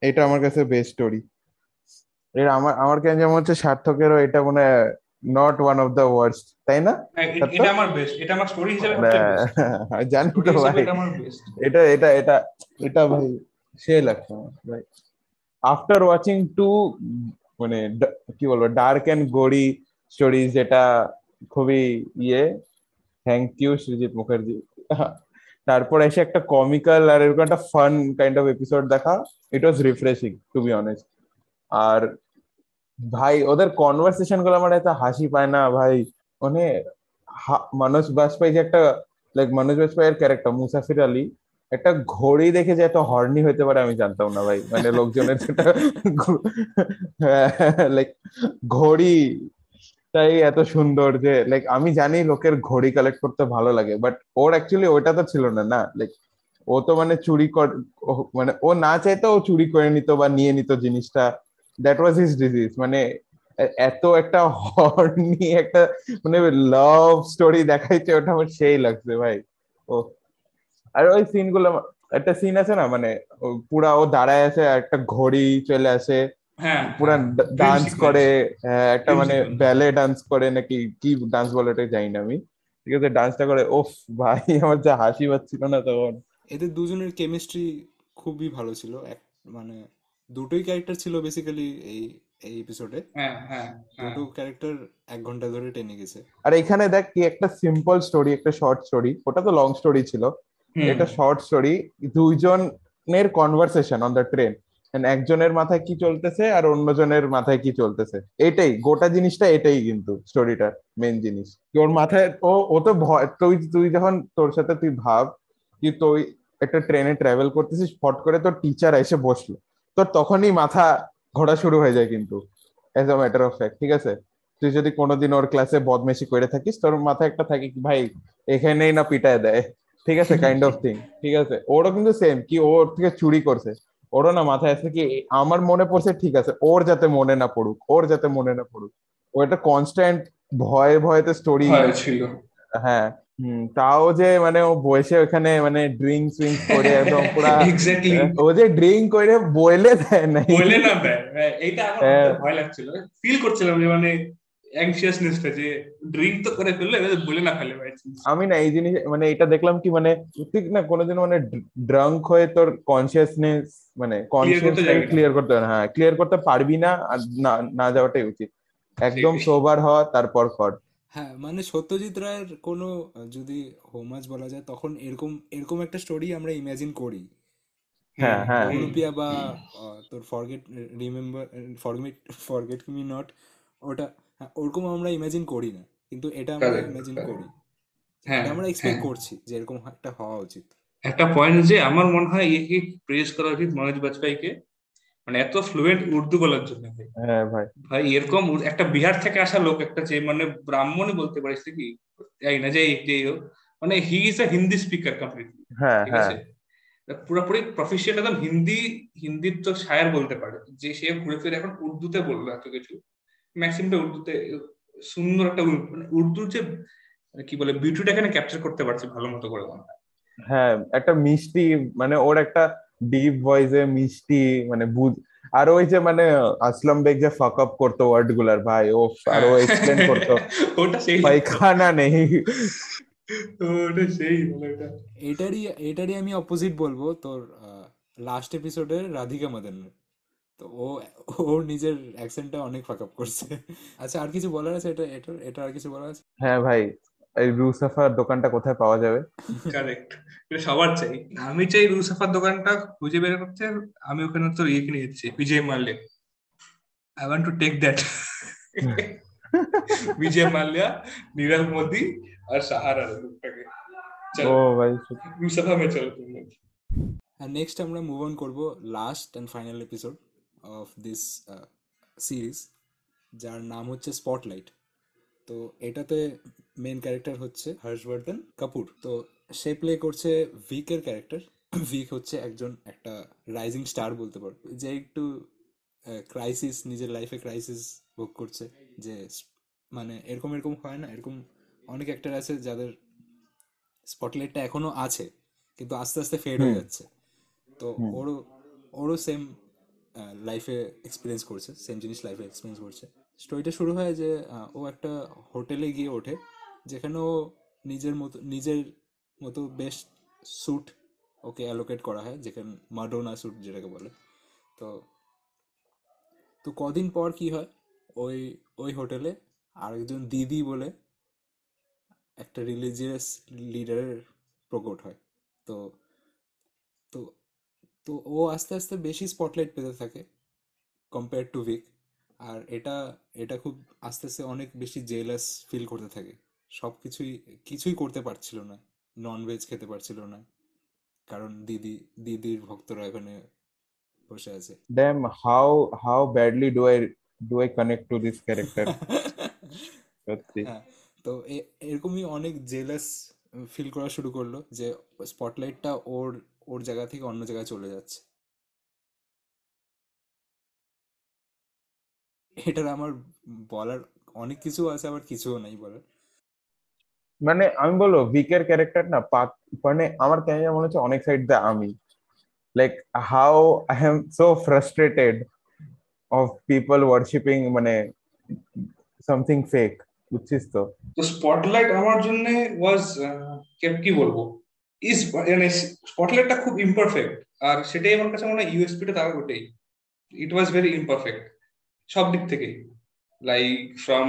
এটা 0.01 0.21
আমার 0.27 0.39
কাছে 0.45 0.61
বেস্ট 0.71 0.91
স্টোরি 0.93 1.21
এটা 2.35 2.51
আমার 2.59 2.73
আমার 2.83 2.97
কেন 3.03 3.15
যেমন 3.21 3.35
হচ্ছে 3.39 3.55
সার্থকেরও 3.63 4.17
এটা 4.25 4.39
মনে 4.47 4.65
not 5.37 5.55
one 5.63 5.77
of 5.83 5.89
the 5.99 6.05
worst 6.13 6.45
তাই 6.67 6.79
না? 6.87 6.93
হ্যাঁ, 7.15 7.27
এটা 7.55 7.69
আমার 7.75 7.89
বেস্ট 7.97 8.15
এটা 8.23 8.33
আমার 8.37 8.47
স্টোরি 8.53 8.71
হিসেবে 8.77 8.95
না, 8.95 9.09
জানি 10.13 10.29
স্টোরি 10.31 10.47
তো 10.47 10.53
ভাই। 10.65 10.73
এটা 10.83 10.93
আমার 10.97 11.09
বেস্ট 11.19 11.41
এটা 11.67 11.81
এটা 11.95 12.09
এটা 12.19 12.35
এটা 12.87 13.01
ভাই 13.11 13.27
সে 13.83 13.93
লাগছে 14.07 14.33
ভাই। 14.69 14.81
আফটার 15.63 16.01
ওয়াচিং 16.07 16.37
টু 16.57 16.69
মানে 17.61 17.77
কি 18.37 18.45
বলব 18.51 18.63
ডার্ক 18.81 19.05
এন্ড 19.13 19.23
গড়ি 19.37 19.65
স্টোরি 20.13 20.41
যেটা 20.57 20.83
খুবই 21.53 21.83
ইয়ে 22.25 22.43
থ্যাংক 23.25 23.47
ইউ 23.63 23.71
সৃজিত 23.83 24.11
মুখার্জি 24.19 24.55
তারপর 25.67 25.97
এসে 26.07 26.19
একটা 26.23 26.39
কমিক্যাল 26.53 27.03
আর 27.13 27.19
এরকম 27.25 27.43
একটা 27.45 27.59
ফান 27.71 27.93
কাইন্ড 28.19 28.35
অফ 28.41 28.45
এপিসোড 28.55 28.83
দেখা। 28.93 29.13
It 29.55 29.61
was 29.65 29.77
refreshing 29.87 30.31
to 30.53 30.59
be 30.65 30.71
honest 30.81 31.05
আর 31.71 32.01
ভাই, 32.99 33.35
ওদের 33.51 33.69
কনভারসেশনগুলো 33.81 34.55
আমার 34.59 34.71
এত 34.79 34.89
হাসি 35.01 35.25
পায় 35.33 35.49
না, 35.55 35.61
ভাই। 35.77 35.95
মানে 36.41 36.63
মনোজ 37.81 38.07
বাজপেয়ী 38.17 38.51
যে 38.55 38.59
একটা 38.65 38.81
লাইক 39.35 39.49
মনোজ 39.57 39.77
বাজপেয়ীর 39.81 40.15
ক্যারেক্টার 40.21 40.57
মুসাফির 40.59 40.99
আলী, 41.07 41.23
একটা 41.71 41.91
ঘড়ি 42.17 42.47
দেখে 42.57 42.73
যে 42.77 42.83
এত 42.89 42.97
হর্নি 43.09 43.41
হতে 43.47 43.63
পারে 43.67 43.79
আমি 43.85 43.95
জানতাম 44.01 44.27
না, 44.35 44.41
ভাই। 44.47 44.59
মানে 44.71 44.87
লোকজনের 44.99 45.37
যেটা 45.43 45.65
লাইক 47.95 48.09
ঘড়ি 48.77 49.17
তাই 50.13 50.31
এত 50.49 50.59
সুন্দর 50.75 51.09
যে 51.25 51.33
লাইক 51.51 51.63
আমি 51.75 51.89
জানি 51.99 52.17
লোকের 52.31 52.55
ঘড়ি 52.69 52.89
কালেক্ট 52.97 53.19
করতে 53.23 53.43
ভালো 53.55 53.69
লাগে 53.77 53.93
বাট 54.03 54.15
ওর 54.41 54.51
অ্যাকচুয়ালি 54.55 54.87
ওইটা 54.91 55.11
তো 55.17 55.23
ছিল 55.31 55.43
না 55.57 55.63
না? 55.73 55.81
লাইক 55.99 56.11
ও 56.67 56.75
তো 56.87 56.91
মানে 56.99 57.13
চুরি 57.25 57.47
মানে 58.37 58.51
ও 58.67 58.69
না 58.85 58.93
চাইতো 59.03 59.27
ও 59.35 59.37
চুরি 59.47 59.65
করে 59.73 59.87
নিত 59.97 60.09
বা 60.21 60.27
নিয়ে 60.37 60.51
নিত 60.57 60.71
জিনিসটা। 60.85 61.23
দ্যাট 61.79 61.97
ওয়াজ 62.01 62.15
হিজ 62.23 62.31
ডিজিজ 62.43 62.71
মানে 62.83 62.99
এত 63.89 64.03
একটা 64.21 64.39
হর্নি 64.65 65.47
একটা 65.61 65.81
মানে 66.23 66.37
লাভ 66.73 67.13
স্টোরি 67.33 67.61
দেখাইছে 67.73 68.11
ওটা 68.17 68.29
আমার 68.35 68.49
সেই 68.59 68.77
লাগছে 68.85 69.13
ভাই। 69.21 69.35
ও, 69.89 69.95
আর 70.95 71.03
ওই 71.15 71.23
সিনগুলো, 71.33 71.69
একটা 72.17 72.31
সিন 72.39 72.55
আছে 72.61 72.73
না 72.79 72.85
মানে 72.93 73.09
পুরা 73.69 73.91
ও 73.99 74.03
দাঁড়ায় 74.15 74.43
আছে 74.49 74.61
একটা 74.79 74.97
ঘড়ি 75.15 75.45
চলে 75.69 75.89
আসে। 75.97 76.17
পুরা 76.99 77.15
হ্যাঁ। 77.17 77.23
ডান্স 77.55 77.87
করে 77.95 78.25
হ্যাঁ, 78.65 78.87
একটা 78.93 79.11
মানে. 79.15 79.35
ব্যালে 79.53 79.87
ডান্স 79.91 80.17
করে 80.31 80.47
নাকি 80.51 80.77
কি 81.01 81.09
ডান্স 81.31 81.49
বলে 81.53 81.69
ওটা 81.71 81.85
জানি 81.87 82.09
না 82.09 82.19
আমি। 82.19 82.37
ঠিক 82.87 82.93
আছে 82.95 83.09
ডান্সটা 83.09 83.45
করে 83.45 83.63
ওফ 83.69 83.89
ভাই 84.17 84.39
আমার 84.65 84.77
যা 84.81 84.93
হাসি 84.95 85.25
পাচ্ছিল 85.27 85.61
না 85.65 85.79
তখন। 85.81 86.13
এদের 86.49 86.69
দুজনের 86.73 87.11
কেমিস্ট্রি 87.11 87.65
খুবই 88.17 88.49
ভালো 88.49 88.71
ছিল। 88.73 88.93
এক 89.05 89.19
মানে 89.47 89.75
দুটোই 90.29 90.63
ক্যারেক্টার 90.63 90.95
ছিল 90.95 91.13
বেসিক্যালি 91.21 91.67
এই 91.85 92.01
এই 92.41 92.55
এপিসোডে 92.59 92.99
হ্যাঁ 93.15 93.35
হ্যাঁ 93.49 93.69
হ্যাঁ। 93.97 94.13
দুটো 94.15 94.31
ক্যারেক্টার 94.31 94.73
এক 95.07 95.19
ঘণ্টা 95.23 95.47
ধরে 95.49 95.71
টেনে 95.71 95.95
গেছে। 95.95 96.19
আর 96.45 96.51
এখানে 96.53 96.83
দেখ 96.87 97.05
কি 97.13 97.19
একটা 97.21 97.47
সিম্পল 97.61 97.97
স্টোরি 97.99 98.31
একটা 98.33 98.51
শর্ট 98.51 98.79
স্টোরি 98.83 99.11
ওটা 99.27 99.41
তো 99.41 99.51
লং 99.51 99.69
স্টোরি 99.73 100.01
ছিল। 100.03 100.23
এটা 100.75 101.05
শর্ট 101.05 101.39
স্টোরি 101.41 101.73
দুইজনের 102.13 103.27
কনভারসেশন 103.29 103.99
অন 104.01 104.11
দ্য 104.13 104.23
ট্রেন 104.23 104.51
একজনের 104.93 105.53
মাথায় 105.53 105.79
কি 105.87 105.95
চলতেছে 105.95 106.51
আর 106.51 106.65
অন্যজনের 106.65 107.29
মাথায় 107.29 107.57
কি 107.57 107.71
চলতেছে? 107.71 108.17
এটাই, 108.47 108.71
গোটা 108.77 109.07
জিনিসটা 109.09 109.47
এটাই 109.47 109.79
কিন্তু 109.85 110.21
স্টোরিটার 110.27 110.71
মেন 110.97 111.21
জিনিস। 111.21 111.47
ওর 111.81 111.89
মাথায়, 111.89 112.33
ও 112.51 112.53
ও 112.75 112.79
তো 112.79 112.93
ভয়, 112.93 113.27
তুই 113.39 113.53
তুই 113.73 113.89
যখন 113.89 114.13
তোর 114.35 114.51
সাথে 114.51 114.75
তুই 114.75 114.89
ভাব 114.89 115.25
কি 115.81 115.91
তুই 115.91 116.19
একটা 116.61 116.79
ট্রেনে 116.79 117.13
ট্রাভেল 117.13 117.49
করতেছিস, 117.49 117.89
ফট 118.01 118.15
করে 118.25 118.39
তোর 118.39 118.53
টিচার 118.61 118.93
এসে 119.03 119.15
বসল। 119.15 119.53
তোর 119.97 120.07
তখনই 120.13 120.51
মাথা 120.51 120.85
ঘোরা 121.35 121.55
শুরু 121.55 121.79
হয়ে 121.79 121.93
যায় 121.93 122.07
কিন্তু 122.07 122.35
as 122.95 123.09
a 123.09 123.15
matter 123.15 123.41
of 123.41 123.53
fact 123.57 123.75
ঠিক 123.79 123.91
আছে? 123.91 124.15
তুই 124.61 124.71
যদি 124.71 124.91
কোনোদিন 124.91 125.33
ওর 125.33 125.45
ক্লাসে 125.47 125.79
বদমেশি 125.79 126.25
করে 126.25 126.47
থাকিস, 126.47 126.75
তোর 126.81 126.93
মাথায় 126.97 127.29
একটা 127.29 127.43
থাকে 127.43 127.69
কি, 127.73 127.79
ভাই, 127.87 128.09
এখানেই 128.47 128.93
না 128.97 129.03
পিটায় 129.03 129.39
দেয়। 129.39 129.61
ঠিক 130.07 130.17
আছে 130.19 130.37
কাইন্ড 130.37 130.63
অফ 130.63 130.73
থিং 130.83 130.95
ঠিক 131.21 131.35
আছে? 131.35 131.55
ওরও 131.67 131.91
কিন্তু 131.91 132.13
সেম 132.13 132.41
কি 132.49 132.59
ওর 132.59 132.85
থেকে 132.95 133.09
চুরি 133.17 133.41
করছে। 133.41 133.71
ওরও 134.13 134.31
না 134.31 134.43
মাথায় 134.43 134.73
আছে 134.73 134.87
কি 134.89 135.03
আমার 135.31 135.59
মনে 135.61 135.85
পড়ছে 135.85 136.11
ঠিক 136.13 136.33
আছে 136.35 136.51
ওর 136.61 136.83
যাতে 136.83 137.05
মনে 137.07 137.35
না 137.35 137.47
পড়ুক 137.47 137.77
ওর 137.89 138.03
যাতে 138.07 138.27
মনে 138.27 138.53
না 138.55 138.63
পড়ুক। 138.63 138.91
ও 139.33 139.43
একটা 139.43 139.57
কনস্ট্যান্ট 139.63 140.21
ভয়ে 140.57 140.97
ভয়েতে 140.99 141.31
স্টোরি 141.33 141.67
ছিল। 141.95 142.19
হ্যাঁ 142.83 143.07
তাও 143.75 144.05
যে 144.13 144.29
মানে 144.39 144.59
ও 144.61 144.71
বসে 144.81 145.15
ওখানে 145.19 145.51
মানে 145.61 145.81
ড্রিঙ্কস 146.01 146.35
উইঙ্কস 146.39 146.63
করে 146.71 146.89
একদম 146.93 147.23
পুরা 147.35 147.51
ও 148.39 148.45
যে 148.53 148.65
ড্রিঙ্ক 148.69 149.05
করে 149.11 149.33
বইলে 149.57 149.91
দেয় 149.95 150.27
না 150.27 150.41
বলে 150.59 150.77
না 150.77 150.93
দেয়। 151.03 151.21
হ্যাঁ, 151.33 151.51
এইটা 151.59 151.81
আমার 151.83 152.01
হ্যাঁ। 152.03 152.29
ভয় 152.39 152.55
লাগছিল। 152.55 152.87
ফিল 153.21 153.37
করছিলাম 153.41 153.75
যে 153.81 153.87
মানে 153.87 154.09
অ্যাংশিয়াসনেসটা 154.71 155.49
যে 155.59 155.67
ড্রিঙ্ক 156.13 156.37
তো 156.45 156.49
করে 156.57 156.71
ফেললে 156.77 156.95
এবার 156.97 157.11
বলে 157.29 157.41
না 157.41 157.53
ফেলে 157.59 157.73
ভাই 157.77 157.91
আমি 158.31 158.43
না 158.47 158.55
এই 158.57 158.71
জিনিস 158.71 158.93
মানে 159.07 159.25
এটা 159.29 159.45
দেখলাম 159.45 159.75
কি 159.83 159.89
মানে 159.89 160.11
ঠিক 160.51 160.65
না 160.75 160.79
কোনোদিন 160.91 161.17
মানে 161.19 161.37
ড্রাঙ্ক 161.89 162.21
হয়ে 162.31 162.47
তোর 162.47 162.67
কনসিয়াসনেস 162.85 163.65
মানে 163.97 164.17
কনসিয়াস 164.29 164.63
করতে 164.63 164.81
যাবি 164.83 164.99
না। 164.99 165.09
ক্লিয়ার 165.11 165.31
করতে 165.33 165.53
না 165.53 165.67
হ্যাঁ 165.67 165.85
ক্লিয়ার 165.87 166.15
করতে 166.15 166.37
পারবি 166.37 166.77
না 166.77 166.91
আর 167.11 167.19
না 167.79 167.85
যাওয়াটাই 167.91 168.25
উচিত। 168.27 168.49
একদম। 168.97 169.33
সোবার 169.37 169.77
হওয়া 169.79 170.01
তারপর 170.05 170.45
কর 170.57 170.71
হ্যাঁ 171.13 171.31
মানে 171.37 171.61
সত্যজিৎ 171.63 172.15
রায়ের 172.17 172.49
কোনো 172.61 172.87
যদি 173.29 173.59
হোমাজ 173.93 174.23
বলা 174.27 174.47
যায় 174.49 174.63
তখন 174.67 174.91
এরকম 175.07 175.31
এরকম 175.51 175.77
একটা 175.81 175.97
স্টোরি 175.99 176.27
আমরা 176.33 176.51
ইমাজিন 176.51 176.91
করি। 176.93 177.21
হ্যাঁ 178.17 178.39
হ্যাঁ 178.45 178.65
বা 179.19 179.29
তোর 180.09 180.21
forget 180.21 180.63
remember 180.99 181.45
forget 181.83 182.15
forget 182.47 182.81
me 182.89 183.01
not 183.03 183.27
ওটা 183.81 184.05
হ্যাঁ, 184.41 184.51
ওরকম 184.55 184.83
আমরা 184.87 185.09
ইমাজিন 185.09 185.43
করি 185.45 185.69
না 185.71 185.83
কিন্তু 186.09 186.27
এটা 186.31 186.51
আমরা 186.55 186.77
ইমাজিন 186.91 187.15
করি। 187.27 187.43
হ্যাঁ 188.25 188.43
আমরা 188.49 188.65
এক্সপেক্ট 188.67 188.93
হ্যাঁ। 188.93 189.05
করছি 189.07 189.33
যে 189.47 189.53
এরকম 189.57 189.77
একটা 189.87 190.09
হওয়া 190.17 190.37
উচিত। 190.37 190.65
একটা 191.03 191.25
পয়েন্ট 191.35 191.59
যে 191.65 191.75
আমার 191.81 192.05
মনে 192.05 192.27
হয় 192.27 192.47
একে 192.55 192.77
প্রেস 193.05 193.27
করা 193.37 193.49
উচিত 193.49 193.69
মনোজ 193.73 193.97
বাজপেয়ীকে 193.99 194.51
মানে 195.27 195.37
এত 195.39 195.55
ফ্লুয়েন্ট 195.61 196.01
উর্দু 196.13 196.35
বলার 196.39 196.63
জন্য 196.65 196.83
ভাই। 196.95 197.07
হ্যাঁ 197.19 197.45
ভাই। 197.45 197.65
ভাই 197.89 198.01
এরকম 198.13 198.43
একটা 198.61 198.83
বিহার 198.85 199.15
থেকে 199.21 199.37
আসা 199.39 199.57
লোক 199.59 199.77
একটা 199.81 200.01
যে 200.01 200.15
মানে 200.19 200.43
ব্রাহ্মণই 200.65 201.15
বলতে 201.17 201.39
পারিস 201.41 201.61
কি? 201.69 201.87
জানি 202.41 202.57
না 202.59 202.69
যে 202.69 202.81
যেই 203.07 203.23
হোক 203.25 203.39
মানে 203.81 203.95
he 203.99 204.19
is 204.27 204.37
a 204.41 204.47
Hindi 204.47 204.77
speaker 204.77 205.13
completely 205.19 205.61
হ্যাঁ 205.79 206.01
ঠিক 206.05 206.13
হ্যাঁ। 206.13 206.25
আছে? 206.25 206.35
পুরোপুরি 207.27 207.59
প্রফেশনাল 207.75 208.17
একদম 208.17 208.35
হিন্দি 208.41 208.79
হিন্দির 209.21 209.53
তো 209.63 209.71
শায়ার 209.75 210.07
বলতে 210.11 210.35
পারে। 210.35 210.57
যে 210.73 210.89
সে 210.93 211.07
ঘুরে 211.23 211.37
ফিরে 211.39 211.55
এখন 211.57 211.71
উর্দুতে 211.81 212.19
বলল 212.21 212.45
এত 212.49 212.65
কিছু। 212.67 212.93
ম্যাক্সিমামটা 213.55 213.97
উর্দুতে 213.99 214.33
সুন্দর 215.11 215.45
একটা 215.47 215.63
মানে 215.91 216.05
উর্দুর 216.11 216.45
যে 216.49 216.59
মানে 217.35 217.43
কি 217.47 217.55
বলে 217.55 217.71
বিউটিটা 217.81 218.11
এখানে 218.11 218.29
ক্যাপচার 218.31 218.59
করতে 218.61 218.81
পারছে 218.87 219.05
ভালো 219.15 219.27
মতো 219.33 219.47
করে 219.49 219.63
মনে 219.65 219.83
হয়। 219.83 219.97
হ্যাঁ 220.37 220.73
একটা 220.93 221.13
মিষ্টি 221.25 221.63
মানে 221.95 222.15
ওর 222.21 222.35
একটা 222.37 222.63
ডিপ 223.11 223.33
ভয়েসে 223.43 223.81
মিষ্টি 223.95 224.41
মানে 224.69 224.85
বুঝ 224.95 225.13
আর 225.53 225.67
ওই 225.69 225.83
যে 225.85 225.99
মানে 226.07 226.23
আসলাম 226.61 226.97
বেগ 227.05 227.17
যে 227.23 227.29
ফাক 227.39 227.55
আপ 227.59 227.71
করতো 227.81 228.03
ওয়ার্ডগুলার 228.07 228.59
ভাই 228.67 228.85
ও 228.91 229.01
আর 229.27 229.41
ও 229.45 229.53
এক্সপ্লেন 229.57 229.99
করতো 230.09 230.33
ওটা 230.81 230.97
সেই 231.05 231.17
পায়খানা 231.21 231.87
নেই। 231.99 232.15
ওটা 233.81 234.05
সেই 234.17 234.35
ওটা। 234.65 234.87
এটারই 235.29 235.61
এটারই 235.89 236.15
আমি 236.15 236.31
অপোজিট 236.33 236.73
বলব 236.77 237.01
তোর 237.23 237.39
আহ, 237.59 237.85
লাস্ট 238.19 238.51
এপিসোডে 238.55 238.97
রাধিকা 239.13 239.47
মাদান। 239.49 239.77
তো 240.61 240.67
ও 240.85 240.87
ওর 241.51 241.61
নিজের 241.71 241.95
অ্যাকসেন্টটা 242.19 242.57
অনেক 242.69 242.81
ফাক 242.87 242.99
আপ 243.05 243.11
করছে। 243.19 243.45
আচ্ছা 244.03 244.17
আর 244.23 244.29
কিছু 244.35 244.47
বলার 244.55 244.73
আছে? 244.77 244.87
এটা 244.93 245.03
এটা 245.17 245.31
এটা 245.49 245.59
আর 245.65 245.71
কিছু 245.75 245.87
বলার 245.93 246.09
আছে? 246.13 246.23
হ্যাঁ 246.43 246.59
ভাই 246.65 246.81
এই 247.35 247.49
রুসাফার 247.59 248.09
দোকানটা 248.19 248.47
কোথায় 248.55 248.77
পাওয়া 248.81 248.97
যাবে? 249.03 249.19
কারেক্ট 249.75 250.09
এটা 250.49 250.59
সবার 250.67 250.89
চাই। 250.99 251.15
আমি 251.49 251.63
চাই 251.73 251.85
রুসাফার 251.93 252.29
দোকানটা 252.37 252.71
খুঁজে 252.97 253.19
বের 253.23 253.35
করতে 253.41 253.63
আমি 254.09 254.21
ওখানে 254.27 254.47
তো 254.57 254.63
ইয়ে 254.71 254.81
কিনে 254.85 254.99
দিচ্ছি 255.05 255.25
Vijay 255.39 255.63
Mallya. 255.69 255.95
I 257.17 257.25
want 257.27 257.43
to 257.47 257.51
take 257.61 257.73
that 257.83 257.97
Vijay 260.21 260.49
Mallya 260.55 260.87
Nirav 261.37 261.65
Modi 261.73 262.03
আর 262.51 262.61
সাহারা 262.69 263.03
লোকটাকে। 263.23 263.63
ও 263.67 264.31
চলো 264.37 264.55
ভাই 264.79 264.91
রুসাফা 265.41 265.73
মে 265.79 265.87
চলো। 265.95 266.09
তুমি 266.17 266.41
আর 267.41 267.49
নেক্সট 267.57 267.77
আমরা 267.85 267.99
মুভ 268.09 268.19
অন 268.27 268.33
করব 268.41 268.59
last 268.97 269.29
and 269.39 269.47
final 269.53 269.79
episode 269.87 270.15
of 270.63 270.87
this 271.05 271.21
series 272.17 272.57
যার 273.33 273.59
নাম 273.73 273.85
হচ্ছে 273.91 274.09
স্পটলাইট 274.21 274.67
তো 275.47 275.55
এটাতে 275.87 276.17
মেন 276.83 276.97
ক্যারেক্টার 277.03 277.35
হচ্ছে 277.43 277.69
হর্ষবর্ধন 277.85 278.37
কাপুর। 278.61 278.85
তো 279.03 279.11
সে 279.59 279.71
প্লে 279.81 279.93
করছে 280.05 280.29
ভিকের 280.69 281.01
ক্যারেক্টার 281.05 281.41
ভিক 281.91 282.07
হচ্ছে 282.13 282.35
একজন 282.47 282.71
একটা 282.91 283.13
রাইজিং 283.57 283.83
স্টার 283.91 284.09
বলতে 284.21 284.37
পারব 284.43 284.57
যে 284.81 284.89
একটু 285.01 285.23
ক্রাইসিস 286.33 286.75
নিজের 286.91 287.09
লাইফে 287.15 287.37
ক্রাইসিস 287.43 287.81
ভোগ 288.17 288.29
করছে। 288.39 288.65
যে 289.05 289.15
মানে 289.91 290.15
এরকম 290.31 290.49
এরকম 290.55 290.73
হয় 290.83 290.99
না। 291.01 291.07
এরকম 291.13 291.35
অনেক 291.83 292.07
অ্যাক্টার 292.11 292.33
আছে 292.41 292.53
যাদের 292.67 292.89
স্পটলাইটটা 294.07 294.59
এখনও 294.67 294.91
আছে 295.05 295.25
কিন্তু 295.79 295.93
আস্তে 296.01 296.17
আস্তে 296.23 296.37
ফেড 296.45 296.59
হয়ে 296.63 296.77
যাচ্ছে। 296.79 297.03
তো 297.81 297.87
ওরও 298.17 298.35
ওরও 299.01 299.15
সেম 299.27 299.41
লাইফে 300.47 300.77
এক্সপিরিয়েন্স 301.07 301.43
করছে 301.49 301.71
সেম 301.85 301.97
জিনিস 302.03 302.19
লাইফে 302.27 302.43
এক্সপিরিয়েন্স 302.49 302.79
করছে। 302.85 303.05
স্টোরিটা 303.43 303.71
শুরু 303.79 303.91
হয় 303.97 304.13
যে 304.21 304.29
ও 304.77 304.79
একটা 304.91 305.11
হোটেলে 305.53 305.87
গিয়ে 305.97 306.11
ওঠে, 306.17 306.33
যেখানে 306.91 307.17
ও 307.29 307.33
নিজের 307.85 308.15
মতো 308.21 308.37
নিজের 308.53 308.79
মতো 309.39 309.61
বেস্ট 309.81 310.05
স্যুট 310.61 310.85
ওকে 311.43 311.63
অ্যালোকেট 311.67 311.99
করা 312.07 312.21
হয়, 312.25 312.37
যেখানে 312.45 312.71
মাডোনা 312.97 313.33
স্যুট 313.41 313.55
যেটাকে 313.65 313.89
বলে। 313.95 314.09
তো 314.79 314.87
তো 316.65 316.69
কদিন 316.81 317.07
পর 317.17 317.29
কি 317.39 317.47
হয়, 317.55 317.69
ওই 318.23 318.37
ওই 318.83 318.91
হোটেলে 318.99 319.31
আরেকজন 319.75 320.21
দিদি 320.33 320.59
বলে 320.69 320.87
একটা 322.43 322.59
রিলিজিয়াস 322.71 323.25
লিডারের 323.73 324.19
প্রকট 324.71 324.97
হয়। 325.05 325.17
তো 325.67 325.75
তো 327.13 327.19
তো 328.07 328.13
ও 328.35 328.39
আস্তে 328.55 328.73
আস্তে 328.79 328.95
বেশি 329.07 329.25
স্পটলাইট 329.33 329.69
পেতে 329.75 329.93
থাকে 330.01 330.21
কম্পেয়ার 331.11 331.45
টু 331.53 331.59
উইক 331.67 331.83
আর 332.39 332.59
এটা 332.77 332.95
এটা 333.43 333.55
খুব 333.63 333.75
আস্তে 334.01 334.25
আস্তে 334.29 334.43
অনেক 334.53 334.69
বেশি 334.81 334.99
জেলাস 335.11 335.43
ফিল 335.69 335.85
করতে 335.91 336.09
থাকে। 336.15 336.33
সব 336.71 336.93
কিছুই 337.03 337.31
কিছুই 337.65 337.95
করতে 338.01 338.19
পারছিল 338.27 338.57
না। 338.71 338.77
নন 339.17 339.39
ভেজ 339.47 339.61
খেতে 339.69 339.85
পারছিল 339.91 340.19
না। 340.33 340.39
কারণ 341.27 341.51
দিদি 341.67 341.95
দিদির 342.25 342.59
ভক্তরা 342.69 343.03
এখানে 343.09 343.33
বসে 344.31 344.51
আছে। 344.59 344.73
Damn 344.97 345.17
how 345.43 345.69
how 346.03 346.21
badly 346.37 346.69
do 346.77 346.83
I 346.91 346.97
do 347.49 347.55
I 347.63 347.69
connect 347.77 348.03
to 348.09 348.15
this 348.25 348.37
character 348.47 348.85
সত্যি। 350.27 350.61
হ্যাঁ 350.69 350.83
তো 351.25 351.31
এরকমই 351.89 352.23
অনেক 352.37 352.53
জেলাস 352.73 353.05
ফিল 353.73 353.89
করা 353.95 354.09
শুরু 354.15 354.29
করল 354.37 354.53
যে 354.77 354.87
স্পটলাইটটা 355.31 355.91
ওর 356.17 356.29
ওর 356.71 356.83
জায়গা 356.83 357.05
থেকে 357.05 357.23
অন্য 357.23 357.45
জায়গায় 357.45 357.65
চলে 357.65 357.89
যাচ্ছে। 357.89 358.19
এটার 362.65 362.87
আমার 362.87 363.11
বলার 363.69 363.99
অনেক 364.33 364.61
কিছু 364.61 364.89
আছে 364.89 365.07
আবার 365.07 365.21
কিছুও 365.21 365.57
নাই 365.57 365.77
বলার। 365.77 365.99
মানে 367.45 367.67
আমি 367.77 367.99
বলব 367.99 368.31
ভিকের 368.31 368.65
ক্যারেক্টার 368.65 369.09
না 369.09 369.21
পাক- 369.21 369.77
মানে 369.83 370.15
আমার 370.19 370.41
কেন 370.41 370.71
মনে 370.71 370.85
হচ্ছে 370.85 370.97
অনেক 370.97 371.23
সাইড 371.23 371.47
দা 371.47 371.57
আমি। 371.57 371.95
Like 372.77 372.91
how 373.17 373.85
I 373.89 374.05
am 374.05 374.29
so 374.29 374.55
frustrated 374.55 375.47
of 376.31 376.49
people 376.65 377.03
worshipping 377.03 377.69
মানে 377.69 378.11
সামথিং 379.25 379.63
ফেক 379.63 380.03
বুঝছিস 380.31 380.71
তো? 380.71 380.93
তো 381.15 381.23
স্পটলাইট 381.23 381.91
আমার 381.91 382.21
জন্য 382.21 382.49
ওয়াজ 382.79 383.19
কি 383.81 384.13
বলব? 384.13 384.60
ইজ 385.01 385.19
মানে 385.35 385.67
স্পটলাইটটা 386.11 386.55
খুব 386.63 386.73
ইমপারফেক্ট 386.87 387.33
আর 387.67 387.77
সেটাই 387.91 388.13
আমার 388.17 388.29
কাছে 388.33 388.45
মনে 388.49 388.59
হয় 388.61 388.69
ইউএসপিটা 388.73 389.13
তার 389.17 389.29
ওটাই 389.39 389.61
ইট 390.33 390.51
ওয়াজ 390.53 390.67
ভেরি 390.75 390.89
ইমপারফেক্ট 390.99 391.43
সব 392.09 392.25
দিক 392.33 392.43
থেকেই। 392.51 392.73
লাইক 393.41 393.77
ফ্রম 394.05 394.27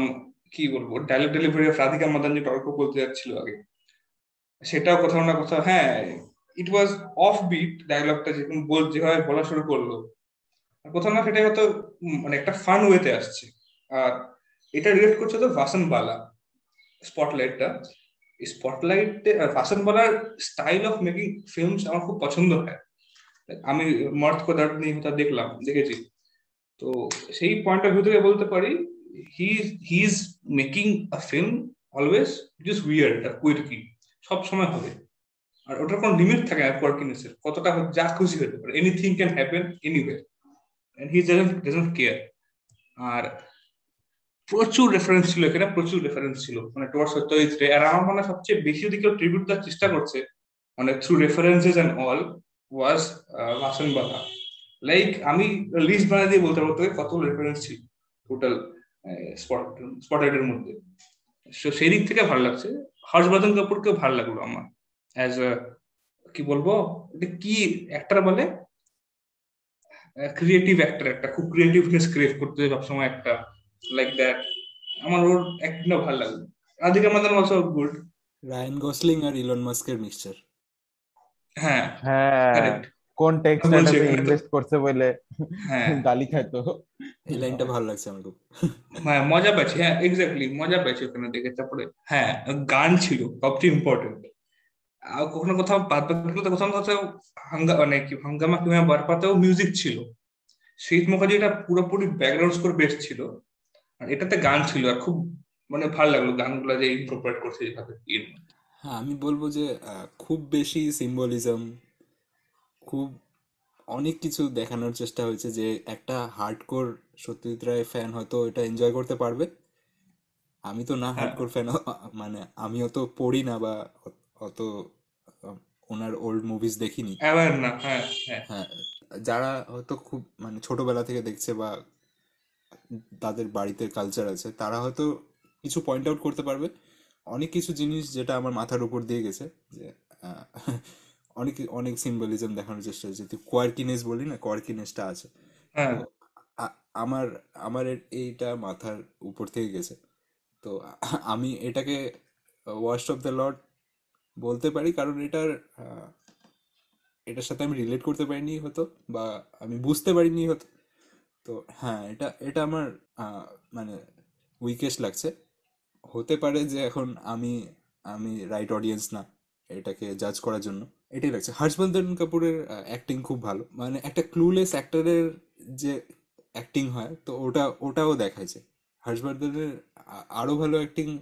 কি 0.55 0.65
বলব, 0.75 0.91
dialogue 1.11 1.31
delivery 1.37 1.67
of 1.69 1.77
Radhika 1.83 2.07
Madan 2.15 2.33
যে 2.37 2.43
তর্ক 2.49 2.67
বলতে 2.81 2.97
যাচ্ছিল 3.03 3.31
আগে। 3.43 3.55
সেটাও 4.63 4.97
কোথাও 5.03 5.23
না 5.29 5.35
কোথাও 5.41 5.61
হ্যাঁ 5.69 5.93
ইট 6.59 6.69
ওয়াজ 6.73 6.91
অফ 7.29 7.37
বিট 7.53 7.73
ডায়লগটা 7.91 8.31
যেরকম 8.37 8.59
বল, 8.71 8.85
যেভাবে 8.93 9.21
বলা 9.29 9.43
শুরু 9.51 9.63
করল। 9.71 9.91
কোথাও 10.85 11.13
না 11.15 11.21
সেটাই 11.27 11.45
হয়তো 11.47 11.65
মানে 12.23 12.35
একটা 12.37 12.53
ফান 12.65 12.81
ওয়েতে 12.87 13.11
আসছে। 13.19 13.45
আর 13.91 14.13
এটা 14.75 14.89
রিলেট 14.91 15.15
করছে 15.21 15.37
তো 15.43 15.47
ভাসন 15.59 15.83
বালা 15.93 16.17
স্পটলাইটটা 17.03 17.69
স্পটলাইট 18.53 19.13
ভাসন 19.57 19.81
বলার 19.89 20.11
স্টাইল 20.49 20.83
অফ 20.91 20.95
মেকিং 21.07 21.27
ফিল্মস 21.55 21.83
আমার 21.91 22.03
খুব 22.07 22.17
পছন্দ 22.25 22.51
হয়। 22.63 22.81
আমি 23.71 23.85
মর্ত 24.23 24.41
কোদার 24.47 24.69
নিয়ে 24.81 24.95
ওটা 24.99 25.11
দেখলাম, 25.21 25.49
দেখেছি। 25.67 25.97
তো 26.83 26.89
সেই 27.37 27.53
পয়েন্ট 27.65 27.83
অফ 27.87 27.91
ভিউ 27.95 28.05
থেকে 28.07 28.21
বলতে 28.29 28.45
পারি 28.53 28.71
he 29.37 29.49
he 29.89 29.99
is 30.09 30.17
making 30.61 30.87
a 31.17 31.19
film 31.31 31.53
always 31.99 32.29
it 32.61 32.67
is 32.73 32.79
weird 32.89 33.21
R 33.29 33.35
quirky 33.43 33.79
সব 34.29 34.39
সময় 34.51 34.71
হবে। 34.75 34.91
আর 35.69 35.75
ওটার 35.83 35.99
কোনো 36.03 36.13
লিমিট 36.21 36.41
থাকে 36.49 36.63
না 36.67 36.73
কোয়ার্কিনেসের 36.81 37.33
কতটা 37.45 37.71
যা 37.97 38.07
খুশি 38.17 38.37
হতে 38.43 38.57
পারে। 38.61 38.73
Anything 38.81 39.11
can 39.19 39.31
happen 39.37 39.63
anyway 39.89 40.15
and 40.99 41.09
he 41.15 41.19
doesn't 41.29 41.53
doesn't 41.65 41.91
care 41.97 42.17
আর 43.13 43.25
প্রচুর 44.49 44.87
রেফারেন্স 44.93 45.25
ছিল 45.33 45.43
এখানে, 45.49 45.67
প্রচুর 45.77 45.99
রেফারেন্স 46.03 46.37
ছিল। 46.47 46.57
মানে 46.75 46.87
টোয়ার 46.93 47.09
সত্যজিৎ 47.15 47.53
রে। 47.61 47.67
আর 47.77 47.83
আমার 47.91 48.05
মনে 48.09 48.23
সবচেয়ে 48.31 48.59
বেশি 48.67 48.83
যদি 48.87 48.97
কেউ 49.03 49.13
ট্রিবিউট 49.17 49.45
দেওয়ার 49.47 49.65
চেষ্টা 49.65 49.87
করছে 49.89 50.19
মানে 50.79 50.91
through 51.03 51.13
references 51.17 51.77
and 51.83 51.93
all 52.05 52.21
was 52.73 53.01
Vasan 53.63 53.89
Bala 53.95 54.19
like 54.83 55.09
আমি 55.31 55.47
লিস্ট 55.89 56.07
বানিয়ে 56.11 56.31
দিয়ে 56.31 56.45
বলতে 56.47 56.59
পারব 56.61 56.73
তোকে 56.79 56.93
কত 57.01 57.13
রেফারেন্স 57.29 57.59
ছিল 57.67 57.79
টোটাল 58.31 58.55
স্পট 59.37 59.65
স্পটলাইটের 60.05 60.45
মধ্যে। 60.51 60.73
সো 61.53 61.69
সেই 61.79 61.91
দিক 61.93 62.03
থেকে 62.09 62.23
ভালো 62.23 62.43
লাগছে। 62.47 62.69
হর্ষবর্ধন 63.11 63.53
কাপুরকেও 63.57 63.95
ভালো 64.03 64.15
লাগল 64.17 64.37
আমার। 64.49 64.65
অ্যাজ 65.17 65.35
কি 66.35 66.43
বলব? 66.51 66.67
এটা 67.15 67.27
কি 67.43 67.55
অ্যাক্টর 67.91 68.19
বলে? 68.29 68.45
ক্রিয়েটিভ 70.39 70.77
অ্যাক্টর 70.81 71.07
একটা। 71.15 71.27
খুব 71.35 71.45
ক্রিয়েটিভনেস 71.53 72.05
ক্রিয়েট 72.13 72.35
করতে 72.41 72.61
সবসময় 72.73 73.09
একটা। 73.13 73.33
লাইক 73.85 74.11
দ্যাট 74.17 74.39
আমার 75.03 75.21
ওর 75.25 75.41
অ্যাক্টিংটা 75.61 75.97
ভালো 75.97 76.19
লাগল 76.19 76.41
Radhika 76.81 77.09
Madan 77.15 77.33
also 77.35 77.57
good 77.77 77.93
Ryan 78.43 78.75
Gosling 78.79 79.19
আর 79.25 79.35
ইলন 79.37 79.61
মাস্কের 79.61 79.99
মিক্সচার 79.99 80.35
হ্যাঁ। 81.57 81.85
হ্যাঁ। 82.03 82.83
কোন 83.19 83.35
টেক্সট 83.43 83.71
ইনভেস্ট 84.17 84.47
করছে 84.51 84.77
বলে 84.79 85.09
হ্যাঁ। 85.69 85.89
গালি 86.05 86.27
খায় 86.27 86.45
তো। 86.45 86.61
এই 87.31 87.37
লাইনটা 87.39 87.65
ভালো 87.65 87.85
লাগছে 87.87 88.07
আমার 88.11 88.23
খুব। 88.23 88.37
হ্যাঁ 89.05 89.23
মজা 89.25 89.51
পাচ্ছি। 89.57 89.77
হ্যাঁ 89.83 89.95
এক্স্যাক্টলি 90.07 90.47
মজা 90.61 90.79
পাচ্ছি 90.85 91.03
ওখানে 91.05 91.27
দেখে। 91.29 91.51
তারপরে 91.51 91.83
হ্যাঁ 92.11 92.31
গান 92.73 92.91
ছিল 92.97 93.21
সবচেয়ে 93.43 93.73
ইম্পর্টেন্ট 93.75 94.21
আর 95.03 95.25
কখনো 95.27 95.53
কোথাও 95.57 95.79
বাদ 95.93 96.05
বাকি 96.09 96.41
কোথাও 96.49 96.71
কোথাও 96.73 97.01
হাঙ্গা 97.51 97.75
মানে 97.79 97.97
কি 98.07 98.15
হাঙ্গামা 98.25 98.57
কিংবা 98.57 98.83
বারপাতেও 98.83 99.33
মিউজিক 99.35 99.71
ছিল। 99.75 99.97
শীত 100.81 101.05
মুখার্জি 101.09 101.35
এটা 101.37 101.51
পুরোপুরি 101.67 102.07
ব্যাকগ্রাউন্ড 102.21 102.55
স্কোর 102.55 102.73
বেস্ট 102.73 102.99
ছিল। 103.01 103.21
এটাতে 104.09 104.37
গান 104.37 104.61
ছিল 104.67 104.89
আর 104.89 105.01
খুব 105.01 105.17
মানে 105.71 105.87
ভালো 105.89 106.11
লাগল 106.11 106.31
গানগুলো 106.37 106.77
যে 106.77 106.87
ইনকর্পোরেট 106.93 107.39
করছে 107.43 107.61
যেভাবে 107.67 107.95
এর 108.09 108.23
হ্যাঁ 108.83 108.97
আমি 108.99 109.15
বলব 109.15 109.51
যে 109.51 109.79
খুব 110.19 110.39
বেশি 110.51 110.93
সিম্বলিজম 110.93 111.61
খুব 112.83 113.19
অনেক 113.89 114.21
কিছু 114.21 114.49
দেখানোর 114.49 114.93
চেষ্টা 114.93 115.23
হয়েছে 115.25 115.51
যে 115.51 115.83
একটা 115.87 116.29
হার্ডকোর 116.33 116.99
সত্যজিৎ 117.17 117.65
রায় 117.65 117.85
ফ্যান 117.85 118.13
হয়তো 118.13 118.47
এটা 118.47 118.63
এনজয় 118.63 118.93
করতে 118.93 119.15
পারবে। 119.15 119.47
আমি 120.65 120.85
তো 120.85 120.97
না। 120.97 121.13
হার্ডকোর 121.13 121.49
ফ্যান 121.49 121.69
মানে 122.15 122.41
আমি 122.57 122.83
অত 122.83 122.99
পড়ি 123.19 123.43
না 123.43 123.59
বা 123.59 123.91
অত 124.41 124.61
ওনার 125.91 126.15
ওল্ড 126.15 126.45
মুভিজ 126.45 126.79
দেখিনি। 126.79 127.17
হ্যাঁ 127.17 127.63
হ্যাঁ। 127.81 128.03
হ্যাঁ 128.49 128.67
যারা 129.21 129.65
হয়তো 129.69 129.97
খুব 129.97 130.25
মানে 130.41 130.61
ছোটবেলা 130.61 131.03
থেকে 131.03 131.23
দেখছে 131.23 131.55
বা 131.55 131.83
তাদের 133.21 133.47
বাড়িতে 133.49 133.85
কালচার 133.89 134.27
আছে 134.29 134.49
তারা 134.53 134.79
হয়তো 134.81 135.05
কিছু 135.65 135.79
পয়েন্ট 135.87 136.05
আউট 136.09 136.21
করতে 136.21 136.43
পারবে। 136.43 136.69
অনেক 137.27 137.51
কিছু 137.53 137.71
জিনিস 137.73 138.05
যেটা 138.13 138.33
আমার 138.37 138.53
মাথার 138.53 138.83
উপর 138.83 139.01
দিয়ে 139.03 139.23
গেছে 139.23 139.45
যে 139.71 139.87
অনেক 141.37 141.55
অনেক 141.71 141.95
সিম্বলিজম 141.99 142.51
দেখানোর 142.55 142.83
চেষ্টা 142.83 143.05
হয়েছে 143.09 143.25
তুই 143.27 143.39
কোয়ার্কিনেস 143.47 144.01
বলি 144.07 144.25
না 144.25 144.37
কোয়ার্কিনেসটা 144.37 145.03
আছে। 145.07 145.27
হ্যাঁ। 145.75 145.95
আমার 146.95 147.27
আমার 147.55 147.85
এইটা 148.13 148.49
মাথার 148.57 148.99
উপর 149.23 149.47
থেকে 149.47 149.69
গেছে। 149.69 149.95
তো 150.65 150.71
আমি 151.25 151.51
এটাকে 151.61 151.97
ওয়ার্স্ট 152.67 153.09
অফ 153.11 153.19
দ্য 153.19 153.33
লর্ড 153.41 153.57
বলতে 154.37 154.69
পারি 154.71 154.91
কারণ 154.93 155.17
এটার 155.21 155.51
এটার 157.27 157.43
সাথে 157.43 157.63
আমি 157.65 157.75
রিলেট 157.77 158.03
করতে 158.03 158.25
পারিনি 158.25 158.55
হতো 158.59 158.83
বা 159.11 159.25
আমি 159.61 159.77
বুঝতে 159.77 160.11
পারিনি 160.15 160.43
হতো 160.49 160.65
তো 161.45 161.65
হ্যাঁ 161.69 162.11
এটা 162.11 162.33
এটা 162.41 162.63
আমার 162.63 162.91
মানে 163.73 163.99
উইকেস্ট 164.61 165.01
লাগছে। 165.01 165.33
হতে 166.07 166.37
পারে 166.37 166.65
যে 166.65 166.79
এখন 166.79 167.17
আমি 167.23 167.69
আমি 168.05 168.45
রাইট 168.45 168.73
অডিয়েন্স 168.73 169.13
না 169.13 169.25
এটাকে 169.69 170.15
জাজ 170.15 170.41
করার 170.41 170.61
জন্য। 170.61 170.87
এটাই 171.11 171.31
লাগছে। 171.31 171.53
হর্ষবর্ধন 171.53 172.15
কাপুরের 172.15 172.67
অ্যাক্টিং 172.87 173.23
খুব 173.23 173.43
ভালো। 173.43 173.65
মানে 173.71 174.01
একটা 174.03 174.23
ক্লুলেস 174.23 174.71
অ্যাক্টরের 174.71 175.31
যে 175.71 176.01
অ্যাক্টিং 176.53 176.89
হয়, 176.89 177.17
তো 177.25 177.41
ওটা, 177.41 177.73
ওটাও 177.81 178.15
দেখাইছে। 178.15 178.61
হর্ষবর্ধনের 179.07 179.83
আরও 180.29 180.57
ভালো 180.57 180.77
অ্যাক্টিং 180.77 181.19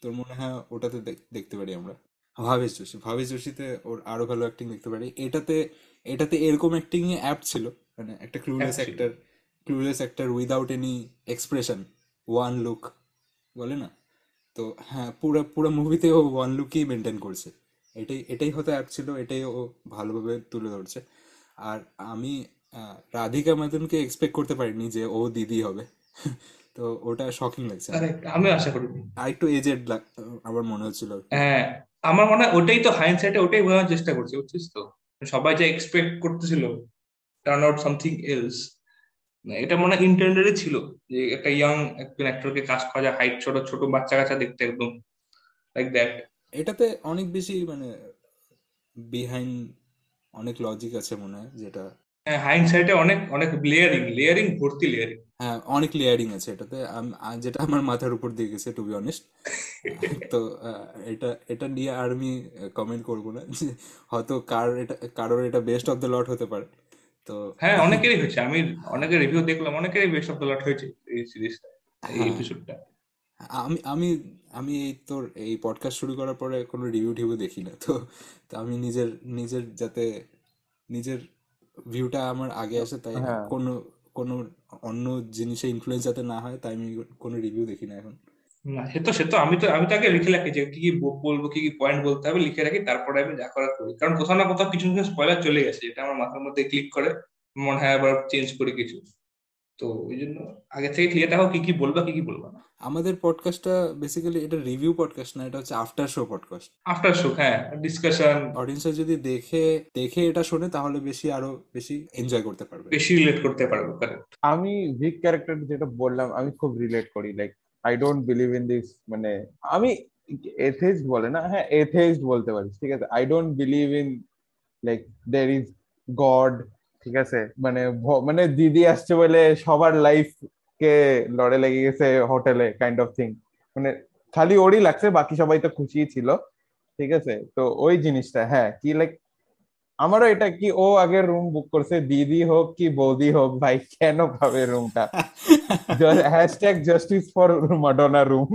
তোর 0.00 0.12
মনে 0.12 0.34
হয় 0.34 0.62
ওটাতে 0.70 1.00
দেখ- 1.00 1.34
দেখতে 1.34 1.56
পারি 1.56 1.74
আমরা। 1.74 1.94
ভাবেশ 2.36 2.78
যোশী। 2.78 2.98
ভাবেশ 2.98 3.28
যোশীতে 3.28 3.78
ওর 3.84 4.02
আরও 4.04 4.26
ভালো 4.26 4.40
অ্যাক্টিং 4.40 4.68
দেখতে 4.68 4.90
পারি। 4.90 5.12
এটাতে 5.16 5.68
এটাতে 6.04 6.36
এরকম 6.36 6.70
অ্যাক্টিং 6.70 7.16
অ্যাপ 7.18 7.38
ছিল। 7.42 7.70
মানে 8.00 8.12
একটা 8.20 8.38
clueless. 8.44 8.76
Actor 8.80 9.10
clueless 9.66 9.98
actor 9.98 10.28
without 10.36 10.68
any 10.76 10.94
expression 11.26 11.78
one 12.28 12.52
look 12.66 12.80
বলে 13.56 13.76
না? 13.76 13.88
তো 14.56 14.62
হ্যাঁ 14.90 15.10
পুরো 15.20 15.40
পুরো 15.54 15.68
মুভিতে 15.70 16.08
ও 16.12 16.20
ওয়ান 16.34 16.50
লুকই 16.58 16.84
মেনটেন 16.84 17.16
করছে। 17.18 17.48
এটাই 17.96 18.20
এটাই 18.28 18.50
হতে 18.50 18.70
অ্যাপ 18.70 18.86
ছিল 18.90 19.08
এটাই 19.16 19.42
ও 19.50 19.60
ভালোভাবে 19.86 20.34
তুলে 20.50 20.68
ধরছে। 20.68 20.98
আর 21.58 21.78
আমি 22.12 22.32
রাধিকা 23.14 23.52
মাদনকে 23.54 23.96
এক্সপেক্ট 24.00 24.34
করতে 24.34 24.54
পারিনি 24.54 24.86
যে 24.90 25.02
ও 25.16 25.18
দিদি 25.36 25.58
হবে। 25.62 25.82
তো 26.76 26.84
ওটা 27.02 27.24
শকিং 27.38 27.62
লাগছে 27.70 27.88
আমি 28.36 28.48
আশা 28.50 28.70
করি 28.74 28.86
আর 29.20 29.26
একটু 29.32 29.46
এজেড 29.58 29.80
আমার 30.44 30.62
মনে 30.62 30.84
হচ্ছিল। 30.88 31.10
হ্যাঁ 31.34 31.62
আমার 32.10 32.26
মনে 32.30 32.42
হয় 32.42 32.52
ওটাই 32.58 32.80
তো 32.86 32.90
হাইন্ডসাইটে 32.90 33.38
ওটাই 33.38 33.62
বোঝানোর 33.62 33.88
চেষ্টা 33.88 34.10
করছে 34.16 34.34
বুঝছিস 34.36 34.64
তো? 34.74 34.82
সবাই 35.22 35.52
যা 35.56 35.64
এক্সপেক্ট 35.66 36.12
করতেছিল 36.24 36.62
টার্ন 37.46 37.62
আউট 37.66 37.78
সামথিং 37.84 38.12
এলস 38.34 38.58
এটা 39.44 39.74
মনে 39.82 39.92
হয় 39.92 40.02
ইন্টেন্ডেডই 40.08 40.54
ছিল 40.62 40.74
যে 41.10 41.18
একটা 41.36 41.50
ইয়াং 41.58 41.76
একজন 42.02 42.26
অ্যাক্টরকে 42.28 42.62
কাজ 42.70 42.80
করা 42.90 43.02
যায় 43.04 43.16
হাইট 43.18 43.34
ছোট 43.44 43.54
ছোট 43.70 43.80
বাচ্চা 43.94 44.14
কাচ্চা 44.18 44.36
দেখতে 44.42 44.60
একদম 44.64 44.90
লাইক 45.76 45.86
দ্যাট 45.94 46.12
এটাতে 46.60 46.86
অনেক 47.12 47.26
বেশি 47.36 47.54
মানে 47.70 47.88
বিহাইন্ড 48.96 49.56
অনেক 50.34 50.56
লজিক 50.64 50.92
আছে 51.00 51.14
মনে 51.22 51.36
হয় 51.40 51.50
যেটা 51.62 51.84
হ্যাঁ 52.26 52.40
হাইন্ডসাইটে 52.46 52.92
অনেক 53.04 53.18
অনেক 53.36 53.50
লেয়ারিং 53.70 54.02
লেয়ারিং 54.18 54.46
ভর্তি 54.60 54.86
লেয়ারিং 54.94 55.18
হ্যাঁ 55.42 55.58
অনেক 55.76 55.90
লেয়ারিং 56.00 56.28
আছে 56.36 56.48
এটাতে। 56.54 56.76
যেটা 57.44 57.58
আমার 57.66 57.82
মাথার 57.90 58.12
উপর 58.16 58.28
দিয়ে 58.38 58.50
গেছে 58.52 58.68
টু 58.76 58.82
বি 58.86 58.92
অনেস্ট 59.00 59.22
তো 60.32 60.38
এটা 61.12 61.28
এটা 61.52 61.66
নিয়ে 61.76 61.90
আর 62.00 62.08
আমি 62.16 62.30
কমেন্ট 62.78 63.02
করব 63.10 63.26
না। 63.36 63.42
হয়তো 64.12 64.34
কার 64.52 64.68
এটা 64.82 64.94
কারোর 65.18 65.40
এটা 65.48 65.60
বেস্ট 65.70 65.86
অফ 65.92 65.96
দ্য 66.02 66.08
লট 66.14 66.26
হতে 66.32 66.46
পারে। 66.52 66.66
তো 67.30 67.36
হ্যাঁ 67.62 67.76
অনেকেরই 67.78 68.18
হয়েছে 68.20 68.38
আমি 68.40 68.58
অনেকের 68.88 69.18
রিভিউ 69.20 69.40
দেখলাম 69.50 69.72
অনেকেরই 69.74 70.10
বেস্ট 70.14 70.28
অফ 70.32 70.36
দ্য 70.38 70.46
লট 70.50 70.60
হয়েছে 70.66 70.86
এই 71.12 71.22
সিরিজটা 71.30 71.68
এই 72.02 72.14
হ্যাঁ। 72.14 72.30
এপিসোডটা 72.30 72.74
আমি 73.60 73.78
আমি 73.84 74.08
আমি 74.52 74.72
এই 74.84 74.92
তোর 75.08 75.22
এই 75.44 75.52
পডকাস্ট 75.62 75.96
শুরু 76.00 76.12
করার 76.18 76.36
পরে 76.42 76.56
কোনো 76.72 76.84
রিভিউ 76.86 77.12
টিভিউ 77.14 77.36
দেখি 77.44 77.60
না 77.66 77.72
তো 77.84 77.92
তো 78.48 78.52
আমি 78.62 78.74
নিজের 78.76 79.08
নিজের 79.38 79.64
যাতে 79.74 80.04
নিজের 80.88 81.20
ভিউটা 81.86 82.20
আমার 82.32 82.50
আগে 82.62 82.78
আসে 82.84 82.96
তাই 82.98 83.16
হ্যাঁ। 83.18 83.42
কোনো 83.48 83.72
কোনো 84.14 84.34
অন্য 84.82 85.06
জিনিসে 85.30 85.66
ইনফ্লুয়েন্স 85.68 86.02
যাতে 86.08 86.22
না 86.24 86.36
হয় 86.44 86.56
তাই 86.62 86.72
আমি 86.76 86.88
কোনো 87.18 87.36
রিভিউ 87.38 87.64
দেখি 87.72 87.86
না 87.90 87.94
এখন 88.00 88.14
না 88.64 88.86
সে 88.86 89.00
তো 89.00 89.12
সে 89.12 89.24
তো 89.24 89.36
আমি 89.36 89.56
তো 89.60 89.66
আমি 89.70 89.86
তো 89.86 89.94
আগে 89.94 90.08
লিখে 90.08 90.30
রাখি 90.32 90.50
যে 90.50 90.66
কি 90.66 90.80
কি 90.80 90.90
বলব 91.00 91.48
কি 91.48 91.60
কি 91.60 91.70
পয়েন্ট 91.80 92.00
বলতে 92.06 92.28
হবে 92.28 92.40
লিখে 92.40 92.64
রাখি 92.64 92.78
তারপরে 92.84 93.24
আমি 93.24 93.36
যা 93.36 93.48
করার 93.54 93.68
করি। 93.78 93.96
কারণ 94.00 94.14
কোথাও 94.16 94.36
না 94.36 94.44
কোথাও 94.44 94.70
কিছু 94.70 94.86
কিছু 94.90 95.04
স্পয়লার 95.04 95.42
চলে 95.42 95.64
গেছে 95.64 95.86
যেটা 95.86 96.02
আমার 96.02 96.16
মাথার 96.16 96.40
মধ্যে 96.40 96.64
ক্লিক 96.64 96.88
করে 96.94 97.08
মনে 97.58 97.78
হয় 97.78 97.94
আবার 97.98 98.12
চেঞ্জ 98.30 98.58
করি 98.58 98.72
কিছু। 98.72 98.96
তো 99.78 99.86
ওই 100.06 100.16
জন্য 100.18 100.36
আগে 100.70 100.88
থেকে 100.88 101.08
ক্লিয়ার 101.08 101.30
রাখো 101.30 101.48
কি 101.48 101.58
কি 101.58 101.72
বলবা 101.72 102.04
কি 102.04 102.12
কি 102.12 102.22
বলবা 102.22 102.52
না। 102.52 102.60
আমাদের 102.78 103.14
পডকাস্টটা 103.22 103.74
বেসিক্যালি 103.96 104.44
এটা 104.44 104.56
রিভিউ 104.56 104.92
পডকাস্ট 104.92 105.38
না 105.38 105.46
এটা 105.46 105.58
হচ্ছে 105.58 105.74
after 105.74 106.08
show 106.08 106.26
podcast 106.30 106.68
after 106.84 107.14
show 107.14 107.28
হ্যাঁ 107.28 107.76
ডিসকাশন 107.76 108.38
অডিয়েন্সরা 108.56 108.92
যদি 108.92 109.16
দেখে 109.16 109.84
দেখে 109.94 110.20
এটা 110.28 110.42
শোনে 110.42 110.68
তাহলে 110.68 111.00
বেশি 111.00 111.32
আরও 111.32 111.62
বেশি 111.74 112.06
এনজয় 112.12 112.42
করতে 112.42 112.64
পারবে। 112.64 112.88
বেশি 112.88 113.16
রিলেট 113.16 113.42
করতে 113.42 113.66
পারব 113.66 113.88
কারেক্ট 113.98 114.34
আমি 114.42 114.72
ভিক 115.00 115.20
ক্যারেক্টার 115.20 115.66
যেটা 115.66 115.84
বললাম 115.84 116.32
আমি 116.32 116.50
খুব 116.50 116.70
রিলেট 116.78 117.06
করি 117.14 117.32
like 117.32 117.52
I 117.84 117.94
don't 118.02 118.20
believe 118.30 118.50
in 118.58 118.64
this 118.72 118.86
মানে 119.12 119.30
আমি 119.76 119.90
এথেইস্ট 120.68 121.02
বলে 121.12 121.28
না 121.34 121.40
হ্যাঁ 121.52 121.64
এথেইস্ট 121.82 122.20
বলতে 122.32 122.50
পারিস, 122.54 122.74
ঠিক 122.82 122.90
আছে? 122.96 123.06
I 123.16 123.22
don't 123.32 123.50
believe 123.60 123.88
in 124.02 124.08
like 124.82 125.00
there 125.34 125.46
is 125.58 125.66
god 126.08 126.54
ঠিক 127.02 127.14
আছে? 127.22 127.40
মানে 127.64 127.80
মানে 128.28 128.42
দিদি 128.58 128.82
আসছে 128.92 129.12
বলে 129.22 129.42
সবার 129.64 129.92
লাইফ 130.06 130.28
কে 130.80 130.94
লড়ে 131.38 131.58
লেগে 131.64 131.80
গেছে 131.86 132.06
হোটেলে 132.30 132.66
কাইন্ড 132.80 132.98
অফ 133.04 133.08
থিং 133.18 133.28
মানে 133.76 133.90
খালি 134.34 134.54
ওরই 134.64 134.80
লাগছে, 134.88 135.06
বাকি 135.18 135.34
সবাই 135.42 135.58
তো 135.64 135.68
খুশি 135.78 136.00
ছিল, 136.14 136.28
ঠিক 136.98 137.10
আছে? 137.18 137.34
তো 137.56 137.62
ওই 137.84 137.94
জিনিসটা 138.04 138.40
হ্যাঁ 138.52 138.68
কি 138.80 138.90
লাইক 138.98 139.10
আমারও 140.00 140.26
এটা 140.34 140.48
কি 140.58 140.68
ও 140.84 140.86
আগে 141.04 141.20
রুম 141.20 141.44
বুক 141.54 141.66
করছে 141.74 141.96
দিদি 142.10 142.40
হোক 142.50 142.66
কি 142.78 142.86
বৌদি 143.00 143.28
হোক 143.36 143.50
ভাই 143.62 143.76
কেন 143.94 144.18
পাবে 144.36 144.62
রুমটা 144.72 145.04
hashtag 146.34 146.76
justice 146.88 147.24
for 147.34 147.48
Madonna 147.84 148.22
room 148.22 148.48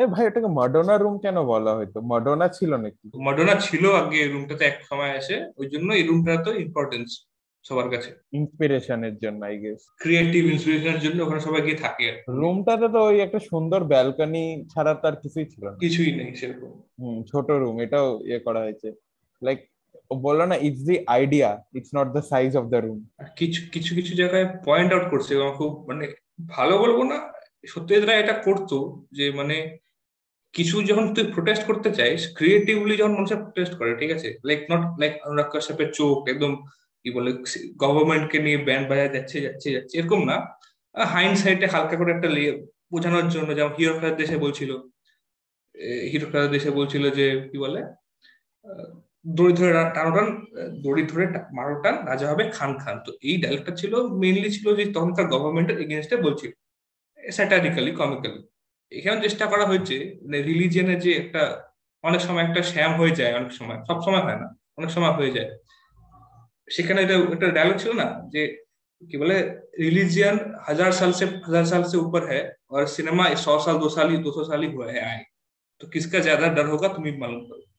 এ 0.00 0.04
ভাই 0.14 0.24
ওটাকে 0.28 0.48
মাডোনা 0.60 0.94
রুম 0.96 1.14
কেন 1.24 1.36
বলা 1.52 1.72
হয়তো 1.76 1.98
মাডোনা 2.12 2.46
ছিল 2.48 2.70
নাকি? 2.84 3.04
মডোনা 3.26 3.54
ছিল 3.66 3.84
আগে 4.00 4.20
রুমটাতে 4.26 4.64
এক 4.66 4.78
সময় 4.90 5.12
এসে 5.20 5.36
ওই 5.60 5.66
জন্য 5.72 5.88
এই 5.98 6.04
রুমটা 6.08 6.32
তো 6.46 6.50
ইম্পর্টেন্স 6.64 7.08
সবার 7.64 7.88
কাছে। 7.90 8.10
ইন্সপিরেশনের 8.32 9.14
জন্য 9.22 9.40
আই 9.50 9.56
গেস 9.62 9.80
ক্রিয়েটিভ 10.02 10.42
ইন্সপিরেশনের 10.54 11.00
জন্য 11.04 11.18
ওখানে 11.22 11.40
সবাই 11.40 11.62
গিয়ে 11.66 11.82
থাকে। 11.84 12.06
রুমটাতে 12.40 12.86
তো 12.94 13.00
ওই 13.10 13.16
একটা 13.20 13.40
সুন্দর 13.50 13.80
ব্যালকনি 13.92 14.44
ছাড়া 14.72 14.92
তার 15.02 15.14
কিছুই 15.22 15.46
ছিল 15.52 15.64
না। 15.66 15.78
কিছুই 15.84 16.10
নেই 16.18 16.30
সেরকম। 16.40 16.72
হুম 17.00 17.16
ছোট 17.30 17.48
রুম 17.62 17.76
এটাও 17.80 18.08
ইয়ে 18.28 18.40
করা 18.46 18.60
হয়েছে। 18.60 18.88
লাইক 19.42 19.60
বলল 20.24 20.40
না 20.50 20.56
it's 20.66 20.82
the 20.88 20.96
idea 21.16 21.50
it's 21.78 21.92
not 21.98 22.08
the 22.16 22.22
size 22.32 22.50
of 22.60 22.64
the 22.72 22.78
room 22.84 22.98
কিছু 23.38 23.60
কিছু 23.74 23.90
কিছু 23.98 24.12
জায়গায় 24.20 24.46
পয়েন্ট 24.68 24.90
আউট 24.94 25.06
করছে 25.12 25.30
এবং 25.38 25.48
খুব 25.58 25.70
মানে 25.88 26.04
ভালো 26.54 26.74
বলব 26.82 26.98
না 27.10 27.18
সত্যজিৎ 27.72 28.04
রায় 28.08 28.20
এটা 28.22 28.34
করতো 28.46 28.76
যে 29.18 29.24
মানে 29.38 29.56
কিছু 30.54 30.76
যখন 30.90 31.06
তুই 31.14 31.24
প্রোটেস্ট 31.34 31.62
করতে 31.68 31.88
চাইস 31.98 32.20
ক্রিয়েটিভলি 32.38 32.94
যখন 33.00 33.14
মানুষের 33.18 33.40
প্রোটেস্ট 33.44 33.74
করে, 33.78 33.90
ঠিক 34.00 34.10
আছে? 34.16 34.28
লাইক 34.48 34.60
নট 34.72 34.82
লাইক 35.00 35.12
অনুরাগ 35.26 35.48
কাশ্যপের 35.54 35.90
চোখ, 35.98 36.16
একদম 36.32 36.52
কি 37.02 37.08
বলে 37.16 37.30
গভর্নমেন্টকে 37.82 38.38
নিয়ে 38.46 38.58
ব্যান্ড 38.66 38.86
বাজা 38.90 39.06
যাচ্ছে 39.14 39.36
যাচ্ছে 39.46 39.68
যাচ্ছে, 39.76 39.94
এরকম 40.00 40.20
না। 40.30 40.36
হাইন্ড 41.14 41.36
সাইডে 41.42 41.66
হালকা 41.74 41.96
করে 42.00 42.10
একটা 42.16 42.28
বোঝানোর 42.92 43.26
জন্য, 43.34 43.48
যেমন 43.56 43.72
হিরো 43.78 43.92
দেশে 44.20 44.36
বলছিল 44.44 44.70
হিরো 46.10 46.26
দেশে 46.54 46.70
বলছিল 46.78 47.04
যে 47.18 47.26
কি 47.50 47.56
বলে 47.64 47.80
দড়ি 49.29 49.53
ধরে 49.59 49.71
রা- 49.71 49.91
টানো 49.95 50.11
টান 50.15 50.27
আহ, 50.29 50.69
দড়ি 50.83 51.03
ধরে 51.05 51.25
টা- 51.27 51.45
মারো 51.57 51.75
টান 51.83 51.95
রাজা 52.07 52.27
হবে 52.31 52.43
খান 52.57 52.71
খান 52.79 52.95
তো 53.05 53.11
এই 53.21 53.35
ডায়লগটা 53.43 53.71
ছিল 53.81 53.93
মেইনলি 54.21 54.49
ছিল 54.51 54.67
যে 54.77 54.83
তখনকার 54.95 55.25
গভর্নমেন্টের 55.33 55.77
এগেনস্টে 55.83 56.15
বলছিল 56.25 56.51
স্যাটারিক্যালি 57.19 57.91
কমিক্যালি 57.99 58.39
এখানে 58.91 59.17
চেষ্টা 59.25 59.45
করা 59.51 59.65
হয়েছে 59.65 59.95
মানে 60.21 60.37
রিলিজিয়নের 60.49 60.99
যে 61.05 61.11
একটা 61.21 61.41
অনেক 62.03 62.21
সময় 62.21 62.43
একটা 62.43 62.61
শ্যাম 62.71 62.91
হয়ে 62.99 63.13
যায় 63.19 63.33
অনেক 63.35 63.51
সময় 63.59 63.79
সব 63.87 63.97
সময় 64.05 64.23
হয় 64.23 64.39
না 64.41 64.47
অনেক 64.79 64.89
সময় 64.89 65.13
হয়ে 65.17 65.31
যায় 65.31 65.49
সেখানে 66.67 66.99
এটা 67.01 67.15
একটা 67.27 67.47
ডায়লগ 67.51 67.75
ছিল 67.77 67.91
না 67.93 68.07
যে 68.33 68.41
কি 69.01 69.15
বলে 69.17 69.37
रिलीजियन 69.81 70.35
हजार 70.67 70.91
साल 70.91 71.11
से 71.11 71.25
हजार 71.45 71.65
साल 71.65 71.83
से 71.83 71.95
ऊपर 71.97 72.21
है 72.25 72.39
और 72.69 72.81
सिनेमा 72.87 73.25
सौ 73.37 73.53
साल 73.59 73.77
दो 73.77 73.87
साल 73.89 74.07
ही 74.11 74.17
दो 74.17 74.31
सौ 74.31 74.43
साल 74.43 74.61
ही 74.61 74.69
हुआ 74.73 74.87
है 74.87 74.99
आए 75.01 75.21
तो 75.81 75.87
किसका 75.87 76.19
ज्यादा 76.19 76.45
डर 76.49 76.65
होगा 76.67 76.87
তুমি 76.95 77.09
মালুম 77.17 77.41
করো 77.47 77.63
তো 77.63 77.74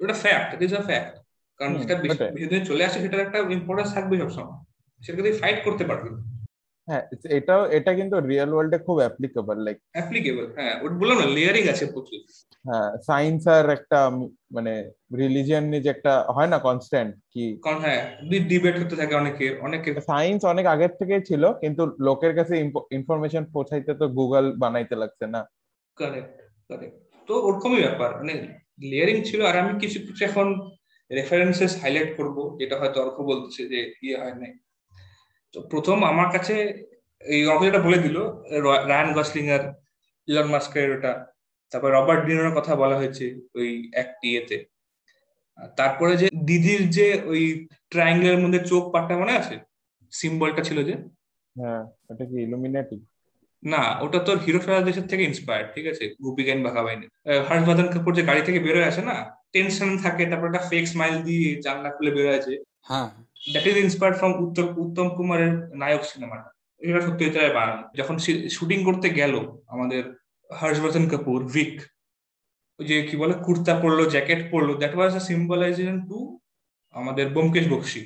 এটা 0.00 0.16
fact 0.24 0.48
it 0.54 0.60
is 0.62 0.72
a 0.74 0.82
fact 0.82 1.12
কারণ 1.60 1.72
দিন 2.52 2.62
চলে 2.64 2.82
আসে 2.84 2.98
সেটার 3.00 3.24
একটা 3.26 3.38
ইম্পর্টেন্স 3.50 3.90
থাকবে 3.94 4.14
সবসময়। 4.18 4.58
সেটাকে 5.00 5.22
তুই 5.22 5.34
ফাইট 5.40 5.58
করতে 5.64 5.84
পারবি। 5.84 6.10
হ্যাঁ 6.88 7.02
এটাও 7.38 7.62
এটা 7.68 7.90
কিন্তু 7.94 8.16
রিয়েল 8.20 8.50
ওয়ার্ল্ডে 8.52 8.78
খুব 8.78 8.96
অ্যাপ্লিকেবল 8.98 9.56
লাইক 9.66 9.76
অ্যাপ্লিকেবল 9.96 10.44
হ্যাঁ 10.56 10.74
ওটা 10.82 10.96
বললাম 11.00 11.16
না 11.20 11.26
লেয়ারিং 11.26 11.64
আছে 11.68 11.84
প্রচুর। 11.86 12.20
হ্যাঁ 12.64 12.90
সায়েন্স 13.06 13.42
আর 13.48 13.66
একটা 13.70 13.98
মানে 14.50 14.72
রিলিজিয়ন 15.16 15.64
নিয়ে 15.64 15.84
যে 15.84 15.90
একটা 15.90 16.12
হয় 16.36 16.50
না 16.52 16.58
কনস্ট্যান্ট 16.58 17.12
কি? 17.34 17.44
কারণ 17.64 17.78
হ্যাঁ 17.80 18.00
ডিবেট 18.50 18.74
হতে 18.82 18.94
থাকে 18.96 19.14
অনেকে 19.14 19.46
অনেকে 19.60 19.88
সায়েন্স 20.10 20.40
অনেক 20.44 20.66
আগের 20.66 20.92
থেকেই 21.00 21.22
ছিল 21.24 21.42
কিন্তু 21.62 21.82
লোকের 21.98 22.32
কাছে 22.34 22.54
ইনফরমেশন 22.98 23.44
পৌঁছাইতে 23.54 23.92
তো 24.00 24.06
গুগল 24.08 24.44
বানাইতে 24.56 24.94
লাগছে 24.96 25.24
না। 25.26 25.40
কারেক্ট 25.98 26.34
কারেক্ট 26.70 26.96
তো 27.28 27.34
ওরকমই 27.48 27.82
ব্যাপার 27.82 28.10
মানে 28.20 28.34
লেয়ারিং 28.78 29.16
ছিল 29.28 29.40
আর 29.48 29.56
আমি 29.62 29.72
কিছু 29.82 29.98
কিছু 30.06 30.22
এখন 30.30 30.46
রেফারেন্সেস 31.10 31.72
হাইলাইট 31.82 32.10
করব, 32.18 32.36
যেটা 32.60 32.76
হয়তো 32.80 32.98
অর্ক 33.04 33.18
বলতেছে 33.30 33.62
যে 33.72 33.78
ইয়ে 34.04 34.16
হয় 34.22 34.36
নাই। 34.42 34.52
তো 35.54 35.58
প্রথম 35.72 35.98
আমার 36.10 36.28
কাছে 36.34 36.54
এই 37.34 37.42
অর্ক 37.50 37.62
যেটা 37.68 37.80
বলে 37.86 37.98
দিল 38.04 38.16
রায়ান 38.90 39.08
গসলিং 39.16 39.44
আর 39.56 39.62
ইলন 40.28 40.48
মাস্কের 40.54 40.88
ওটা। 40.96 41.12
তারপর 41.72 41.90
রবার্ট 41.96 42.22
ডিনোর 42.26 42.56
কথা 42.58 42.72
বলা 42.82 42.96
হয়েছে 43.00 43.24
ওই 43.58 43.68
এক 44.02 44.08
ইয়েতে। 44.28 44.56
তারপরে 45.78 46.12
যে 46.22 46.26
দিদির 46.48 46.82
যে 46.96 47.06
ওই 47.30 47.42
ট্রায়াঙ্গেলের 47.90 48.42
মধ্যে 48.44 48.60
চোখ 48.70 48.82
পাটটা 48.92 49.14
মনে 49.22 49.32
আছে? 49.40 49.56
সিম্বলটা 50.12 50.62
ছিল 50.68 50.78
যে? 50.88 50.94
হ্যাঁ 51.56 51.82
ওটা 52.10 52.24
কি 52.28 52.36
ইলুমিনাটি 52.46 52.96
না 53.64 53.82
ওটা 54.04 54.18
তোর 54.26 54.36
হিরো 54.44 54.58
দেশের 54.88 55.06
থেকে 55.10 55.22
ইন্সপায়ার্ড 55.24 55.68
ঠিক 55.74 55.86
আছে? 55.92 56.04
গুপি 56.24 56.42
গাইন 56.46 56.60
বাঘা 56.66 56.82
বাহিনী 56.86 57.06
হর্ষবর্ধন 57.48 57.88
কাপুর 57.94 58.12
যে 58.18 58.22
গাড়ি 58.22 58.42
থেকে 58.48 58.60
বেরোয় 58.66 58.88
আসে 58.90 59.02
না 59.02 59.16
টেনশন 59.52 59.90
থাকে 60.04 60.22
তারপর 60.30 60.48
একটা 60.50 60.62
ফেক 60.70 60.84
স্মাইল 60.92 61.14
দিয়ে 61.28 61.48
জানলা 61.64 61.88
খুলে 61.96 62.10
বেরোয় 62.16 62.36
আছে 62.40 62.52
হ্যাঁ। 62.88 63.08
That 63.52 63.64
is 63.70 63.76
inspired 63.76 64.16
from 64.20 64.32
Uttam 64.44 64.66
Uttam 64.84 65.06
কুমারের 65.16 65.52
নায়ক 65.80 66.02
সিনেমাটা। 66.04 66.48
এটা 66.80 67.00
সত্যি 67.06 67.24
বানানো। 67.58 67.82
যখন 68.00 68.16
শুটিং 68.56 68.78
করতে 68.88 69.08
গেল 69.10 69.34
আমাদের 69.74 70.02
হর্ষবর্ধন 70.50 71.04
কাপুর 71.08 71.38
ভিক 71.54 71.74
ওই 72.78 72.84
যে 72.88 72.96
কি 73.08 73.14
বলে 73.16 73.34
কুর্তা 73.46 73.72
পরলো 73.82 74.04
জ্যাকেট 74.10 74.40
পরলো 74.52 74.72
that 74.80 74.94
was 74.96 75.12
a 75.16 75.22
symbolization 75.30 75.98
to 76.08 76.18
আমাদের 76.94 77.26
বোমকেশ 77.28 77.66
বক্সি। 77.68 78.02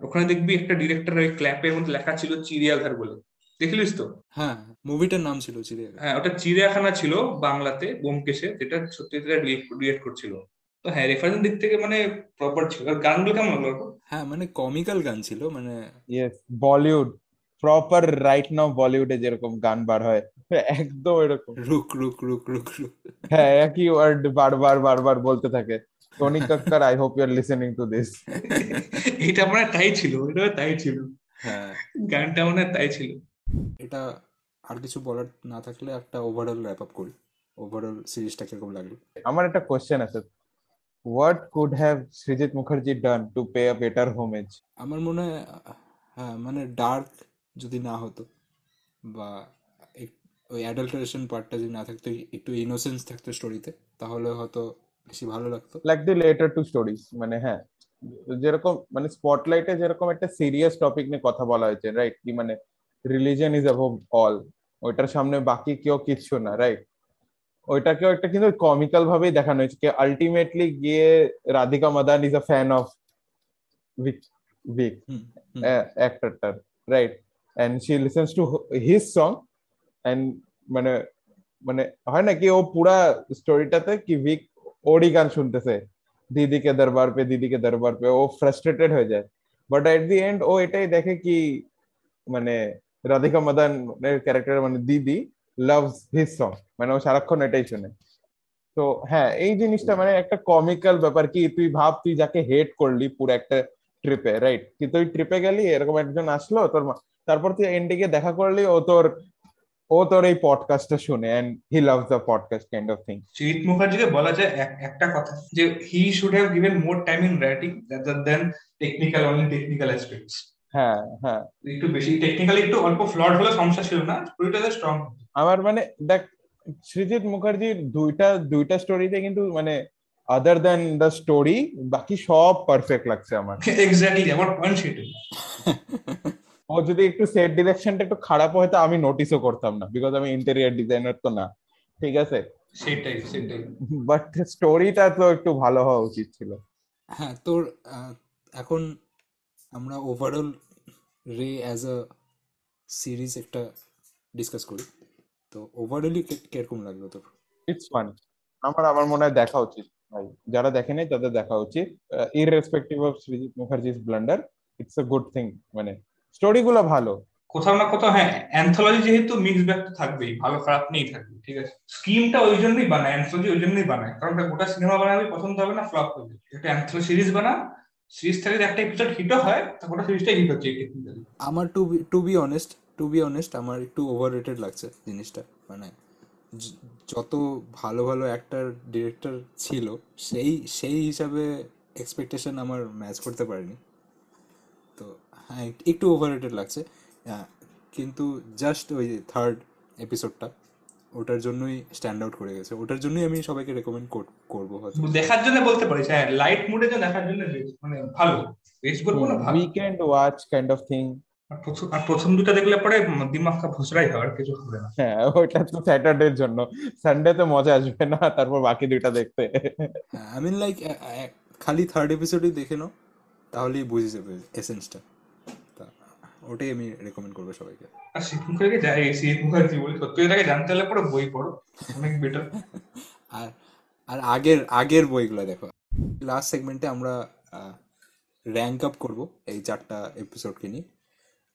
ওখানে 0.00 0.24
দেখবি 0.26 0.52
একটা 0.54 0.74
ডিরেক্টর 0.74 1.14
ওই 1.22 1.30
ক্ল্যাপের 1.38 1.72
মধ্যে 1.76 1.92
লেখা 1.92 2.12
ছিল 2.16 2.32
চিড়িয়াঘর 2.42 2.92
বলে। 2.96 3.14
দেখলিস 3.62 3.90
তো? 4.00 4.06
হ্যাঁ 4.36 4.56
মুভিটার 4.90 5.22
নাম 5.28 5.36
ছিল 5.44 5.56
চিড়িয়াখানা। 5.68 6.00
হ্যাঁ 6.02 6.14
ওটা 6.18 6.30
চিড়িয়াখানা 6.42 6.90
ছিল 7.00 7.12
বাংলাতে 7.46 7.86
বোমকেশে 8.02 8.48
যেটা 8.60 8.76
সত্যি 8.96 9.16
ডিরেক্ট 9.80 10.02
করছিল। 10.06 10.32
তো 10.84 10.86
হ্যাঁ 10.94 11.06
রেফারেন্স 11.08 11.40
দিক 11.44 11.54
থেকে 11.62 11.76
মানে 11.84 11.98
প্রপার 12.38 12.62
ছিল। 12.72 12.84
আর 12.92 12.98
গানগুলো 13.06 13.32
কেমন 13.36 13.54
লাগল 13.66 13.82
হ্যাঁ 14.10 14.24
মানে 14.30 14.44
কমিক্যাল 14.60 14.98
গান 15.08 15.18
ছিল 15.28 15.40
মানে 15.56 15.74
yes 16.14 16.34
Bollywood 16.64 17.08
proper 17.62 18.04
right 18.26 18.48
now 18.56 18.68
বলিউডে 18.80 19.16
যেরকম 19.24 19.52
গান 19.66 19.78
বার 19.88 20.00
হয় 20.08 20.22
একদম 20.78 21.16
এরকম। 21.24 21.52
রুক 21.68 21.88
রুক 22.00 22.16
রুক 22.28 22.44
রুক 22.52 22.68
রুক। 22.78 22.94
হ্যাঁ 23.32 23.50
একই 23.66 23.86
ওয়ার্ড 23.94 24.22
বারবার 24.38 24.76
বারবার 24.86 25.16
বলতে 25.28 25.48
থাকে। 25.56 25.76
Tony 26.18 26.40
Kakkar 26.48 26.80
I 26.88 26.94
hope 27.00 27.12
you 27.16 27.22
are 27.26 27.32
listening 27.38 27.68
to 27.78 27.84
this 27.92 28.08
এটা 29.28 29.42
মানে 29.50 29.64
তাই 29.74 29.88
ছিল 30.00 30.14
এটা 30.30 30.42
তাই 30.58 30.72
ছিল। 30.82 30.96
হ্যাঁ। 31.44 31.72
গানটা 32.12 32.40
মানে 32.48 32.62
তাই 32.74 32.88
ছিল। 32.96 33.10
এটা 33.78 34.00
আর 34.64 34.76
কিছু 34.80 34.98
বলার 35.00 35.28
না 35.44 35.58
থাকলে 35.60 35.88
একটা 35.92 36.18
ওভারঅল 36.20 36.58
র্যাপ 36.66 36.80
আপ 36.82 36.90
করি। 36.92 37.12
ওভারঅল 37.58 37.96
সিরিজটা 38.04 38.44
কীরকম 38.48 38.70
লাগল? 38.72 38.92
আমার 39.24 39.44
একটা 39.46 39.60
কোশ্চেন 39.70 40.00
আছে। 40.06 40.18
What 41.06 41.38
could 41.50 41.72
have 41.74 41.96
Srijit 42.12 42.50
Mukherjee 42.54 42.92
done 43.06 43.20
to 43.34 43.40
pay 43.54 43.62
a 43.68 43.74
better 43.74 44.08
homage 44.16 44.48
আমার 44.76 45.00
মনে 45.00 45.20
হয় 45.22 45.40
হ্যাঁ 46.16 46.34
মানে 46.38 46.60
ডার্ক 46.80 47.06
যদি 47.56 47.78
না 47.88 47.94
হতো 47.96 48.22
বা 49.02 49.28
ওই 50.50 50.60
অ্যাডাল্টারেশন 50.62 51.22
পার্টটা 51.26 51.56
যদি 51.58 51.72
না 51.72 51.82
থাকতো 51.84 52.08
একটু 52.36 52.50
ইনোসেন্স 52.64 52.98
থাকতো 53.04 53.28
স্টোরিতে 53.32 53.70
তাহলে 53.98 54.28
হয়তো 54.30 54.62
বেশি 55.10 55.24
ভালো 55.26 55.46
লাগতো। 55.48 55.76
Like 55.84 56.00
the 56.06 56.12
latter 56.14 56.48
two 56.56 56.60
stories 56.64 57.00
মানে 57.20 57.36
হ্যাঁ 57.44 57.60
যেরকম 58.42 58.74
মানে 58.92 59.08
স্পটলাইটে 59.08 59.72
যেরকম 59.76 60.06
একটা 60.10 60.26
সিরিয়াস 60.38 60.74
টপিক 60.78 61.04
নিয়ে 61.10 61.22
কথা 61.24 61.44
বলা 61.44 61.66
হয়েছে 61.66 61.88
রাইট 61.90 62.16
কি 62.24 62.30
মানে 62.32 62.54
রিলিজন 63.04 63.50
ইজ 63.54 63.64
অ্যাবভ 63.68 63.92
অল 64.22 64.34
ওইটার 64.82 65.08
সামনে 65.14 65.36
বাকি 65.50 65.72
কেউ 65.84 65.96
কিচ্ছু 66.06 66.34
না 66.38 66.52
রাইট 66.62 66.80
ওইটাকেও 67.68 68.10
একটা 68.14 68.28
কিন্তু 68.32 68.48
কমিক্যাল 68.64 69.04
ভাবেই 69.10 69.32
দেখানো 69.38 69.58
হয়েছে 69.60 69.76
কি 69.80 69.86
আলটিমেটলি 70.02 70.66
গিয়ে 70.82 71.06
Radhika 71.56 71.88
Madan 71.96 72.20
is 72.24 72.34
a 72.34 72.42
fan 72.50 72.68
of 72.78 72.86
week 73.98 74.18
week 74.64 74.94
hmm 75.08 75.20
hmm. 75.46 75.62
অ্যাক্টরটার 75.96 76.54
right 76.88 77.12
and 77.56 77.74
she 77.84 77.94
listens 78.06 78.28
to 78.38 78.42
his 78.88 79.04
song 79.16 79.30
and 80.04 80.22
মানে 80.68 80.92
মানে 81.64 81.82
হয় 82.12 82.24
না 82.28 82.32
কি 82.40 82.46
ও 82.50 82.60
পুরা 82.74 82.96
স্টোরিটাতে 83.38 83.92
কি 84.06 84.14
উইক 84.24 84.40
ওরই 84.86 85.10
গান 85.16 85.26
শুনতেছে। 85.36 85.74
দিদি 86.30 86.58
কে 86.64 86.72
দরবার 86.80 87.08
পে 87.14 87.22
দিদি 87.30 87.48
কে 87.52 87.58
দরবার 87.58 87.92
পে 88.00 88.06
ও 88.10 88.22
ফ্রাস্ট্রেটেড 88.38 88.90
হয়ে 88.96 89.10
যায়। 89.12 89.24
বাট 89.70 89.82
এট 89.86 90.02
দি 90.10 90.18
এন্ড 90.28 90.40
ও 90.42 90.52
এটাই 90.64 90.86
দেখে 90.94 91.14
কি 91.24 91.36
মানে 92.26 92.54
রাধিকা 93.04 93.40
মাদান 93.46 93.72
ক্যারেক্টার 94.24 94.64
মানে 94.66 94.78
দিদি 94.88 95.18
লাভস 95.58 95.96
হিজ 96.16 96.30
সং 96.38 96.50
মানে 96.78 96.90
ও 96.96 96.98
সারাক্ষণ 97.04 97.38
এটাই 97.46 97.64
শুনে। 97.70 97.88
তো 98.76 98.84
হ্যাঁ 99.10 99.30
এই 99.46 99.52
জিনিসটা 99.62 99.92
মানে 100.00 100.12
একটা 100.22 100.36
কমিক্যাল 100.50 100.96
ব্যাপার 101.04 101.24
কি, 101.34 101.40
তুই 101.56 101.66
ভাব, 101.78 101.92
তুই 102.04 102.14
যাকে 102.20 102.40
হেট 102.50 102.68
করলি 102.80 103.06
পুরো 103.18 103.32
একটা 103.38 103.56
ট্রিপে 104.04 104.32
রাইট 104.44 104.62
কিন্তু 104.78 104.94
তুই 104.94 105.06
ট্রিপে 105.14 105.38
গেলি, 105.46 105.62
এরকম 105.74 105.96
একজন 106.02 106.26
আসলো, 106.36 106.60
তোর 106.72 106.82
তারপর 107.28 107.50
তুই 107.56 107.66
এন্ডে 107.76 107.94
গিয়ে 107.98 108.14
দেখা 108.16 108.32
করলি, 108.40 108.62
ও 108.74 108.76
তোর 108.90 109.04
ও 109.90 109.98
তোর 110.10 110.22
এই 110.30 110.36
পডকাস্টটা 110.46 110.98
শুনে 111.06 111.28
and 111.38 111.48
he 111.72 111.78
loves 111.88 112.06
the 112.12 112.20
podcast 112.30 112.66
kind 112.72 112.88
of 112.94 112.98
thing 113.06 113.16
Sujit 113.36 113.60
মুখার্জিকে 113.68 114.06
বলা 114.16 114.32
যায় 114.38 114.50
একটা 114.88 115.06
কথা, 115.16 115.34
যে 115.56 115.64
he 115.90 116.02
should 116.18 116.34
have 116.36 116.46
given 116.56 116.74
more 116.86 116.96
time 117.08 117.20
in 117.28 117.34
writing 117.46 117.70
than 118.28 118.42
technical 118.82 119.22
only 119.30 119.46
technical 119.54 119.88
aspects 119.92 120.34
হ্যাঁ 120.74 120.98
হ্যাঁ। 121.22 121.42
একটু 121.72 121.86
বেশি 121.96 122.12
টেকনিক্যালি 122.22 122.60
একটু 122.62 122.78
অল্প 122.86 123.00
ফ্লড 123.12 123.32
হলে 123.38 123.50
সমস্যা 123.60 123.84
ছিল 123.90 124.00
না 124.10 124.16
স্টোরিটা 124.28 124.70
স্ট্রং 124.76 124.94
আমার 125.40 125.58
মানে 125.66 125.80
দেখ 126.10 126.22
সৃজিত 126.90 127.22
মুখার্জির 127.32 127.76
দুইটা 127.96 128.28
দুইটা 128.52 128.76
স্টোরিতে 128.78 129.18
কিন্তু 129.20 129.42
মানে 129.58 129.74
আদার 130.28 130.56
দেন 130.66 130.80
দ্য 131.00 131.08
স্টোরি 131.20 131.56
বাকি 131.94 132.16
সব 132.28 132.54
পারফেক্ট 132.68 133.04
লাগছে 133.06 133.32
আমার। 133.36 133.56
এক্স্যাক্টলি 133.86 134.30
আমার 134.36 134.48
পয়েন্ট 134.58 134.76
সেটাই 134.82 135.08
ও 136.70 136.74
যদি 136.88 137.02
একটু 137.10 137.24
সেট 137.34 137.50
ডিরেকশনটা 137.58 138.02
একটু 138.04 138.18
খারাপ 138.28 138.50
হয়তো 138.58 138.76
আমি 138.86 138.96
নোটিসও 138.98 139.38
করতাম 139.46 139.72
না 139.80 139.86
বিকজ 139.94 140.12
আমি 140.20 140.28
ইন্টেরিয়ার 140.30 140.72
ডিজাইনার 140.80 141.16
তো 141.24 141.28
না। 141.38 141.44
ঠিক 142.00 142.14
আছে? 142.16 142.38
সেটাই 142.74 143.16
সেটাই 143.30 143.60
বাট 144.08 144.24
স্টোরিটা 144.52 145.04
তো 145.18 145.24
একটু 145.36 145.50
ভালো 145.64 145.80
হওয়া 145.86 146.04
উচিত 146.08 146.26
ছিল। 146.38 146.50
হ্যাঁ 147.08 147.34
তোর 147.46 147.60
এখন 148.54 148.80
আমরা 149.72 149.96
overall 150.10 150.48
Ray 151.26 151.50
as 151.64 151.80
a 151.86 151.96
series 152.88 153.32
একটা 153.38 153.60
ডিসকাস 154.34 154.62
করি। 154.64 154.84
তো 155.52 155.58
ওভারঅলি 155.74 156.20
কীরকম 156.52 156.78
লাগল 156.86 157.02
তোর? 157.08 157.24
ইটস 157.68 157.86
ফান 157.92 158.06
আমার 158.62 158.84
আমার 158.84 159.06
মনে 159.06 159.22
হয় 159.24 159.34
দেখা 159.40 159.58
উচিত। 159.58 159.86
ভাই 160.12 160.24
যারা 160.54 160.70
দেখে 160.70 160.92
নাই 160.94 161.06
তাদের 161.12 161.30
দেখা 161.30 161.56
উচিত। 161.56 161.86
Irrespective 162.40 162.98
of 163.08 163.14
Srijit 163.24 163.52
Mukherjee's 163.60 163.96
blunder 164.06 164.38
it's 164.80 164.96
a 164.98 165.04
good 165.12 165.24
thing 165.34 165.44
মানে 165.74 165.92
স্টোরি 166.32 166.60
গুলো 166.62 166.80
ভালো। 166.94 167.12
কোথাও 167.54 167.74
না 167.80 167.84
কোথাও 167.84 168.10
হ্যাঁ 168.16 168.32
অ্যান্থোলজি 168.52 169.00
যেহেতু 169.06 169.32
মিক্স 169.46 169.62
ব্যাগ 169.68 169.80
তো 169.86 169.90
থাকবেই 170.00 170.32
ভালো 170.42 170.56
খারাপ 170.66 170.84
নেই 170.94 171.04
থাকবে 171.12 171.34
ঠিক 171.46 171.56
আছে? 171.62 171.72
স্কিমটা 171.94 172.38
ওই 172.48 172.56
জন্যই 172.64 172.86
বানায় 172.94 173.14
অ্যান্থোলজি 173.14 173.48
ওই 173.54 173.60
জন্যই 173.64 173.86
বানায়। 173.92 174.14
কারণ 174.20 174.32
ওটা 174.34 174.44
গোটা 174.50 174.66
সিনেমা 174.74 174.96
বানাবে 175.02 175.24
পছন্দ 175.34 175.56
হবে 175.62 175.74
না 175.78 175.84
ফ্লপ 175.90 176.08
হবে 176.16 176.34
একটা 176.54 176.68
অ্যান্থোলজি 176.70 177.04
সিরিজ 177.08 177.30
বানা 177.36 177.52
সিরিজ 178.16 178.36
একটা 178.68 178.80
এপিসোড 178.86 179.10
হিটও 179.18 179.38
হয়, 179.46 179.62
তা 179.78 179.84
গোটা 179.90 180.02
সিরিজটাই 180.08 180.36
হিট 180.38 180.48
হচ্ছে 180.52 180.68
আমার 181.48 181.66
to 181.74 181.82
be 181.88 181.96
to 182.12 182.18
be 182.26 182.34
honest 182.46 182.70
to 182.98 183.04
be 183.12 183.18
honest 183.30 183.52
আমার 183.62 183.78
একটু 183.86 184.00
ওভার 184.12 184.30
রেটেড 184.36 184.58
লাগছে 184.64 184.86
জিনিসটা। 185.06 185.42
মানে 185.70 185.88
যত 187.12 187.32
ভালো 187.80 188.02
ভালো 188.10 188.24
অ্যাক্টর 188.30 188.64
ডিরেক্টর 188.94 189.34
ছিল, 189.64 189.86
সেই 190.28 190.50
সেই 190.78 190.96
হিসাবে 191.08 191.42
এক্সপেকটেশন 192.02 192.54
আমার 192.64 192.80
ম্যাচ 193.00 193.16
করতে 193.24 193.44
পারেনি। 193.50 193.76
তো 194.98 195.04
হ্যাঁ 195.48 195.66
একটু 195.92 196.04
ওভার 196.14 196.28
রেটেড 196.34 196.52
লাগছে 196.60 196.80
কিন্তু 197.96 198.24
জাস্ট 198.62 198.86
ওই 198.98 199.06
থার্ড 199.32 199.56
এপিসোডটা 200.06 200.46
ওটার 201.20 201.40
জন্যই 201.46 201.76
স্ট্যান্ড 201.98 202.20
আউট 202.24 202.34
করে 202.40 202.52
গেছে। 202.58 202.72
ওটার 202.82 202.98
জন্যই 203.04 203.24
আমি 203.28 203.38
সবাইকে 203.48 203.72
রেকমেন্ড 203.78 204.08
করব 204.54 204.70
হয়তো। 204.82 204.98
দেখার 205.18 205.40
জন্য 205.46 205.58
বলতে 205.68 205.84
পারিস 205.90 206.06
হ্যাঁ 206.12 206.26
লাইট 206.40 206.62
মুডে 206.70 206.86
জন্য 206.92 207.02
দেখার 207.06 207.24
জন্য 207.28 207.40
মানে 207.82 207.96
ভালো। 208.18 208.34
বেশ 208.84 208.98
বলব 209.06 209.20
না 209.30 209.34
ভালো। 209.44 209.54
Weekend 209.58 209.98
watch 210.08 210.38
kind 210.52 210.68
of 210.74 210.80
thing 210.90 211.04
আর 211.94 212.02
প্রথম 212.08 212.30
দুটো 212.38 212.52
দেখলে 212.58 212.74
পরে 212.84 212.96
দিমাগ 213.32 213.56
কা 213.62 213.66
ভুসরাই 213.76 214.06
হয় 214.12 214.22
আর 214.26 214.30
কিছু 214.38 214.52
হবে 214.60 214.78
না। 214.84 214.88
হ্যাঁ 214.98 215.20
ওটা 215.40 215.60
তো 215.70 215.76
স্যাটারডের 215.86 216.34
জন্য। 216.40 216.58
সানডে 217.02 217.30
তো 217.38 217.44
মজা 217.54 217.72
আসবে 217.78 218.04
না 218.12 218.20
তারপর 218.36 218.58
বাকি 218.68 218.84
দুইটা 218.92 219.10
দেখতে। 219.18 219.42
আই 220.34 220.38
মিন 220.44 220.54
লাইক 220.62 220.76
খালি 221.64 221.84
থার্ড 221.92 222.10
এপিসোডই 222.16 222.52
দেখে 222.60 222.76
নাও 222.80 222.90
তাহলেই 223.52 223.84
বুঝে 223.92 224.10
যাবে 224.16 224.34
এসেন্সটা 224.60 224.98
তা 224.98 225.11
ওটাই 226.50 226.70
আমি 226.70 226.86
রেকমেন্ড 227.06 227.34
করব 227.36 227.48
সবাইকে। 227.60 227.86
আর 228.16 228.22
শীত 228.28 228.42
মুখার্জি 228.48 228.78
যাই 228.86 229.14
শীত 229.20 229.38
মুখার্জি 229.44 229.76
বলি 229.82 229.94
সত্যি 229.98 230.20
এটাকে 230.24 230.44
জানতে 230.44 230.72
হলে 230.72 230.84
পরে 230.90 231.02
বই 231.12 231.26
পড়ো। 231.30 231.50
অনেক 231.98 232.12
বেটার 232.22 232.44
আর 233.38 233.48
আর 234.08 234.18
আগের 234.34 234.60
আগের 234.80 235.04
বইগুলো 235.06 235.42
দেখো। 235.46 235.66
লাস্ট 236.22 236.48
সেগমেন্টে 236.50 236.86
আমরা 236.88 237.14
র্যাঙ্ক 238.46 238.80
আপ 238.84 238.94
করব 239.00 239.18
এই 239.46 239.60
চারটা 239.60 239.98
এপিসোডকে 240.16 240.68
নিয়ে। 240.68 240.84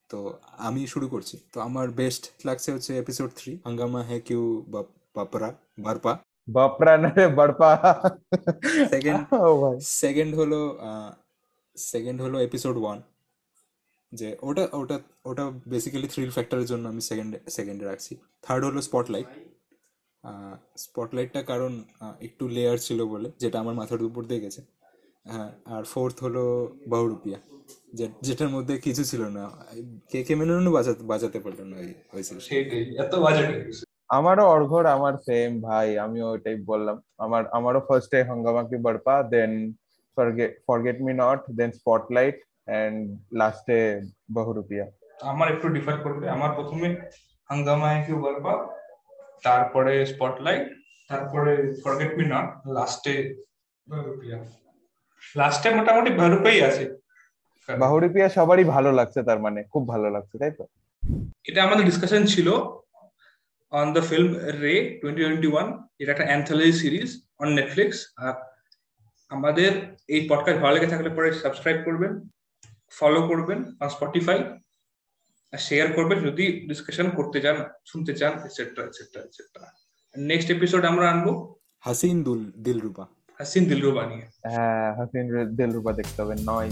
তো 0.09 0.39
আমি 0.57 0.81
শুরু 0.87 1.07
করছি। 1.09 1.35
তো 1.53 1.57
আমার 1.61 1.87
বেস্ট 1.91 2.23
লাগছে 2.45 2.69
হচ্ছে 2.71 2.91
এপিসোড 2.97 3.29
থ্রি 3.35 3.51
হাঙ্গামা 3.65 4.01
হে 4.03 4.17
কিউ 4.19 4.65
বাপরা 5.15 5.49
বারপা। 5.79 6.13
বাপরা 6.47 6.97
না 6.97 7.09
রে 7.09 7.25
বড়পা 7.27 7.69
সেকেন্ড 8.89 9.21
সেকেন্ড 9.81 10.31
হলো 10.35 10.59
সেকেন্ড 11.77 12.21
হলো 12.21 12.37
এপিসোড 12.39 12.75
ওয়ান 12.77 12.97
যে 14.11 14.27
ওটা 14.41 14.63
ওটা 14.79 14.97
ওটা 15.29 15.43
বেসিক্যালি 15.73 16.07
থ্রিল 16.13 16.31
ফ্যাক্টরের 16.35 16.67
জন্য 16.71 16.83
আমি 16.93 17.01
সেকেন্ড 17.09 17.31
সেকেন্ডে 17.57 17.85
রাখছি। 17.91 18.13
থার্ড 18.45 18.61
হলো 18.67 18.79
স্পটলাইট 18.87 19.27
স্পটলাইটটা 20.85 21.41
কারণ 21.51 21.71
একটু 22.27 22.43
লেয়ার 22.55 22.77
ছিল 22.87 22.99
বলে 23.13 23.27
যেটা 23.41 23.57
আমার 23.63 23.75
মাথার 23.79 24.01
উপর 24.09 24.23
দিয়ে 24.29 24.41
গেছে। 24.45 24.61
হ্যাঁ 25.25 25.51
আর 25.75 25.83
ফোর্থ 25.93 26.17
হলো 26.25 26.43
বহুরুপিয়া 26.93 27.39
যেটার 28.27 28.49
মধ্যে 28.55 28.73
কিছু 28.85 29.03
ছিল 29.11 29.21
না। 29.37 29.43
কে 30.11 30.19
কে 30.27 30.33
মেননও 30.39 30.71
বাঁচাতে 30.77 31.03
বাঁচাতে 31.11 31.37
পারল 31.45 31.59
না 31.71 31.75
ওই। 32.15 32.21
সেটাই 32.47 32.83
এত 33.03 33.13
বাজে 33.23 33.43
আমারও 34.17 34.43
অর্ঘর 34.55 34.83
আমার 34.95 35.13
সেম 35.27 35.51
ভাই 35.67 35.87
আমিও 36.05 36.25
ওইটাই 36.33 36.57
বললাম। 36.71 36.97
আমার 37.25 37.43
আমারও 37.57 37.81
ফার্স্টে 37.87 38.19
হাঙ্গামা 38.29 38.61
কি 38.69 38.77
Barpa 38.85 39.15
then 39.33 39.51
forget 40.17 40.51
forget 40.67 40.97
me 41.05 41.13
not 41.23 41.39
then 41.59 41.69
spotlight 41.79 42.37
and 42.67 43.19
লাস্টে 43.33 44.01
বহুরুপিয়া 44.33 44.85
আমার 45.21 45.47
একটু 45.51 45.67
ডিফার 45.69 45.95
করবে। 46.01 46.29
আমার 46.29 46.51
প্রথমে 46.55 46.95
হাঙ্গামা 47.49 48.03
কি 48.07 48.13
বলবা 48.13 48.53
তারপরে 49.43 50.05
স্পটলাইট 50.05 50.65
তারপরে 51.09 51.73
ফরগেট 51.83 52.17
মি 52.17 52.25
নট 52.25 52.67
লাস্টে 52.67 53.35
রুপিয়া। 53.87 54.37
লাস্টে 55.35 55.69
মোটামুটি 55.75 56.11
ভরুপাই 56.11 56.61
আছে। 56.61 56.97
বাহুরুপিয়া 57.69 58.29
সবারই 58.29 58.63
ভালো 58.63 58.91
লাগছে 58.91 59.23
তার 59.23 59.39
মানে 59.39 59.63
খুব 59.63 59.87
ভালো 59.87 60.09
লাগছে 60.09 60.37
তাই 60.37 60.51
তো? 60.51 60.65
এটা 61.43 61.63
আমাদের 61.63 61.85
ডিসকাশন 61.85 62.25
ছিল 62.25 62.47
on 63.71 63.93
the 63.93 64.01
film 64.01 64.33
Ray 64.33 64.99
twenty 65.01 65.21
twenty 65.23 65.47
one 65.47 65.87
এটা 65.99 66.11
একটা 66.11 66.25
অ্যান্থোলজি 66.25 66.71
সিরিজ 66.71 67.27
অন 67.39 67.47
নেটফ্লিক্স 67.47 68.13
আর 68.17 68.33
আমাদের 69.29 69.71
এই 70.07 70.27
পডকাস্ট 70.29 70.61
ভালো 70.61 70.73
লেগে 70.75 70.87
থাকলে 70.87 71.09
পরে 71.09 71.33
সাবস্ক্রাইব 71.33 71.77
করবেন। 71.85 72.29
ফলো 72.91 73.21
করবেন 73.27 73.59
আর 73.79 73.89
স্পটিফাই 73.89 74.39
আর 75.53 75.61
শেয়ার 75.67 75.87
করবেন 75.93 76.19
যদি 76.25 76.45
ডিসকাশন 76.67 77.07
করতে 77.09 77.37
চান 77.41 77.57
শুনতে 77.85 78.11
চান 78.13 78.33
etcetera 78.39 78.81
etcetera 78.85 79.19
etcetera 79.23 79.65
next 80.15 80.49
episode 80.51 80.81
আমরা 80.85 81.05
আনব 81.11 81.27
হাসিন 81.83 82.17
দুল 82.23 82.41
দিলরুবা। 82.65 83.05
হাসিন 83.39 83.63
দিলরুবা 83.69 84.03
নিয়ে। 84.05 84.25
হ্যাঁ 84.45 84.87
হাসিন 84.97 85.25
দিলরুবা 85.57 85.91
দেখতে 85.93 86.19
হবে 86.21 86.35
নয়। 86.51 86.71